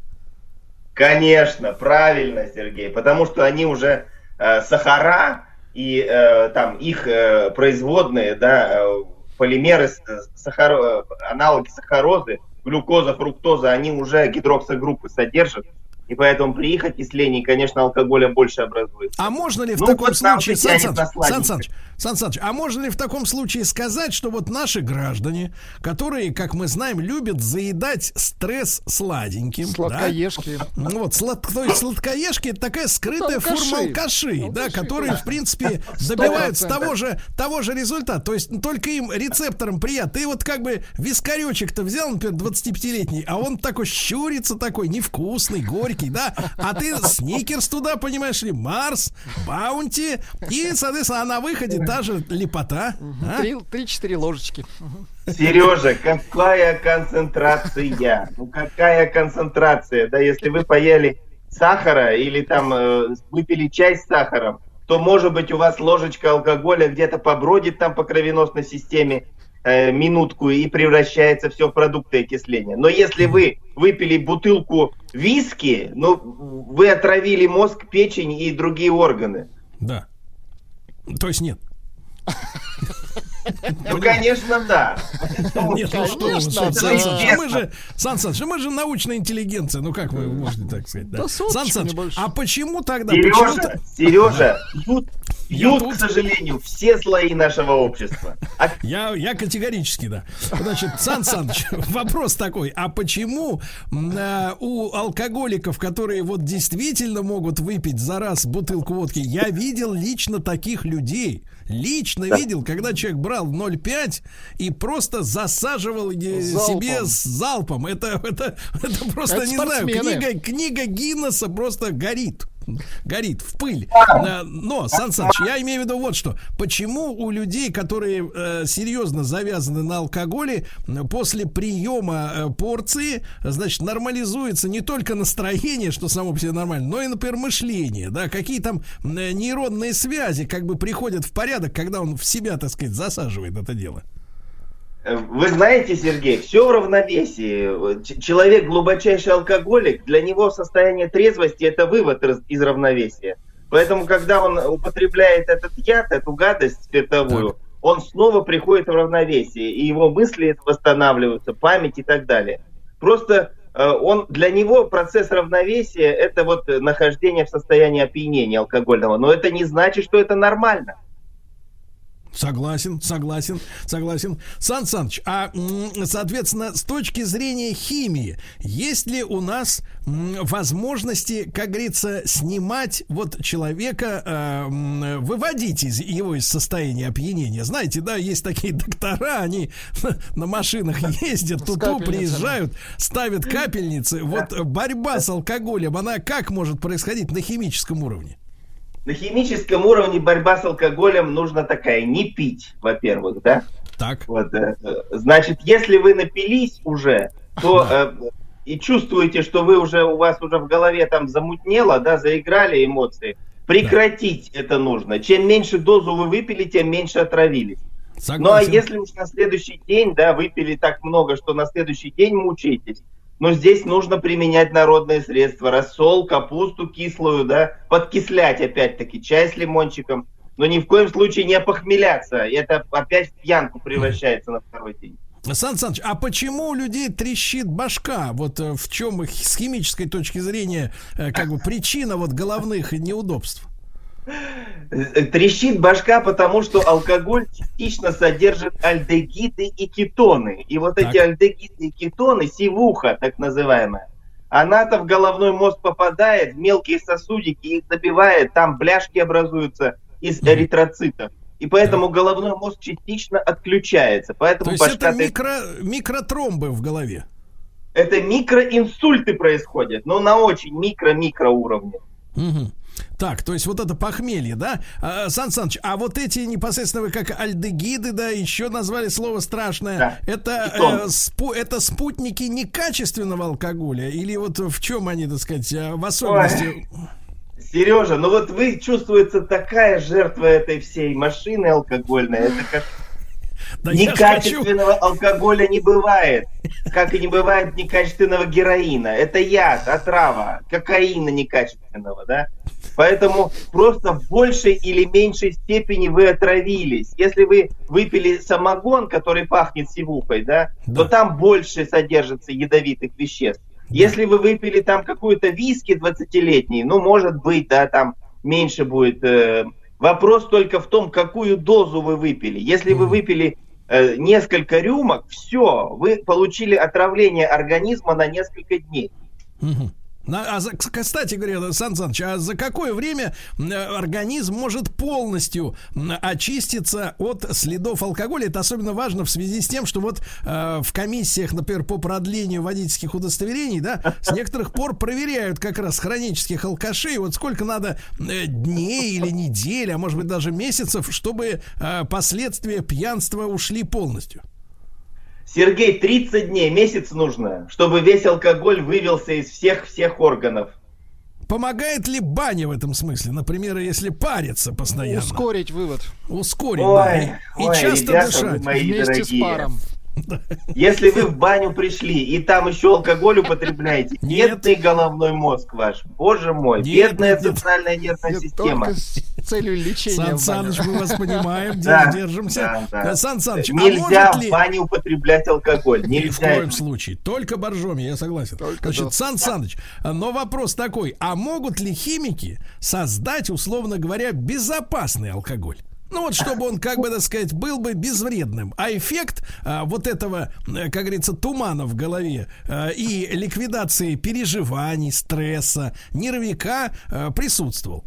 [0.95, 4.07] Конечно, правильно, Сергей, потому что они уже
[4.39, 9.03] э, сахара и э, там их э, производные, да, э,
[9.39, 10.03] полимеры, с-
[10.37, 15.65] сахаро- аналоги сахарозы, глюкоза, фруктоза, они уже гидроксогруппы содержат,
[16.13, 19.15] и поэтому при их окислении, конечно, алкоголя больше образуется.
[19.17, 21.43] А можно ли в Ну, таком вот случае, Сан Саныч, Сан.
[21.45, 26.35] Саныч, Сан Саныч, а можно ли в таком случае сказать, что вот наши граждане, которые,
[26.35, 29.73] как мы знаем, любят заедать стресс сладеньким, да?
[29.73, 30.59] Сладкоежки.
[30.77, 31.47] Ну вот, слад...
[31.51, 33.57] то есть сладкоежки это такая скрытая алкаши.
[33.57, 35.17] форма алкашей, да, Алкаши, которые, да.
[35.17, 36.69] в принципе, добиваются 100%.
[36.69, 38.21] того же, того же результата.
[38.21, 40.13] То есть только им, рецепторам, приятно.
[40.13, 46.02] Ты вот как бы вискаречек-то взял, например, 25-летний, а он такой щурится такой, невкусный, горький,
[46.11, 49.13] да, а ты сникерс туда, понимаешь ли, Марс,
[49.47, 50.19] Баунти,
[50.51, 52.95] и, соответственно, а на выходе та же лепота.
[53.27, 53.41] а?
[53.41, 54.65] Три- Три-четыре ложечки.
[55.27, 58.31] Сережа, какая концентрация?
[58.37, 60.09] Ну какая концентрация?
[60.09, 61.19] Да, если вы поели
[61.51, 66.89] сахара или там э, выпили чай с сахаром, то может быть у вас ложечка алкоголя
[66.89, 69.27] где-то побродит там по кровеносной системе
[69.65, 72.77] э, минутку и превращается все в продукты окисления.
[72.77, 79.49] Но если вы выпили бутылку виски, ну вы отравили мозг, печень и другие органы.
[79.81, 80.07] Да.
[81.19, 81.59] То есть нет.
[83.91, 84.97] Ну, конечно, да.
[85.75, 86.73] Нет, ну что Сан.
[86.73, 90.89] Саныч, а мы же, Сан Саныч, мы же научная интеллигенция, ну как вы можете так
[90.89, 91.11] сказать?
[91.11, 91.29] Да?
[91.29, 93.13] Сан Саныч, а почему тогда?
[93.13, 95.09] Сережа, Сережа, тут.
[95.49, 98.37] к сожалению, все слои нашего общества.
[98.59, 100.25] А Я, я категорически, да.
[100.51, 103.61] Значит, Сан Саныч, вопрос такой, а почему
[103.93, 110.41] а, у алкоголиков, которые вот действительно могут выпить за раз бутылку водки, я видел лично
[110.41, 114.23] таких людей, лично видел, когда человек брал 0,5
[114.59, 116.83] и просто засаживал Залпом.
[116.83, 117.87] себе с залпом.
[117.87, 122.47] Это, это, это просто, Это не знаю, книга, книга Гиннесса просто горит.
[123.05, 123.89] Горит в пыль.
[124.45, 126.37] Но, Сан Саныч, я имею в виду вот что.
[126.59, 130.67] Почему у людей, которые э, серьезно завязаны на алкоголе,
[131.11, 137.03] после приема э, порции, значит, нормализуется не только настроение, что само по себе нормально, но
[137.03, 142.01] и, например, мышление, да, какие там э, нейронные связи как бы приходят в порядок, когда
[142.01, 144.03] он в себя, так сказать, засаживает это дело.
[145.05, 148.03] Э, Вы знаете, Сергей, все в равновесии.
[148.21, 153.37] Человек глубочайший алкоголик, для него состояние трезвости это вывод из, равновесия.
[153.71, 159.87] Поэтому, когда он употребляет этот яд, эту гадость спиртовую, он снова приходит в равновесие, и
[159.87, 162.61] его мысли восстанавливаются, память и так далее.
[163.01, 169.33] Просто э, он для него процесс равновесия это вот нахождение в состоянии опьянения алкогольного, но
[169.33, 170.97] это не значит, что это нормально.
[172.35, 174.39] Согласен, согласен, согласен.
[174.59, 175.53] Сан Саныч, а,
[176.05, 184.23] соответственно, с точки зрения химии, есть ли у нас возможности, как говорится, снимать вот человека,
[184.25, 187.65] э, выводить из его из состояния опьянения?
[187.65, 189.71] Знаете, да, есть такие доктора, они
[190.37, 192.17] на машинах ездят, тут капельницами.
[192.17, 194.25] приезжают, ставят капельницы.
[194.25, 198.39] Вот борьба с алкоголем, она как может происходить на химическом уровне?
[199.05, 203.65] На химическом уровне борьба с алкоголем нужна такая, не пить, во-первых, да?
[203.99, 204.27] Так.
[204.29, 207.31] Вот, э, э, значит, если вы напились уже,
[207.61, 208.13] то э,
[208.65, 213.37] и чувствуете, что вы уже, у вас уже в голове там замутнело, да, заиграли эмоции,
[213.67, 215.19] прекратить это нужно.
[215.19, 217.79] Чем меньше дозу вы выпили, тем меньше отравились.
[217.81, 218.73] Ну а Согласен.
[218.73, 223.03] если уж на следующий день, да, выпили так много, что на следующий день мучаетесь,
[223.43, 225.73] но здесь нужно применять народные средства.
[225.73, 231.55] Рассол, капусту кислую, да, подкислять опять-таки чай с лимончиком, но ни в коем случае не
[231.55, 232.37] опохмеляться.
[232.37, 235.19] Это опять в пьянку превращается на второй день.
[235.43, 238.31] Сан Саныч, а почему у людей трещит башка?
[238.33, 242.93] Вот э, в чем их с химической точки зрения э, как бы причина вот головных
[242.93, 243.67] неудобств?
[244.91, 250.65] Трещит башка, потому что алкоголь частично содержит альдегиды и кетоны.
[250.69, 251.09] И вот Так.
[251.09, 254.09] эти альдегиды и кетоны, сивуха так называемая,
[254.49, 261.33] она-то в головной мозг попадает, в мелкие сосудики их забивает, там бляшки образуются из эритроцитов.
[261.59, 264.35] И поэтому головной мозг частично отключается.
[264.35, 267.25] Поэтому То есть башка это микро, микротромбы в голове.
[267.95, 271.95] Это микроинсульты происходят, но на очень микро-микро уровне.
[272.35, 272.73] Мгм.
[273.19, 274.81] Так, то есть вот это похмелье, да?
[275.01, 279.99] А, Сан Саныч, а вот эти непосредственно вы как альдегиды, да, еще назвали слово страшное.
[279.99, 280.19] Да.
[280.27, 284.09] Это, э, спу- это спутники некачественного алкоголя?
[284.09, 286.89] Или вот в чем они, так сказать, э, в особенности?
[287.73, 292.39] Сережа, ну вот вы чувствуется такая жертва этой всей машины алкогольной.
[292.41, 292.85] Это как
[293.83, 296.47] Да некачественного алкоголя не бывает.
[296.93, 299.09] Как и не бывает некачественного героина.
[299.09, 302.49] Это яд, отрава, кокаина некачественного, да?
[302.97, 307.13] Поэтому просто в большей или меньшей степени вы отравились.
[307.17, 311.03] Если вы выпили самогон, который пахнет сивухой, да, Да.
[311.03, 313.63] то там больше содержится ядовитых веществ.
[313.89, 319.23] Если вы выпили там какую-то виски 20-летний, ну, может быть, да, там меньше будет.
[319.23, 319.65] э,
[319.99, 322.59] вопрос только в том, какую дозу вы выпили.
[322.59, 323.57] Если вы выпили
[323.89, 329.11] э, несколько рюмок, все, вы получили отравление организма на несколько дней.
[330.27, 335.77] А за- кстати говоря, Сан Саныч, а за какое время э, организм может полностью
[336.21, 338.47] очиститься от следов алкоголя?
[338.47, 342.63] Это особенно важно в связи с тем, что вот э, в комиссиях, например, по продлению
[342.63, 348.47] водительских удостоверений, да, с некоторых пор проверяют как раз хронических алкашей, вот сколько надо э,
[348.47, 354.43] дней или недель, а может быть даже месяцев, чтобы э, последствия пьянства ушли полностью.
[355.55, 360.71] Сергей, 30 дней, месяц нужно, чтобы весь алкоголь вывелся из всех-всех органов.
[361.49, 363.33] Помогает ли баня в этом смысле?
[363.33, 365.19] Например, если париться постоянно.
[365.19, 367.23] Ускорить вывод Ускорить, Ой, да.
[367.59, 368.65] И, и ой, часто ребята, дышать.
[368.65, 369.25] мои вместе дорогие.
[369.25, 369.79] с паром.
[370.75, 374.51] Если вы в баню пришли и там еще алкоголь употребляете, Нет.
[374.63, 377.55] бедный головной мозг ваш, боже мой, Нет, бедная нет, нет.
[377.55, 378.87] центральная нервная Нет, система.
[378.87, 380.17] только с целью лечения.
[380.17, 380.41] Сан в.
[380.75, 382.61] Саныч, мы вас понимаем, Да, держимся.
[382.61, 383.05] да, да.
[383.05, 384.51] Да, Сан Саныч, а Нельзя в ли...
[384.51, 386.03] бане употреблять алкоголь.
[386.03, 386.55] Ни в Нельзя.
[386.57, 387.17] коем случае.
[387.17, 388.57] Только боржоми, я согласен.
[388.57, 389.11] Только Значит, да.
[389.11, 391.17] Сан Саныч, но вопрос такой.
[391.19, 395.79] А могут ли химики создать, условно говоря, безопасный алкоголь?
[396.13, 398.75] Ну вот, чтобы он, как бы, так сказать, был бы безвредным.
[398.77, 405.11] А эффект а, вот этого, э, как говорится, тумана в голове а, и ликвидации переживаний,
[405.11, 408.05] стресса, нервика а, присутствовал.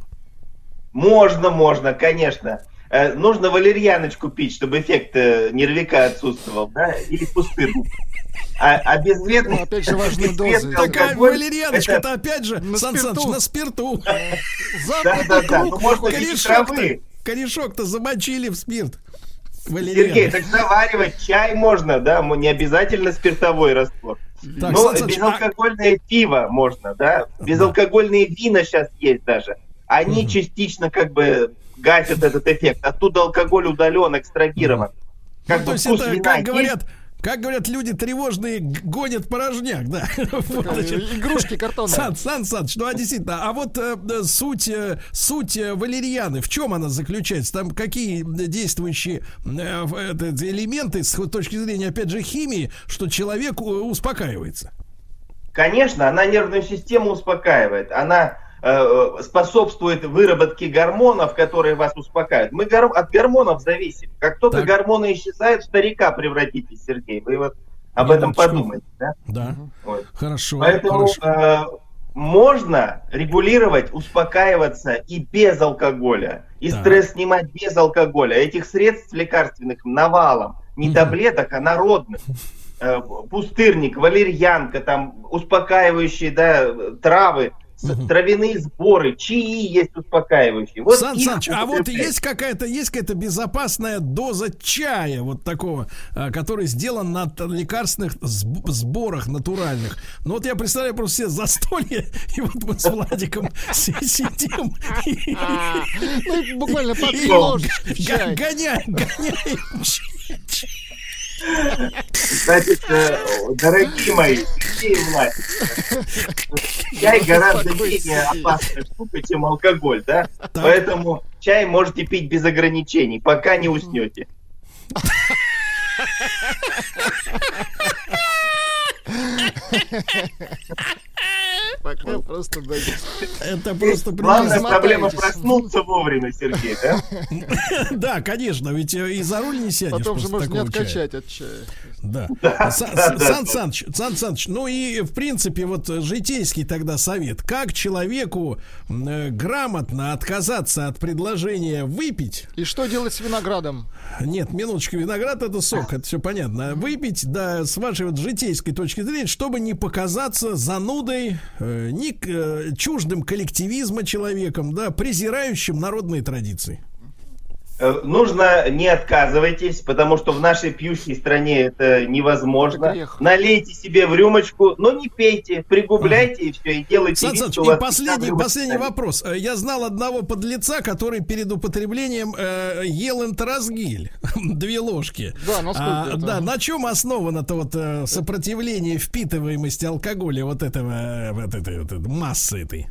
[0.94, 2.62] Можно, можно, конечно.
[2.92, 7.88] Э, Нужно валерьяночку пить, чтобы эффект э, нервика отсутствовал, да, или пустырник.
[8.60, 10.72] А, а безвредный, Ну, опять же, важны безвредный дозы.
[10.76, 13.22] Такая алкоголь валерьяночка-то это- опять же, На Сан спирту.
[13.22, 14.04] Саныч, на спирту.
[15.04, 15.64] Да, да, да.
[15.64, 17.02] Ну, можно травы.
[17.26, 19.00] Корешок-то замочили в спирт.
[19.68, 20.32] Сергей, Валерьяна.
[20.32, 24.20] так заваривать чай можно, да, не обязательно спиртовой раствор.
[24.62, 29.56] Так, Но Сан Саныч, а- безалкогольное пиво можно, да, безалкогольные вина сейчас есть даже.
[29.88, 32.86] Они частично как бы гасят этот эффект.
[32.86, 34.90] Оттуда алкоголь удален, экстрагирован.
[35.48, 36.86] Как Ну, бы то есть это, как есть, говорят,
[37.26, 40.08] как говорят люди тревожные, гонят порожняк, да.
[40.32, 41.96] Вот, значит, Игрушки картонные.
[41.96, 46.42] Сан, Сан Саныч, ну а действительно, а вот э, э, суть, э, суть э, валерьяны,
[46.42, 47.52] в чем она заключается?
[47.52, 54.72] Там какие действующие э, элементы с точки зрения, опять же, химии, что человек э, успокаивается?
[55.52, 57.92] Конечно, она нервную систему успокаивает.
[57.92, 58.45] Она э,
[59.22, 62.52] способствует выработке гормонов, которые вас успокаивают.
[62.52, 64.10] Мы гор- от гормонов зависим.
[64.20, 64.66] Как только Так.
[64.68, 67.22] гормоны исчезают, в старика превратитесь, Сергей.
[67.22, 67.56] Вы вот
[67.94, 68.50] об этом Минуточку.
[68.50, 68.86] подумайте.
[69.00, 69.14] Да?
[69.28, 70.06] Да, Вот.
[70.14, 70.60] хорошо.
[70.60, 71.22] Поэтому хорошо.
[71.24, 71.64] э,
[72.16, 76.46] можно регулировать, успокаиваться и без алкоголя.
[76.60, 76.80] И Так.
[76.82, 78.36] стресс снимать без алкоголя.
[78.36, 80.56] Этих средств лекарственных навалом.
[80.76, 80.96] Не Мгм.
[80.96, 82.20] таблеток, а народных.
[82.82, 87.54] Э, пустырник, валерьянка, там успокаивающие да, травы,
[87.84, 88.08] Мгм.
[88.08, 90.82] травяные сборы, чаи есть успокаивающие.
[90.84, 96.32] Вот Сан Саныч, а вот есть какая-то есть какая-то безопасная доза чая вот такого, а,
[96.32, 99.98] который сделан на лекарственных сб- сборах натуральных.
[100.24, 102.08] Ну вот я представляю просто себе застолье,
[102.38, 104.74] и вот мы с Владиком си- сидим
[105.06, 105.84] и- А,
[106.26, 108.36] Ну, буквально по три и ложечки в г- чай.
[108.36, 109.84] гоняем, гоняем
[110.48, 110.70] чай.
[112.46, 113.18] Значит, э,
[113.56, 114.38] дорогие мои,
[114.80, 115.46] Сергей Власик.
[117.00, 120.28] Чай гораздо менее опасная штука, чем алкоголь, да?
[120.54, 124.28] Поэтому чай можете пить без ограничений, пока не уснете.
[131.86, 132.62] Пока просто
[133.42, 137.00] Это просто Главная проблема проснуться вовремя, Сергей, да?
[137.92, 141.14] Да, конечно, ведь э, и за руль не сядешь Потом же после можно не откачать
[141.14, 141.50] от чая.
[142.02, 142.28] Да.
[142.72, 143.46] Сан.
[143.46, 147.44] Саныч, Сан Саныч, ну и в принципе вот э, житейский тогда совет.
[147.44, 148.58] Как человеку
[148.90, 152.48] э, грамотно отказаться от предложения выпить?
[152.56, 153.88] И что делать с виноградом?
[154.22, 156.74] Нет, минуточку, виноград это сок, это все понятно.
[156.74, 161.38] Выпить, да, с вашей вот житейской точки зрения, чтобы не показаться занудой,
[161.76, 166.84] э, не чуждым коллективизма человеком, да, презирающим народные традиции.
[167.78, 172.92] Э, Нужно не отказывайтесь, потому что в нашей пьющей стране это невозможно.
[172.92, 173.20] Грех.
[173.20, 177.58] Налейте себе в рюмочку, но не пейте, пригубляйте и все, и делайте Сан вид, Саныч,
[177.58, 179.24] и последний, последний вопрос.
[179.26, 184.12] Э, Я знал одного подлеца, который перед употреблением э, ел энтеросгиль.
[184.36, 185.34] Две ложки.
[185.46, 186.18] Да, А, это?
[186.18, 192.62] Да, на чем основано-то вот э, сопротивление впитываемости алкоголя вот этого, вот этой, вот массы
[192.64, 192.88] этой?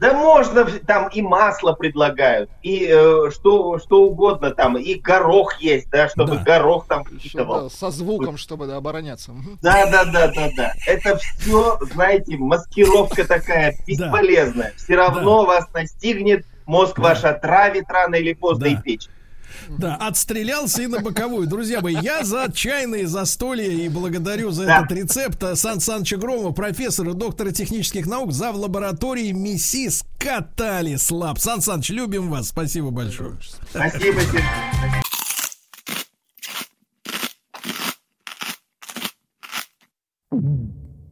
[0.00, 5.88] Да можно, там и масло предлагают, и э, что, что угодно там, и горох есть,
[5.90, 6.42] да, чтобы Да.
[6.44, 7.62] горох там впитывал.
[7.64, 9.32] да, со звуком, чтобы да, обороняться.
[9.62, 10.72] Да, да, да, да, да.
[10.86, 14.72] Это все, знаете, маскировка такая бесполезная.
[14.76, 18.72] Все равно вас настигнет, мозг ваш отравит рано или поздно Да.
[18.72, 19.10] и печень.
[19.68, 21.46] Да, отстрелялся и на боковую.
[21.46, 27.12] Друзья мои, я за чайные застолья и благодарю за этот рецепт Сан Саныча Громова, профессора,
[27.12, 28.56] доктора технических наук, зав.
[28.56, 31.38] лаборатории МИСИС Catalis Lab.
[31.38, 32.48] Сан Саныч, любим вас.
[32.48, 33.36] Спасибо большое.
[33.70, 34.42] Спасибо, Сергей.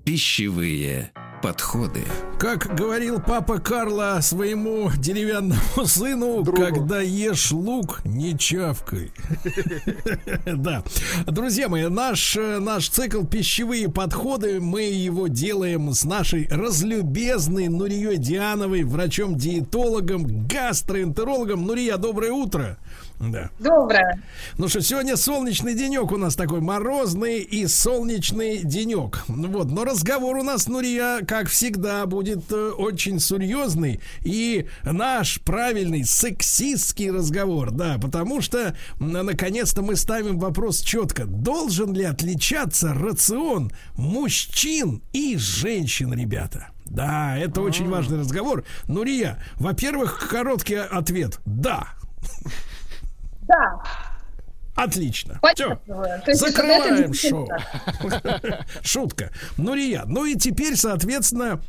[0.04, 1.12] Пищевые
[1.44, 2.00] подходы.
[2.38, 6.62] Как говорил папа Карло своему деревянному сыну, Другу.
[6.62, 9.12] когда ешь лук, не чавкай.
[10.46, 10.82] Да.
[11.26, 18.16] Друзья мои, наш, э, наш цикл «Пищевые подходы», мы его делаем с нашей разлюбезной Нурией
[18.16, 21.66] Диановой, врачом-диетологом, гастроэнтерологом.
[21.66, 22.78] Нурия, доброе утро.
[23.30, 23.50] Да.
[23.58, 24.22] Доброе.
[24.58, 29.24] Ну что, сегодня солнечный денек у нас такой, морозный и солнечный денек.
[29.28, 35.40] Ну Вот, но разговор у нас, Нурия, как всегда, будет э, очень серьезный и наш
[35.40, 41.24] правильный сексистский разговор, да, потому что наконец-то мы ставим вопрос четко.
[41.24, 46.68] Должен ли отличаться рацион мужчин и женщин, ребята?
[46.84, 48.64] Да, это очень важный разговор.
[48.86, 51.40] Нурия, во-первых, короткий ответ.
[51.44, 51.88] Да.
[53.46, 53.82] Да,
[54.74, 55.38] Отлично.
[55.42, 57.48] Это Закрываем шоу.
[58.82, 59.30] Шутка.
[59.56, 61.60] Ну, Рия, ну и теперь, соответственно,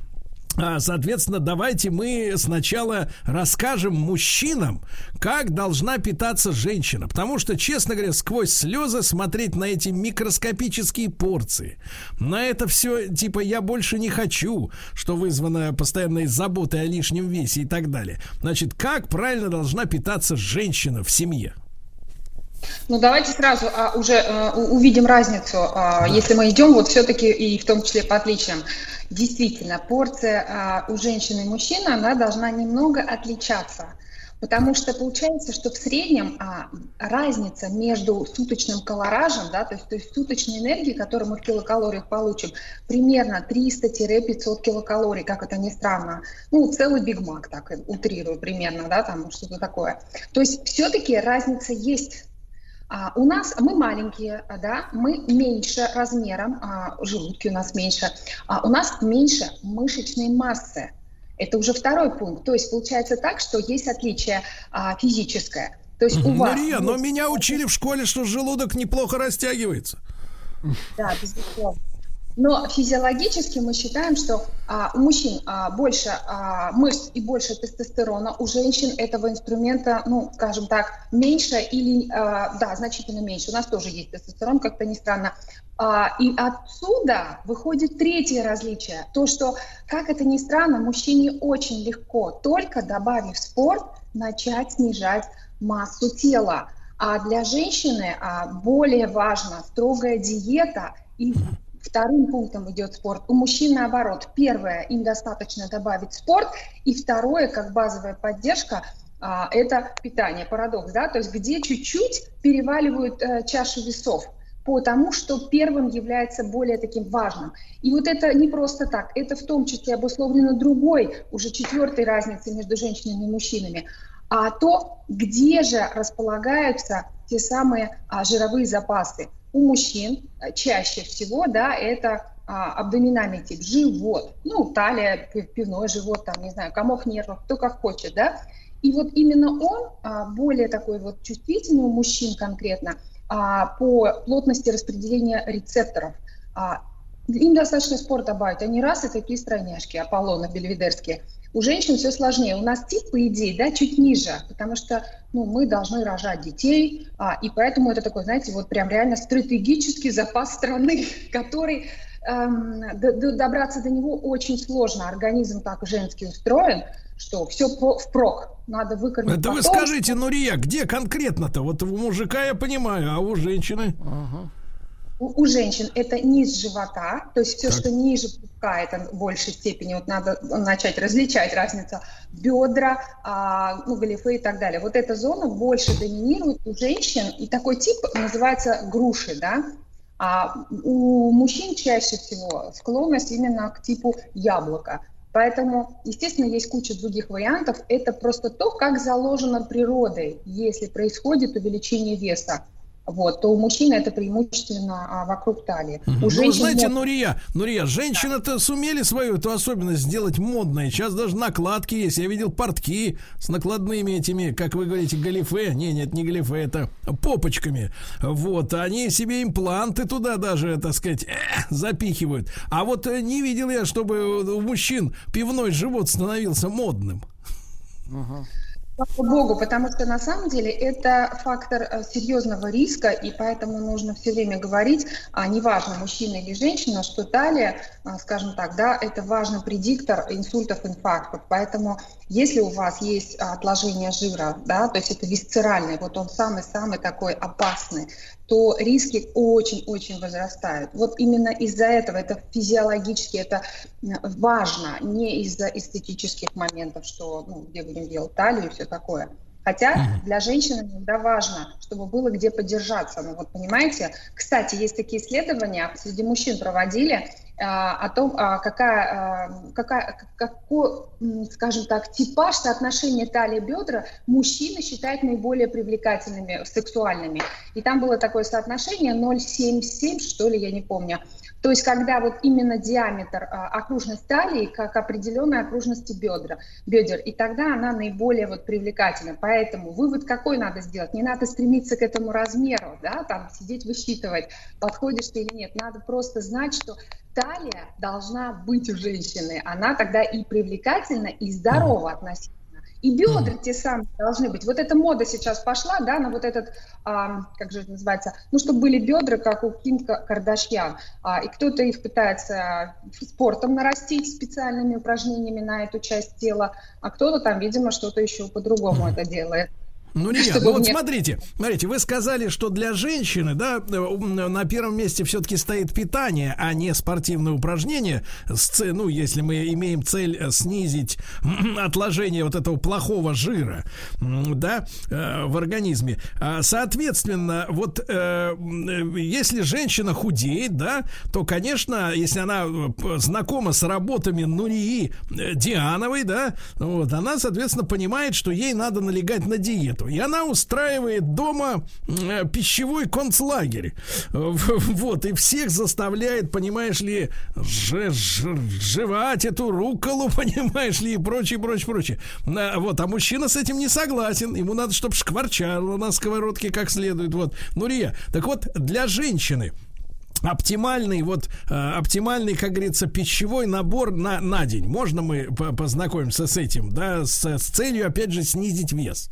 [0.58, 4.82] а, Соответственно, давайте мы сначала расскажем мужчинам,
[5.20, 7.10] как должна питаться женщина.
[7.10, 11.78] Потому что, честно говоря, сквозь слезы смотреть на эти микроскопические порции,
[12.22, 17.64] на это все типа я больше не хочу, что вызвано постоянной заботой о лишнем весе
[17.64, 18.22] и так далее.
[18.40, 21.54] Значит, как правильно должна питаться женщина в семье?
[22.88, 24.24] Ну, давайте сразу а, уже
[24.56, 28.64] у- увидим разницу, а, если мы идем вот все-таки и в том числе по отличиям.
[29.10, 33.88] Действительно, порция а, у женщины и мужчины, она должна немного отличаться.
[34.42, 36.68] Потому что получается, что в среднем а,
[37.00, 42.08] разница между суточным колоражем, да, то есть, то есть суточной энергией, которую мы в килокалориях
[42.10, 42.52] получим,
[42.88, 46.22] примерно 300-500 килокалорий, как это ни странно.
[46.52, 50.02] Ну, целый Биг Мак, так утрирую примерно, да, там что-то такое.
[50.34, 52.25] То есть все-таки разница есть.
[52.96, 58.10] А, у нас мы маленькие, да, мы меньше размером, а, желудки у нас меньше,
[58.48, 60.92] а, у нас меньше мышечной массы.
[61.38, 62.46] Это уже второй пункт.
[62.46, 65.78] То есть получается так, что есть отличие а, физическое.
[66.00, 70.00] То есть у вас Мария, но есть- меня учили в школе, что желудок неплохо растягивается.
[70.96, 71.82] Да, безусловно.
[72.36, 78.36] Но физиологически мы считаем, что а, у мужчин а, больше а, мышц и больше тестостерона,
[78.38, 83.52] у женщин этого инструмента, ну, скажем так, меньше или, а, да, значительно меньше.
[83.52, 85.34] У нас тоже есть тестостерон, как-то не странно.
[85.78, 89.08] А, и отсюда выходит третье различие.
[89.14, 89.56] То, что,
[89.88, 93.84] как это ни странно, мужчине очень легко, только добавив спорт,
[94.14, 95.26] начать снижать
[95.62, 96.70] массу тела.
[96.98, 101.34] А для женщины а, более важна строгая диета и
[101.86, 103.24] Вторым пунктом идет спорт.
[103.28, 104.30] У мужчин наоборот.
[104.36, 106.48] Первое, им достаточно добавить спорт.
[106.84, 108.84] И второе, как базовая поддержка,
[109.22, 110.46] а, это питание.
[110.46, 111.08] Парадокс, да?
[111.10, 114.26] То есть где чуть-чуть переваливают э, чашу весов.
[114.66, 117.54] потому что первым является более таким важным.
[117.84, 122.52] И вот это не просто так, это в том числе обусловлено другой, уже четвертой разницей
[122.56, 123.86] между женщинами и мужчинами,
[124.28, 129.30] а то, где же располагаются те самые а, жировые запасы.
[129.56, 136.26] У мужчин а, чаще всего, да, это а, абдоминальный тип, живот, ну, талия, пивной живот,
[136.26, 138.42] там, не знаю, комок нервов, кто как хочет, да.
[138.82, 142.98] И вот именно он, а, более такой вот чувствительный у мужчин конкретно,
[143.30, 146.16] а, по плотности распределения рецепторов.
[146.54, 146.82] А,
[147.30, 151.24] им достаточно спорт добавить, они раз и такие стройняшки, Аполлоны, бельведерские.
[151.56, 152.58] У женщин все сложнее.
[152.58, 157.08] У нас тип, по идее, да, чуть ниже, потому что ну, мы должны рожать детей,
[157.18, 161.86] а, и поэтому это такой, знаете, вот прям реально стратегический запас страны, который
[162.28, 162.84] эм,
[163.38, 165.08] добраться до него очень сложно.
[165.08, 166.84] Организм так женский устроен,
[167.16, 169.40] что все впрок, надо выкормить.
[169.40, 169.56] Это потом.
[169.56, 171.62] вы скажите, Нурия, где конкретно-то?
[171.62, 173.96] Вот у мужика я понимаю, а у женщины?
[174.02, 174.50] Ага.
[175.18, 177.78] У, у женщин это низ живота, то есть все, так.
[177.78, 182.02] что ниже пупка, это в большей степени, вот надо начать различать разницу,
[182.32, 184.82] бедра, а, ну, галифе и так далее.
[184.82, 189.64] Вот эта зона больше доминирует у женщин, и такой тип называется груши, да,
[190.18, 195.02] а у мужчин чаще всего склонность именно к типу яблока.
[195.32, 197.78] Поэтому, естественно, есть куча других вариантов.
[197.90, 202.64] Это просто то, как заложено природой, если происходит увеличение веса
[203.06, 206.02] вот, то у мужчины это преимущественно а, вокруг талии.
[206.08, 206.26] Угу.
[206.26, 206.46] У женщин...
[206.46, 206.88] Ну, знаете.
[206.88, 208.60] Нурия, Нурия, женщины-то да.
[208.60, 210.90] сумели свою эту особенность сделать модной.
[210.90, 212.18] Сейчас даже накладки есть.
[212.18, 215.76] Я видел портки с накладными этими, как вы говорите, галифе.
[215.76, 216.90] Не, нет, не галифе, это
[217.22, 217.92] попочками.
[218.22, 221.36] Вот, они себе импланты туда даже, так сказать, э,
[221.70, 222.50] запихивают.
[222.70, 227.22] А вот э, не видел я, чтобы у мужчин пивной живот становился модным.
[228.12, 228.46] Ага.
[228.96, 234.16] Слава богу, потому что на самом деле это фактор э, серьезного риска, и поэтому нужно
[234.16, 239.22] все время говорить, а неважно, мужчина или женщина, что талия, а, скажем так, да, это
[239.22, 241.42] важный предиктор инсультов, инфарктов.
[241.50, 242.00] Поэтому
[242.30, 247.34] если у вас есть отложение жира, да, то есть это висцеральный, вот он самый-самый такой
[247.34, 248.08] опасный,
[248.48, 250.92] то риски очень-очень возрастают.
[250.94, 253.62] Вот именно из-за этого, это физиологически, это
[254.02, 259.30] важно, не из-за эстетических моментов, что ну, где будем делать талию и все такое.
[259.64, 263.24] Хотя для женщины иногда важно, чтобы было где поддержаться.
[263.24, 269.72] Ну вот понимаете, кстати, есть такие исследования, среди мужчин проводили, о том, а, какая, а,
[269.74, 271.06] какая, какой,
[271.52, 277.42] скажем так, типаж соотношения талии бедра мужчины считают наиболее привлекательными, сексуальными.
[277.74, 281.20] И там было такое соотношение 0,77, что ли, я не помню.
[281.62, 287.32] То есть когда вот именно диаметр, а, окружность талии, как определенной окружности бедра, бедер, и
[287.32, 289.36] тогда она наиболее вот привлекательна.
[289.40, 291.14] Поэтому вывод какой надо сделать?
[291.14, 294.50] Не надо стремиться к этому размеру, да, там сидеть высчитывать,
[294.80, 295.72] подходишь ты или нет.
[295.74, 296.98] Надо просто знать, что
[297.36, 299.62] талия должна быть у женщины.
[299.66, 302.56] Она тогда и привлекательна, и здорова относительно
[303.06, 304.66] и бедра те самые должны быть.
[304.66, 308.58] Вот эта мода сейчас пошла, да, на вот этот, а, как же это называется, ну,
[308.58, 310.98] чтобы были бедра, как у Ким Кардашьян.
[311.22, 316.72] А, и кто-то их пытается спортом нарастить специальными упражнениями на эту часть тела,
[317.02, 319.70] а кто-то там, видимо, что-то еще по-другому это делает.
[320.16, 325.26] Ну нет, ну вот смотрите, смотрите, вы сказали, что для женщины, да, на первом месте
[325.26, 328.24] все-таки стоит питание, а не спортивные упражнения.
[328.80, 331.18] Ну, если мы имеем цель э, снизить
[331.78, 333.84] отложение вот этого плохого жира,
[334.22, 336.18] да, э, в организме.
[336.40, 338.56] А, соответственно, вот э,
[339.18, 342.68] если женщина худеет, да, то, конечно, если она
[343.18, 349.58] знакома с работами Нурии Диановой, да, вот, она, соответственно, понимает, что ей надо налегать на
[349.58, 350.08] диету работу.
[350.08, 353.94] И она устраивает дома э, пищевой концлагерь.
[354.96, 358.46] Вот, и всех заставляет, понимаешь ли, ж, ж,
[358.82, 362.20] жевать эту руколу, понимаешь ли, и прочее, прочее, прочее.
[362.46, 364.56] Вот, а мужчина с этим не согласен.
[364.56, 367.34] Ему надо, чтобы шкварчало на сковородке как следует.
[367.34, 367.56] Вот.
[367.76, 369.72] Нурия, так вот, для женщины
[370.44, 374.88] оптимальный вот э, оптимальный, как говорится, пищевой набор на на день.
[374.88, 379.30] Можно мы познакомимся с этим, да, с, с целью опять же снизить вес.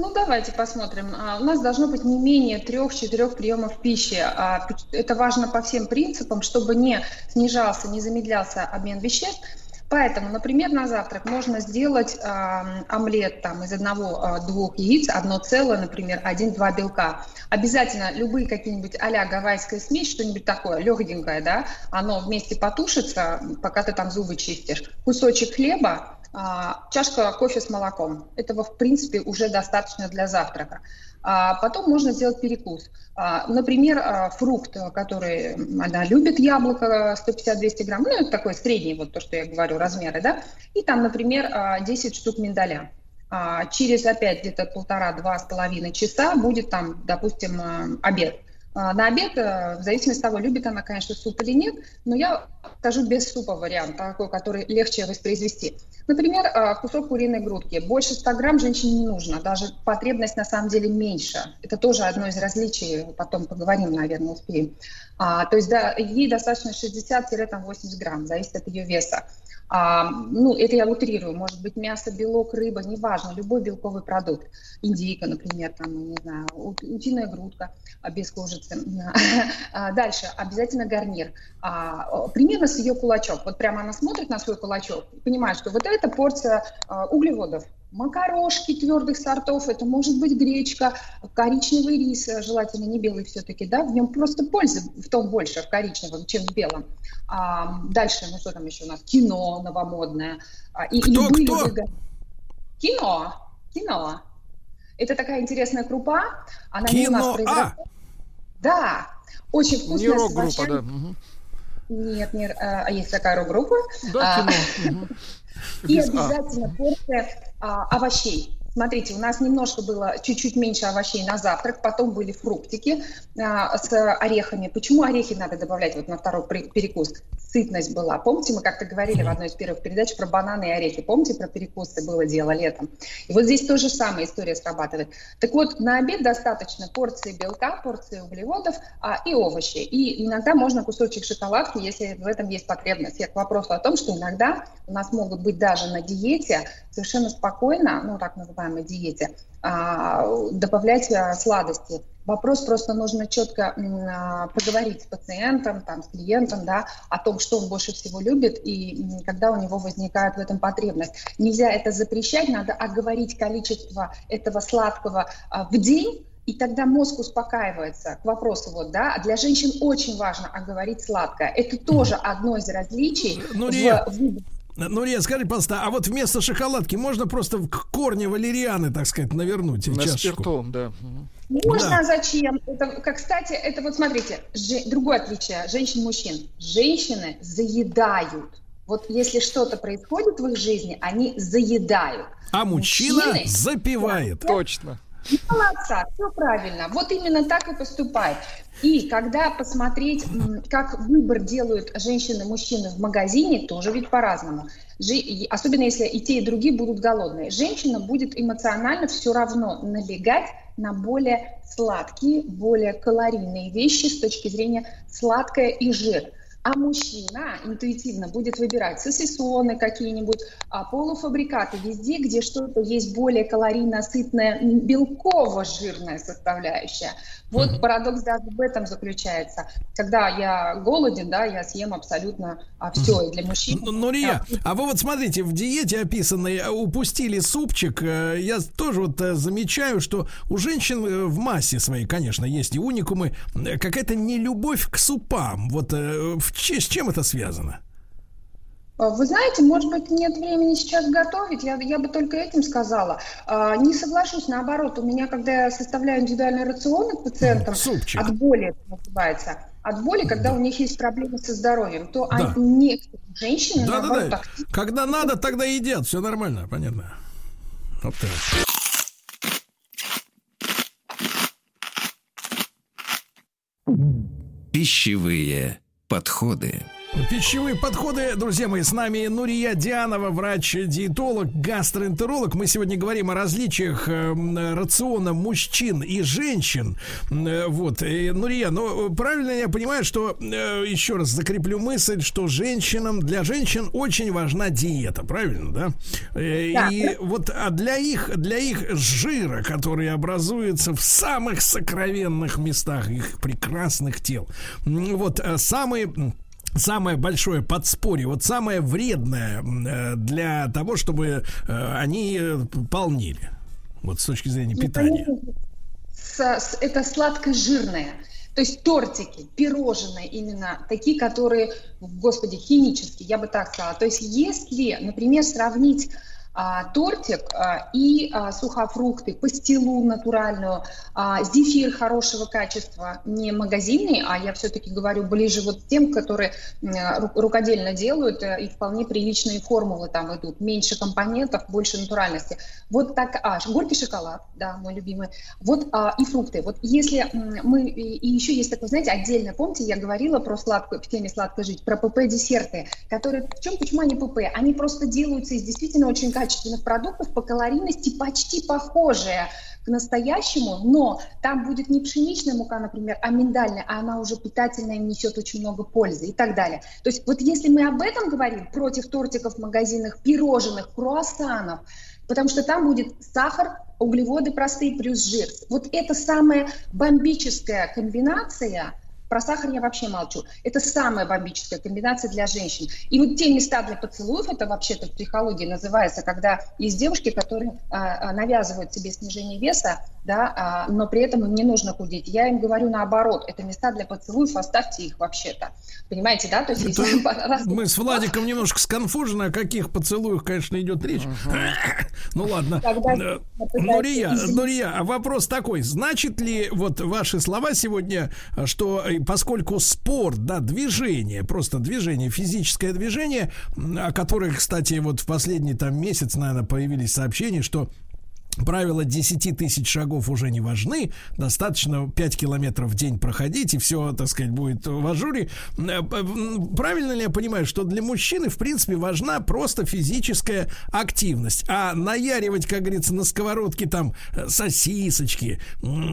[0.00, 1.14] Ну, давайте посмотрим.
[1.14, 4.14] А, у нас должно быть не менее трех-четырех приемов пищи.
[4.14, 9.42] А, это важно по всем принципам, чтобы не снижался, не замедлялся обмен веществ.
[9.90, 15.78] Поэтому, например, на завтрак можно сделать э, омлет там, из одного-двух э, яиц, одно целое,
[15.78, 17.26] например, один-два белка.
[17.50, 23.92] Обязательно любые какие-нибудь а-ля гавайская смесь, что-нибудь такое легенькое, да, оно вместе потушится, пока ты
[23.92, 24.84] там зубы чистишь.
[25.04, 28.28] Кусочек хлеба, а, чашка кофе с молоком.
[28.36, 30.80] Этого, в принципе, уже достаточно для завтрака.
[31.22, 32.90] А потом можно сделать перекус.
[33.14, 39.12] А, например, а, фрукт, который она любит, яблоко 150-200 грамм, ну, это такой средний, вот
[39.12, 40.42] то, что я говорю, размеры, да,
[40.74, 42.90] и там, например, а, 10 штук миндаля.
[43.28, 48.40] А, через опять где-то полтора-два с половиной часа будет там, допустим, а, обед.
[48.72, 51.74] А, На обед, э, в зависимости от того, любит она, конечно, суп или нет,
[52.04, 52.46] но я
[52.78, 55.76] скажу без супа вариант, такой, который легче воспроизвести.
[56.06, 57.80] Например, э, кусок куриной грудки.
[57.80, 61.38] Больше 100 грамм женщине не нужно, даже потребность на самом деле меньше.
[61.62, 64.76] Это тоже одно из различий, потом поговорим, наверное, успеем.
[65.18, 69.24] А, то есть да, ей достаточно 60-80 грамм, зависит от ее веса.
[69.72, 74.48] А, ну, это я утрирую, может быть, мясо, белок, рыба, неважно, любой белковый продукт.
[74.82, 77.72] Индейка, например, там, не знаю, ут- утиная грудка
[78.02, 78.84] а, без кожицы.
[79.72, 81.32] А, Дальше, обязательно гарнир.
[81.62, 83.42] А, Примерно с ее кулачок.
[83.44, 87.64] Вот прямо она смотрит на свой кулачок и понимает, что вот это порция а, углеводов.
[87.92, 90.94] Макарошки твердых сортов, это может быть гречка,
[91.34, 95.62] коричневый рис, э, желательно не белый все-таки, да, в нем просто пользы в том больше,
[95.62, 96.84] в коричневом, чем в белом.
[97.26, 100.38] А, дальше, ну что там еще у нас, кино новомодное.
[100.72, 101.64] А, и Кто, любые кто?
[101.64, 101.92] виды га-
[102.78, 103.34] Кино,
[103.74, 104.20] кино.
[104.96, 106.22] Это такая интересная крупа,
[106.70, 107.34] она не у нас Кино, а!
[107.34, 107.88] произрастает.
[108.60, 109.06] Да,
[109.52, 110.18] очень Не вкусная.
[110.18, 110.22] с
[110.58, 110.82] рок-группа, да.
[110.82, 111.16] мгм.
[111.88, 113.74] Нет, нет, а а есть такая рок-группа.
[114.12, 114.52] Да, А,
[114.82, 115.08] кино.
[115.86, 116.08] и А.
[116.08, 117.28] обязательно порция
[117.60, 118.56] а, овощей.
[118.72, 123.02] Смотрите, у нас немножко было чуть-чуть меньше овощей на завтрак, потом были фруктики
[123.36, 124.68] а, с орехами.
[124.68, 127.12] Почему орехи надо добавлять вот на второй перекус?
[127.36, 128.16] Сытность была.
[128.18, 131.02] Помните, мы как-то говорили в одной из первых передач про бананы и орехи.
[131.02, 132.88] Помните, про перекусы было дело летом?
[133.26, 135.08] И вот здесь тоже самая история срабатывает.
[135.40, 139.84] Так вот, на обед достаточно порции белка, порции углеводов а, и овощей.
[139.84, 143.18] И иногда можно кусочек шоколадки, если в этом есть потребность.
[143.18, 147.30] Я к вопросу о том, что иногда у нас могут быть даже на диете совершенно
[147.30, 152.02] спокойно, ну так называемой диете, а, добавлять а, сладости.
[152.26, 157.58] Вопрос просто нужно четко а, поговорить с пациентом, там, с клиентом, да, о том, что
[157.58, 161.14] он больше всего любит и когда у него возникает в этом потребность.
[161.38, 168.18] Нельзя это запрещать, надо оговорить количество этого сладкого а, в день, и тогда мозг успокаивается
[168.22, 171.48] к вопросу вот, да, а для женщин очень важно оговорить сладкое.
[171.48, 174.42] Это тоже одно из различий Ну, в Рия, выборе
[174.76, 179.06] Ну, Рия, скажи, пожалуйста, а вот вместо шоколадки можно просто в к корне валерианы, так
[179.06, 180.18] сказать, навернуть На чашечку?
[180.42, 180.92] спирту, да.
[181.48, 182.04] Можно, Да.
[182.04, 182.60] зачем?
[182.66, 186.48] Это, как, кстати, это вот смотрите, же- другое отличие женщин-мужчин.
[186.58, 188.60] Женщины заедают.
[188.86, 192.26] Вот если что-то происходит в их жизни, они заедают.
[192.52, 194.40] А мужчина Мужчины- запивает.
[194.40, 194.98] Точно.
[195.48, 196.88] Молодца, все правильно.
[196.92, 198.36] Вот именно так и поступает.
[198.82, 200.24] И когда посмотреть,
[200.68, 204.68] как выбор делают женщины мужчины в магазине, тоже ведь по-разному.
[205.50, 207.50] Особенно если и те, и другие будут голодные.
[207.50, 210.46] Женщина будет эмоционально все равно налегать
[210.76, 216.32] на более сладкие, более калорийные вещи с точки зрения сладкое и жир.
[216.62, 224.02] А мужчина интуитивно будет выбирать сосисоны какие-нибудь, а полуфабрикаты везде, где что-то есть более калорийно
[224.02, 227.12] сытное, м, белково-жирная составляющая.
[227.50, 229.68] Вот парадокс даже в этом заключается.
[229.94, 232.62] Когда я голоден, да, я съем абсолютно
[232.94, 233.28] все.
[233.28, 233.78] И для мужчин...
[233.82, 238.02] Ну, ну, Рия, а вы вот смотрите, в диете описанной э, упустили супчик.
[238.02, 242.78] Э, Я тоже вот э, замечаю, что у женщин в массе своей, конечно, есть и
[242.78, 245.68] уникумы, какая-то нелюбовь к супам.
[245.70, 247.80] Вот в с чем это связано?
[249.00, 253.18] А, Вы знаете, может быть, нет времени сейчас готовить, я, я бы только этим сказала.
[253.46, 258.20] А, Не соглашусь, наоборот, у меня, когда я составляю индивидуальные рационы пациентам, Супчик.
[258.20, 262.52] от боли это называется, от боли, когда у них есть проблемы со здоровьем, то Да.
[262.54, 264.64] они, некоторые женщины, Да, наоборот, да, так да.
[264.70, 266.06] Когда надо, тогда едят.
[266.06, 267.14] Все нормально, понятно.
[268.02, 268.30] Вот так.
[274.72, 276.82] Пищевые подходы.
[277.28, 282.54] Пищевые подходы, друзья мои, с нами Нурия Дианова, врач-диетолог, гастроэнтеролог.
[282.54, 286.96] Мы сегодня говорим о различиях э, м, рациона мужчин и женщин.
[287.32, 292.46] Э, Вот, и, Нурия, ну, правильно я понимаю, что, э, еще раз закреплю мысль, что
[292.46, 295.92] женщинам, для женщин очень важна диета, правильно, да?
[296.40, 296.88] Э, Да.
[296.90, 303.40] И вот, а для их, для их жира, который образуется в самых сокровенных местах их
[303.40, 304.48] прекрасных тел,
[304.84, 306.12] вот, самые...
[306.74, 312.58] Самое большое подспорье, вот самое вредное э, для того, чтобы э, они э,
[312.90, 313.50] полнили.
[314.02, 315.26] Вот с точки зрения Ну, питания.
[316.80, 318.12] это сладко-жирное.
[318.54, 323.94] То есть тортики, пирожные именно, такие, которые, господи, химические, я бы так сказала.
[323.94, 326.10] То есть если, например, сравнить
[326.92, 330.82] тортик а, и а, сухофрукты, пастилу натуральную,
[331.14, 336.52] а, зефир хорошего качества, не магазинный, а я все-таки говорю ближе вот тем, которые
[337.34, 342.58] рукодельно делают, э, и вполне приличные формулы там идут, меньше компонентов, больше натуральности.
[342.90, 345.28] Вот так, а, горький шоколад, да, мой любимый,
[345.60, 346.62] вот а, и фрукты.
[346.62, 347.30] Вот если
[347.62, 351.62] мы, и еще есть такое, знаете, отдельно, помните, я говорила про сладкую, в теме сладко
[351.62, 354.38] жить, про ПП-десерты, которые, в чем, почему они ПП?
[354.54, 356.49] Они просто делаются из действительно очень качественных
[356.84, 359.48] продуктов, по калорийности почти похожие
[359.84, 364.98] к настоящему, но там будет не пшеничная мука, например, а миндальная, а она уже питательная,
[364.98, 366.82] несет очень много пользы и так далее.
[367.02, 371.80] То есть вот если мы об этом говорим, против тортиков в магазинах, пирожных, круассанов,
[372.28, 375.48] потому что там будет сахар, углеводы простые плюс жир.
[375.68, 378.94] Вот это самая бомбическая комбинация,
[379.30, 380.42] про сахар я вообще молчу.
[380.64, 382.88] Это самая бомбическая комбинация для женщин.
[383.10, 387.78] И вот те места для поцелуев, это вообще-то в психологии называется, когда есть девушки, которые
[387.90, 392.28] а, а, навязывают себе снижение веса, да, а, но при этом им не нужно худеть.
[392.28, 395.70] Я им говорю наоборот, это места для поцелуев, оставьте их вообще-то.
[396.08, 396.64] Понимаете, да?
[396.64, 401.04] То есть Это если раз- мы с Владиком немножко сконфужены, о каких поцелуях, конечно, идет
[401.04, 401.22] речь.
[402.34, 402.80] Ну ладно.
[402.80, 403.38] Тогда Э,
[403.74, 404.30] Нурия.
[404.48, 405.82] Нурия, а вопрос такой.
[405.82, 408.30] Значит ли вот ваши слова сегодня,
[408.66, 413.50] что э, поскольку спорт, да, движение, просто движение, физическое движение,
[413.98, 417.90] о которых, кстати, вот в последний там месяц, наверное, появились сообщения, что
[418.56, 421.12] Правила 10 тысяч шагов уже не важны.
[421.36, 425.48] Достаточно 5 километров в день проходить, и все, так сказать, будет в ажуре.
[425.78, 426.02] Э,
[426.76, 431.64] Правильно ли я понимаю, что для мужчины, в принципе, важна просто физическая активность?
[431.68, 435.60] А наяривать, как говорится, на сковородке там э, сосисочки,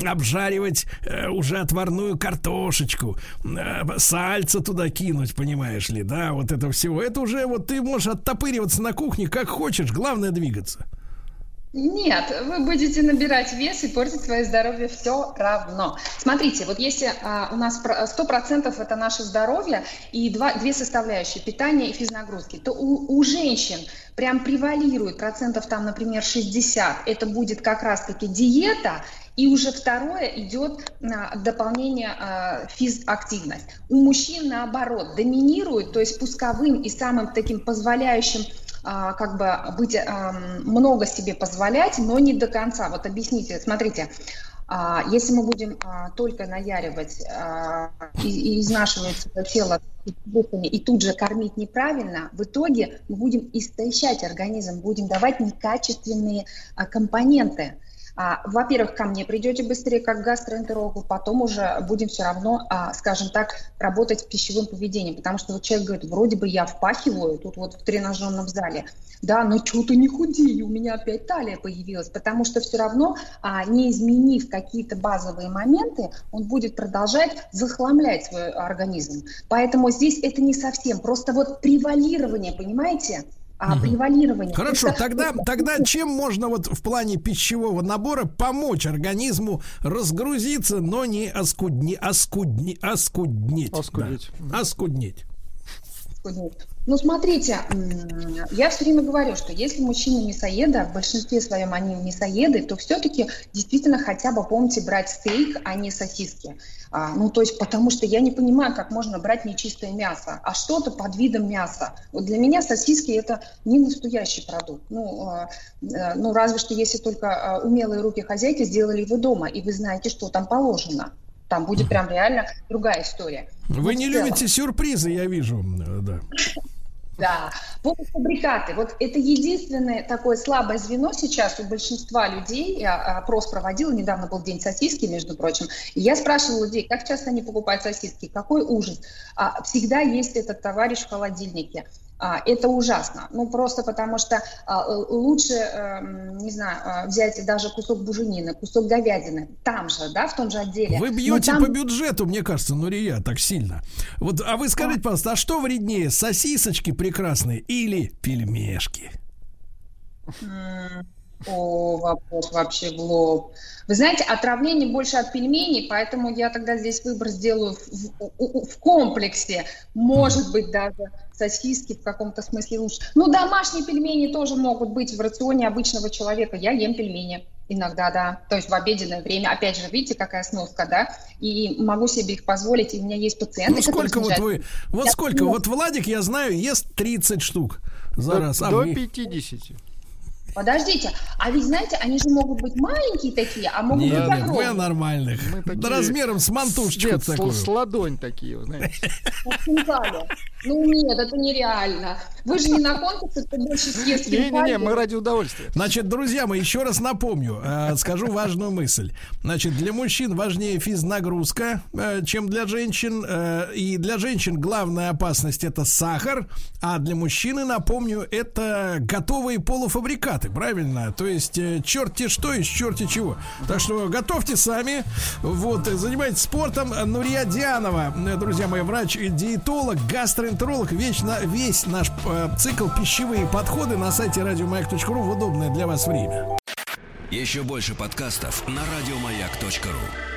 [0.06, 3.18] обжаривать э, уже отварную картошечку,
[3.98, 7.02] сальца туда кинуть, понимаешь ли, да, вот это всего.
[7.02, 10.86] Это уже вот ты можешь оттопыриваться на кухне как хочешь, главное двигаться.
[11.80, 16.00] Нет, вы будете набирать вес и портить свое здоровье все равно.
[16.18, 21.44] Смотрите, вот если а, у нас про- 100% это наше здоровье и два, две составляющие,
[21.44, 23.78] питание и физнагрузки, то у, у женщин
[24.16, 29.04] прям превалирует процентов там, например, 60, это будет как раз-таки диета,
[29.36, 33.68] и уже второе идет а, дополнение а, физактивность.
[33.88, 38.42] У мужчин наоборот доминирует, то есть пусковым и самым таким позволяющим
[39.18, 42.88] как бы быть ам, много себе позволять, но не до конца.
[42.90, 44.10] Вот объясните, смотрите,
[44.70, 47.90] а, если мы будем а, только наяривать а,
[48.24, 54.82] и, изнашивать свое тело и тут же кормить неправильно, в итоге мы будем истощать организм,
[54.82, 56.46] будем давать некачественные
[56.76, 57.76] а, компоненты.
[58.18, 63.30] А, Во-первых, ко мне придете быстрее, как гастроэнтерологу, потом уже будем все равно, а, скажем
[63.30, 67.58] так, работать с пищевым поведением, потому что вот человек говорит, вроде бы я впахиваю тут
[67.58, 68.86] вот в тренажерном зале,
[69.22, 73.64] да, но что-то не худею, у меня опять талия появилась, потому что все равно, а,
[73.66, 79.26] не изменив какие-то базовые моменты, он будет продолжать захламлять свой организм.
[79.48, 83.26] Поэтому здесь это не совсем, просто вот превалирование, понимаете?
[83.60, 84.54] А, превалирование.
[84.54, 91.06] Хорошо, Это- тогда, тогда чем можно вот в плане пищевого набора помочь организму разгрузиться, но
[91.06, 93.74] не оскудни, оскудни, оскуднеть?
[93.74, 94.30] Оскудеть.
[94.40, 95.26] Да, оскуднеть.
[96.26, 96.68] Нет.
[96.88, 97.58] Ну, смотрите,
[98.52, 103.28] я все время говорю, что если мужчина мясоеда, в большинстве своем они мясоеды, то все-таки
[103.52, 106.56] действительно хотя бы помните брать стейк, а не сосиски.
[106.90, 110.54] А, ну, то есть, потому что я не понимаю, как можно брать нечистое мясо, а
[110.54, 111.92] что-то под видом мяса.
[112.14, 114.84] Вот для меня сосиски это не настоящий продукт.
[114.90, 115.50] Ну, а,
[115.82, 119.74] э, ну разве что если только а, умелые руки хозяйки сделали его дома, и вы
[119.74, 121.12] знаете, что там положено.
[121.50, 123.50] Там будет прям реально другая история.
[123.68, 125.60] Вы Но не любите сюрпризы, я вижу.
[125.60, 126.20] э, Да.
[127.18, 128.76] Да, полуфабрикаты.
[128.76, 132.80] Вот это единственное такое слабое звено сейчас у большинства людей.
[132.80, 135.68] Я опрос проводила, недавно был день сосиски, между прочим.
[135.96, 139.02] И я спрашивала людей, как часто они покупают сосиски, какой ужас.
[139.36, 141.86] А, всегда есть этот товарищ в холодильнике.
[142.20, 143.28] А, это ужасно.
[143.32, 148.88] Ну, просто потому что а, лучше, эм, не знаю, а, взять даже кусок буженины, кусок
[148.88, 150.98] говядины, там же, да, в том же отделе.
[151.00, 153.84] Вы бьете там- по бюджету, мне кажется, Нурия, так сильно.
[154.18, 159.12] Вот, а вы скажите, пожалуйста, а что вреднее, сосисочки прекрасные или пельмешки?
[160.42, 161.08] М,
[161.46, 163.54] О, вопрос вообще в лоб.
[163.88, 167.88] Вы знаете, отравление больше от пельменей, поэтому я тогда здесь выбор сделаю в,
[168.40, 169.66] в- в комплексе.
[169.94, 170.96] Может быть, даже
[171.34, 173.00] сосиски в каком-то смысле лучше.
[173.16, 176.58] Ну, домашние пельмени тоже могут быть в рационе обычного человека.
[176.58, 177.46] Я ем пельмени.
[177.70, 178.42] Иногда, да.
[178.50, 179.50] То есть в обеденное время.
[179.52, 181.10] Опять же, видите, какая сноска, да?
[181.40, 182.94] И могу себе их позволить.
[182.94, 185.52] И у меня есть пациенты, Ну сколько вот вы, вот Я сколько, поняла.
[185.52, 187.80] вот Владик, я знаю, ест 30 штук
[188.16, 188.62] за До, раз.
[188.62, 188.94] А до вы?
[188.96, 189.60] 50.
[190.58, 194.30] Подождите, а ведь знаете, они же могут быть маленькие такие, а могут Нет, быть нет,
[194.30, 194.68] мы огромные.
[194.70, 195.40] о нормальных.
[195.54, 197.52] Мы такие- Да размером с мантушечку Нет, такую.
[197.52, 199.12] с ладонь такие, знаете.
[200.66, 202.18] Ну нет, это нереально.
[202.44, 205.68] Вы же не на конкурсе, кто больше съест Не-не-не, мы ради удовольствия.
[205.74, 209.12] Значит, друзья мои, еще раз напомню, э, скажу важную мысль.
[209.44, 213.24] Значит, для мужчин важнее физнагрузка, э, чем для женщин.
[213.28, 216.48] э, и для женщин главная опасность это сахар,
[216.82, 221.12] а для мужчины, напомню, это готовые полуфабрикаты, правильно?
[221.12, 223.38] То есть э, черти что из черти чего.
[223.68, 225.04] Так что готовьте сами.
[225.42, 226.90] Вот, э, занимайтесь спортом.
[226.90, 230.92] Нурия Дианова, э, друзья мои, врач-диетолог, гастроэнтеролог.
[230.92, 232.12] Вечно, весь наш
[232.58, 236.58] цикл пищевые подходы на сайте радиомаяк.ру в удобное для вас время.
[237.32, 240.37] Еще больше подкастов на радиомаяк.ру.